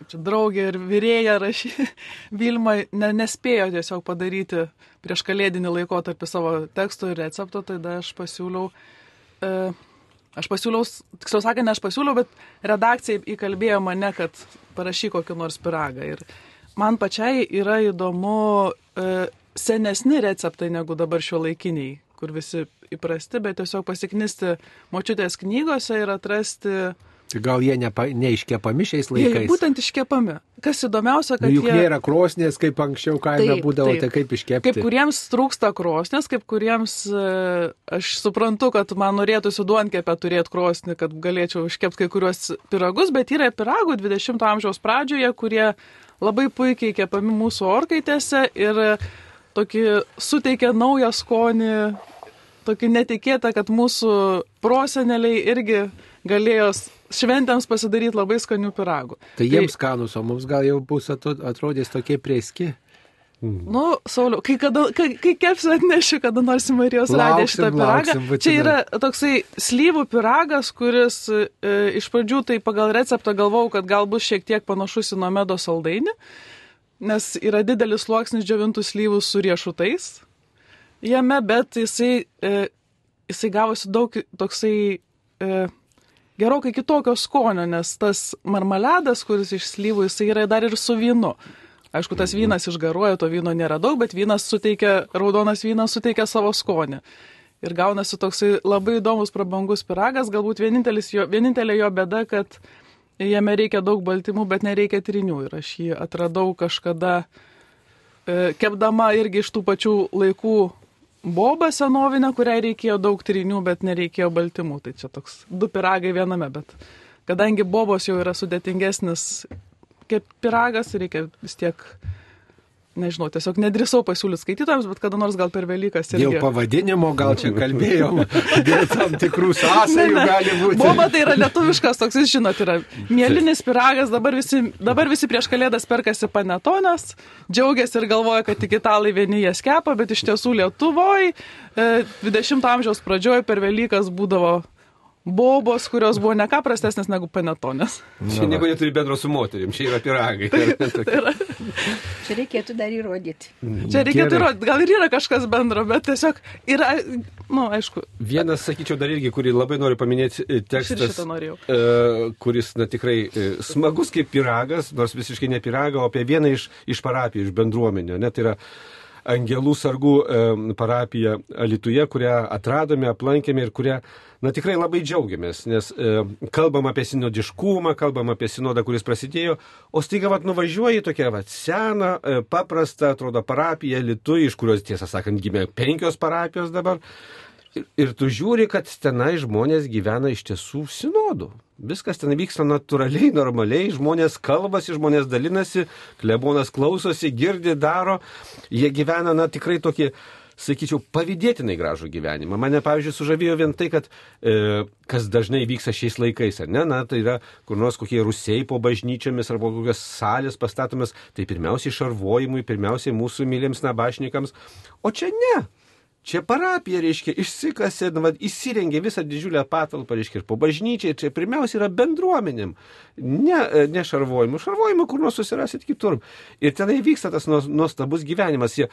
e, 0.00 0.06
čia 0.10 0.20
draugė 0.22 0.68
ir 0.72 0.78
vyrėja 0.78 1.38
rašy, 1.42 1.72
Vilma 2.40 2.78
ne, 2.92 3.10
nespėjo 3.16 3.70
tiesiog 3.74 4.04
padaryti 4.06 4.66
prieš 5.04 5.24
kalėdinį 5.26 5.74
laikotarpį 5.80 6.28
savo 6.28 6.54
teksto 6.74 7.10
ir 7.12 7.20
recepto, 7.22 7.62
tai 7.62 7.78
tada 7.78 7.98
aš 8.02 8.12
pasiūliau, 8.18 8.70
e, 9.42 9.52
aš 10.38 10.50
pasiūliau, 10.50 10.86
tiksliau 11.22 11.44
sakant, 11.44 11.66
ne 11.66 11.74
aš 11.74 11.82
pasiūliau, 11.84 12.18
bet 12.22 12.32
redakcija 12.66 13.24
įkalbėjo 13.34 13.80
mane, 13.84 14.12
kad 14.16 14.46
parašy 14.78 15.12
kokį 15.14 15.38
nors 15.38 15.58
piragą. 15.62 16.06
Ir 16.14 16.24
man 16.78 16.98
pačiai 17.00 17.46
yra 17.60 17.80
įdomu 17.86 18.38
e, 18.70 19.28
senesni 19.58 20.22
receptai 20.22 20.70
negu 20.70 20.98
dabar 20.98 21.22
šio 21.24 21.42
laikiniai, 21.46 21.98
kur 22.18 22.32
visi 22.34 22.64
įprasti, 22.94 23.40
bet 23.42 23.58
tiesiog 23.60 23.84
pasiknisti 23.86 24.56
močiutės 24.94 25.38
knygose 25.40 26.00
ir 26.02 26.12
atrasti. 26.14 26.74
Tai 27.28 27.40
gal 27.44 27.60
jie 27.60 27.74
nepa, 27.76 28.06
neiškepami 28.16 28.86
šiais 28.88 29.10
laikais? 29.12 29.42
Jie 29.44 29.48
būtent 29.50 29.80
iškepami. 29.82 30.38
Kas 30.64 30.80
įdomiausia, 30.86 31.36
kad... 31.36 31.44
Nu, 31.44 31.50
juk 31.58 31.66
jie... 31.68 31.74
nėra 31.76 31.98
krosnės, 32.00 32.56
kaip 32.60 32.80
anksčiau 32.80 33.20
kaime 33.20 33.50
taip, 33.50 33.60
būdavo, 33.66 33.92
taip. 33.92 34.00
tai 34.06 34.08
kaip 34.14 34.32
iškepti? 34.38 34.72
Kaip 34.72 34.80
kuriems 34.86 35.20
trūksta 35.28 35.70
krosnės, 35.76 36.30
kaip 36.32 36.46
kuriems 36.48 36.96
e, 37.12 37.26
aš 37.98 38.14
suprantu, 38.22 38.70
kad 38.72 38.96
man 38.96 39.20
norėtųsi 39.20 39.66
duonkepę 39.68 40.16
turėti 40.22 40.54
krosnį, 40.54 40.96
kad 40.98 41.12
galėčiau 41.28 41.66
iškepti 41.68 42.00
kai 42.00 42.10
kuriuos 42.16 42.54
piragus, 42.72 43.12
bet 43.12 43.36
yra 43.36 43.52
piragų 43.52 44.00
20-ojo 44.00 44.50
amžiaus 44.54 44.80
pradžioje, 44.80 45.28
kurie 45.36 45.66
labai 46.24 46.48
puikiai 46.48 46.96
kepami 46.96 47.36
mūsų 47.44 47.68
orkaitėse 47.76 48.46
ir 48.56 48.82
tokį 49.58 49.84
suteikia 50.16 50.72
naują 50.72 51.12
skonį, 51.14 51.72
tokį 52.68 52.90
netikėtą, 52.96 53.52
kad 53.56 53.70
mūsų 53.72 54.12
proseneliai 54.64 55.44
irgi 55.52 55.86
galėjo 56.28 56.72
šventėms 57.14 57.68
pasidaryti 57.70 58.18
labai 58.18 58.38
skanių 58.42 58.72
piragų. 58.76 59.16
Tai 59.38 59.46
jiems 59.46 59.72
tai, 59.72 59.76
skanus, 59.76 60.18
o 60.18 60.24
mums 60.26 60.44
gal 60.48 60.66
jau 60.66 60.78
bus 60.84 61.08
atrodys 61.12 61.90
tokie 61.92 62.18
prieski. 62.20 62.74
Mm. 63.38 63.70
Nu, 63.70 63.84
Sauliau, 64.10 64.42
kai, 64.42 64.56
kada, 64.58 64.88
kai, 64.98 65.12
kai 65.22 65.36
kepsiu 65.38 65.70
atnešiu 65.76 66.18
kada 66.24 66.42
nors 66.42 66.66
į 66.72 66.74
Marijos 66.74 67.12
radiją 67.14 67.50
šitą 67.52 67.68
piragą. 67.76 68.14
Lauksim, 68.18 68.40
čia 68.42 68.54
yra 68.58 68.76
toksai 68.90 69.34
slyvų 69.62 70.02
piragas, 70.10 70.72
kuris 70.74 71.20
e, 71.30 71.44
iš 72.00 72.10
pradžių 72.10 72.42
tai 72.50 72.58
pagal 72.58 72.90
receptą 72.96 73.36
galvau, 73.38 73.68
kad 73.70 73.86
gal 73.86 74.10
bus 74.10 74.26
šiek 74.26 74.42
tiek 74.42 74.66
panašus 74.66 75.14
į 75.14 75.20
nomedo 75.22 75.54
saldainį. 75.54 76.16
Nes 77.08 77.36
yra 77.38 77.62
didelis 77.62 78.08
sluoksnis 78.08 78.42
džiovintų 78.42 78.82
slyvų 78.82 79.22
su 79.22 79.44
riešutais 79.46 80.16
jame, 81.00 81.40
bet 81.40 81.76
jisai, 81.76 82.24
e, 82.42 82.68
jisai 83.28 83.50
gavosi 83.50 83.90
daug 83.92 84.14
toksai 84.38 84.98
e, 84.98 85.66
gerokai 86.38 86.72
kitokio 86.72 87.16
skonio, 87.16 87.66
nes 87.66 87.96
tas 87.98 88.34
marmaladas, 88.44 89.24
kuris 89.26 89.52
iš 89.56 89.66
slyvų, 89.72 90.06
jisai 90.06 90.30
yra 90.32 90.46
dar 90.50 90.66
ir 90.66 90.76
su 90.78 90.96
vynu. 90.98 91.34
Aišku, 91.92 92.18
tas 92.20 92.34
vynas 92.36 92.68
išgaruoja, 92.68 93.16
to 93.16 93.30
vyno 93.32 93.54
nėra 93.56 93.78
daug, 93.80 93.96
bet 94.00 94.12
vynas 94.12 94.44
suteikia, 94.44 95.08
raudonas 95.16 95.64
vynas 95.64 95.94
suteikia 95.96 96.26
savo 96.28 96.52
skonį. 96.52 97.00
Ir 97.64 97.74
gaunasi 97.74 98.18
toksai 98.20 98.58
labai 98.62 98.98
įdomus 99.00 99.32
prabangus 99.34 99.82
piragas, 99.82 100.28
galbūt 100.30 100.60
jo, 100.60 101.24
vienintelė 101.26 101.78
jo 101.80 101.88
bėda, 101.90 102.22
kad 102.28 102.60
jame 103.18 103.56
reikia 103.56 103.80
daug 103.82 104.04
baltymų, 104.04 104.44
bet 104.46 104.62
nereikia 104.62 105.00
trinių. 105.02 105.40
Ir 105.48 105.56
aš 105.58 105.72
jį 105.80 105.88
atradau 105.96 106.52
kažkada, 106.54 107.24
e, 108.26 108.52
kepdama 108.60 109.10
irgi 109.18 109.42
iš 109.42 109.50
tų 109.50 109.64
pačių 109.66 109.94
laikų 110.12 110.58
bobą 111.24 111.70
senovinę, 111.74 112.30
kuriai 112.36 112.62
reikėjo 112.68 112.98
daug 113.02 113.22
trinių, 113.24 113.62
bet 113.66 113.84
nereikėjo 113.86 114.30
baltymų. 114.34 114.80
Tai 114.84 114.94
čia 115.00 115.10
toks 115.12 115.42
du 115.50 115.68
piragai 115.72 116.12
viename, 116.16 116.50
bet 116.52 116.74
kadangi 117.28 117.66
bobos 117.66 118.08
jau 118.08 118.18
yra 118.22 118.34
sudėtingesnis 118.36 119.46
kaip 120.08 120.24
piragas, 120.40 120.94
reikia 120.96 121.26
vis 121.42 121.56
tiek 121.58 121.82
nežinau, 123.00 123.28
tiesiog 123.32 123.58
nedrįsau 123.62 124.02
pasiūlyti 124.06 124.42
skaitytojams, 124.44 124.88
bet 124.90 125.00
kada 125.02 125.20
nors 125.20 125.36
gal 125.38 125.52
per 125.54 125.66
Velykas 125.68 126.12
irgi. 126.12 126.24
Dėl 126.24 126.42
pavadinimo 126.42 127.12
gal 127.18 127.36
čia 127.40 127.52
kalbėjom, 127.56 128.22
dėl 128.68 128.86
tam 128.92 129.16
tikrų 129.20 129.54
sąsajų 129.58 130.08
Ne, 130.08 130.14
ne. 130.14 130.26
gali 130.28 130.54
būti. 130.60 130.78
Boba 130.80 131.08
tai 131.12 131.22
yra 131.24 131.36
lietuviškas 131.38 132.00
toks, 132.00 132.18
jūs 132.20 132.32
žinot, 132.36 132.60
yra 132.64 132.78
mėlynis 133.10 133.62
piragas, 133.66 134.12
dabar 134.12 134.36
visi, 134.38 134.62
dabar 134.82 135.10
visi 135.10 135.28
prieš 135.30 135.50
kalėdas 135.52 135.86
perkasi 135.88 136.30
panetonas, 136.32 137.12
džiaugiasi 137.50 138.00
ir 138.00 138.08
galvoja, 138.10 138.46
kad 138.46 138.60
tik 138.62 138.78
italai 138.80 139.12
vieni 139.16 139.42
jas 139.44 139.62
kepa, 139.64 139.94
bet 139.98 140.14
iš 140.16 140.24
tiesų 140.28 140.56
Lietuvoje 140.62 141.34
20 141.78 142.72
amžiaus 142.72 143.02
pradžioje 143.04 143.44
per 143.46 143.62
Velykas 143.62 144.10
būdavo 144.14 144.58
bobos, 145.28 145.88
kurios 145.92 146.18
buvo 146.22 146.34
ne 146.38 146.46
ką 146.50 146.60
prastesnės 146.64 147.10
negu 147.10 147.28
panetonės. 147.30 148.00
Čia 148.34 148.48
nieko 148.50 148.68
neturi 148.70 148.92
bendro 148.94 149.16
su 149.20 149.30
moterim, 149.32 149.72
čia 149.74 149.90
yra 149.90 150.00
piragai. 150.04 150.50
Čia 152.28 152.36
reikėtų 152.36 152.74
dar 152.76 152.92
įrodyti. 152.92 153.50
Čia 153.88 154.02
reikėtų 154.04 154.34
Gerai. 154.34 154.38
įrodyti, 154.38 154.68
gal 154.68 154.82
ir 154.84 154.92
yra 154.98 155.08
kažkas 155.12 155.46
bendro, 155.50 155.84
bet 155.88 156.04
tiesiog 156.08 156.40
yra, 156.68 156.90
na, 157.00 157.22
nu, 157.48 157.64
aišku, 157.72 158.02
Vienas, 158.20 158.64
sakyčiau, 158.68 158.98
dar 159.00 159.12
irgi, 159.12 159.30
kurį 159.32 159.54
labai 159.56 159.78
noriu 159.80 159.96
paminėti, 160.00 160.44
e, 160.44 160.60
tekstas, 160.60 161.16
e, 161.16 161.78
kuris, 162.42 162.74
na, 162.78 162.88
tikrai 162.90 163.16
e, 163.28 163.48
smagus 163.64 164.12
kaip 164.14 164.28
piragas, 164.32 164.92
nors 164.96 165.16
visiškai 165.16 165.48
ne 165.52 165.60
piraga, 165.64 166.02
o 166.02 166.08
apie 166.08 166.26
vieną 166.28 166.52
iš, 166.56 166.68
iš 166.90 167.02
parapijų, 167.04 167.48
iš 167.48 167.56
bendruomenio. 167.56 168.20
Net 168.20 168.40
yra 168.42 168.58
Angelų 169.28 169.74
sargų 169.76 170.14
parapija 170.78 171.36
Alituje, 171.60 172.04
kurią 172.10 172.34
atradome, 172.54 173.08
aplankėme 173.10 173.66
ir 173.66 173.72
kurią, 173.74 173.98
na, 174.44 174.52
tikrai 174.54 174.76
labai 174.78 175.02
džiaugiamės, 175.04 175.64
nes 175.68 175.90
kalbam 176.54 176.88
apie 176.88 177.04
sinodiškumą, 177.10 177.92
kalbam 177.98 178.32
apie 178.32 178.48
sinodą, 178.50 178.84
kuris 178.86 179.04
prasidėjo, 179.06 179.58
o 179.92 180.02
staiga, 180.04 180.30
vat, 180.32 180.46
nuvažiuoji 180.48 181.04
tokia, 181.10 181.32
vat, 181.34 181.50
seną, 181.52 182.14
e, 182.22 182.40
paprastą, 182.42 183.12
atrodo, 183.12 183.42
parapiją 183.44 184.00
Alituje, 184.00 184.48
iš 184.48 184.56
kurios, 184.60 184.84
tiesą 184.86 185.10
sakant, 185.10 185.42
gimė 185.44 185.66
penkios 185.76 186.16
parapijos 186.20 186.72
dabar. 186.74 187.02
Ir, 187.76 187.84
ir 188.00 188.12
tu 188.16 188.28
žiūri, 188.32 188.68
kad 188.70 188.88
tenai 189.02 189.34
žmonės 189.40 189.88
gyvena 189.92 190.32
iš 190.32 190.46
tiesų 190.48 190.86
sinodų. 190.92 191.50
Viskas 191.78 192.18
ten 192.18 192.32
vyksta 192.34 192.64
natūraliai, 192.66 193.30
normaliai, 193.34 193.92
žmonės 193.94 194.40
kalbasi, 194.42 194.96
žmonės 194.96 195.28
dalinasi, 195.30 195.86
klebonas 196.22 196.72
klausosi, 196.74 197.30
girdi, 197.30 197.76
daro. 197.78 198.18
Jie 198.72 198.90
gyvena, 198.94 199.36
na, 199.36 199.46
tikrai 199.52 199.76
tokį, 199.84 200.08
sakyčiau, 200.58 200.98
pavydėtinai 201.14 201.76
gražų 201.78 202.10
gyvenimą. 202.16 202.58
Mane, 202.58 202.80
pavyzdžiui, 202.82 203.14
sužavėjo 203.14 203.56
vien 203.60 203.74
tai, 203.78 203.90
kad 203.92 204.08
e, 204.42 204.86
kas 205.10 205.28
dažnai 205.30 205.62
vyksta 205.70 205.94
šiais 205.94 206.18
laikais, 206.18 206.58
ar 206.64 206.72
ne, 206.72 206.82
na, 206.88 207.04
tai 207.06 207.22
yra 207.22 207.38
kur 207.68 207.78
nors 207.78 208.00
kokie 208.00 208.24
rusiai 208.26 208.66
po 208.66 208.80
bažnyčiomis 208.82 209.52
arba 209.54 209.70
kokios 209.76 210.02
salės 210.02 210.58
pastatomas, 210.58 211.14
tai 211.36 211.46
pirmiausiai 211.46 211.94
šarvojimui, 211.94 212.66
pirmiausiai 212.66 213.14
mūsų 213.14 213.46
myliems 213.46 213.84
nabašnikams. 213.86 214.56
O 215.06 215.14
čia 215.14 215.30
ne. 215.30 215.68
Čia 216.28 216.42
parapija, 216.44 217.00
reiškia, 217.00 217.32
išsikasė, 217.40 218.10
nu, 218.12 218.20
va, 218.26 218.34
įsirengė 218.36 219.00
visą 219.00 219.22
didžiulę 219.24 219.62
patalpą, 219.64 220.16
reiškia, 220.18 220.42
ir 220.42 220.44
po 220.48 220.58
bažnyčiai, 220.60 221.14
čia 221.16 221.30
pirmiausia 221.32 221.78
yra 221.78 221.88
bendruomenėm, 221.88 222.74
ne, 223.24 223.60
ne 223.88 224.02
šarvojimu. 224.04 224.60
Šarvojimu 224.60 225.06
kur 225.08 225.22
nors 225.22 225.38
susirasit 225.40 225.86
kitur. 225.88 226.18
Ir 226.60 226.74
tenai 226.76 226.98
vyksta 227.06 227.30
tas 227.32 227.48
nuos- 227.48 227.70
nuostabus 227.72 228.26
gyvenimas. 228.28 228.76
Jie 228.76 228.90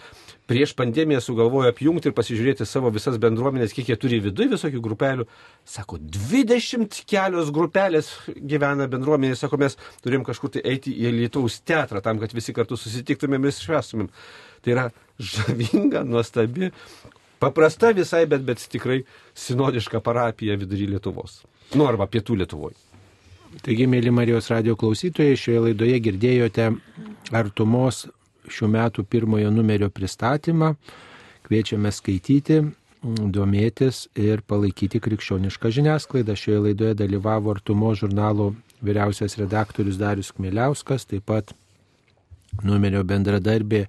prieš 0.48 0.72
pandemiją 0.80 1.20
sugalvojo 1.26 1.74
apjungti 1.74 2.08
ir 2.08 2.16
pasižiūrėti 2.16 2.68
savo 2.70 2.94
visas 2.96 3.20
bendruomenės, 3.20 3.76
kiek 3.76 3.92
jie 3.92 4.00
turi 4.00 4.22
viduje 4.24 4.54
visokių 4.56 4.80
grupelių. 4.88 5.28
Sako, 5.68 6.00
20 6.00 7.04
kelios 7.04 7.52
grupelės 7.52 8.14
gyvena 8.32 8.88
bendruomenė. 8.88 9.36
Sako, 9.36 9.60
mes 9.60 9.76
turim 10.06 10.24
kažkur 10.24 10.56
tai 10.56 10.64
eiti 10.64 10.96
į 10.96 11.12
Lietuvos 11.20 11.60
teatrą 11.68 12.00
tam, 12.02 12.24
kad 12.24 12.32
visi 12.32 12.56
kartu 12.56 12.80
susitiktumėm 12.80 13.44
ir 13.44 13.60
švestumėm. 13.60 14.08
Tai 14.64 14.72
yra 14.72 14.88
žavinga, 15.20 16.02
nuostabi, 16.08 16.72
paprasta 17.40 17.92
visai, 17.96 18.26
bet, 18.30 18.44
bet 18.48 18.64
tikrai 18.72 19.02
sinodiška 19.34 20.02
parapija 20.06 20.58
vidury 20.60 20.90
Lietuvos. 20.96 21.44
Nu, 21.76 21.88
arba 21.90 22.08
pietų 22.10 22.38
Lietuvoje. 22.42 22.78
Taigi, 23.64 23.86
mėly 23.88 24.12
Marijos 24.12 24.50
radio 24.52 24.76
klausytojai, 24.76 25.38
šioje 25.40 25.62
laidoje 25.70 26.00
girdėjote 26.04 26.72
Artumos 27.36 28.06
šių 28.52 28.70
metų 28.74 29.06
pirmojo 29.10 29.52
numerio 29.54 29.90
pristatymą. 29.94 30.74
Kviečiame 31.46 31.92
skaityti, 31.94 32.60
domėtis 33.06 34.06
ir 34.18 34.42
palaikyti 34.50 35.02
krikščionišką 35.04 35.72
žiniasklaidą. 35.78 36.36
Šioje 36.38 36.64
laidoje 36.70 36.98
dalyvavo 37.00 37.54
Artumo 37.54 37.94
žurnalo 37.98 38.54
vyriausias 38.86 39.38
redaktorius 39.40 40.00
Darius 40.02 40.34
Kmiliauskas, 40.36 41.08
taip 41.10 41.26
pat 41.30 41.54
numerio 42.64 43.04
bendradarbė 43.08 43.86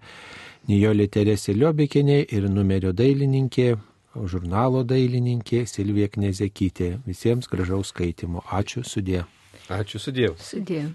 Nijolė 0.67 1.05
Teresė 1.07 1.53
Liobikinė 1.55 2.25
ir 2.35 2.49
numerio 2.51 2.91
dailininkė, 2.91 3.69
žurnalo 4.33 4.81
dailininkė 4.83 5.61
Silvija 5.71 6.11
Knezekytė. 6.11 6.89
Visiems 7.07 7.47
gražaus 7.53 7.93
skaitimo. 7.95 8.43
Ačiū 8.51 8.83
sudė. 8.83 9.23
Ačiū 9.71 10.03
sudėjau. 10.03 10.35
Sudėjau. 10.43 10.91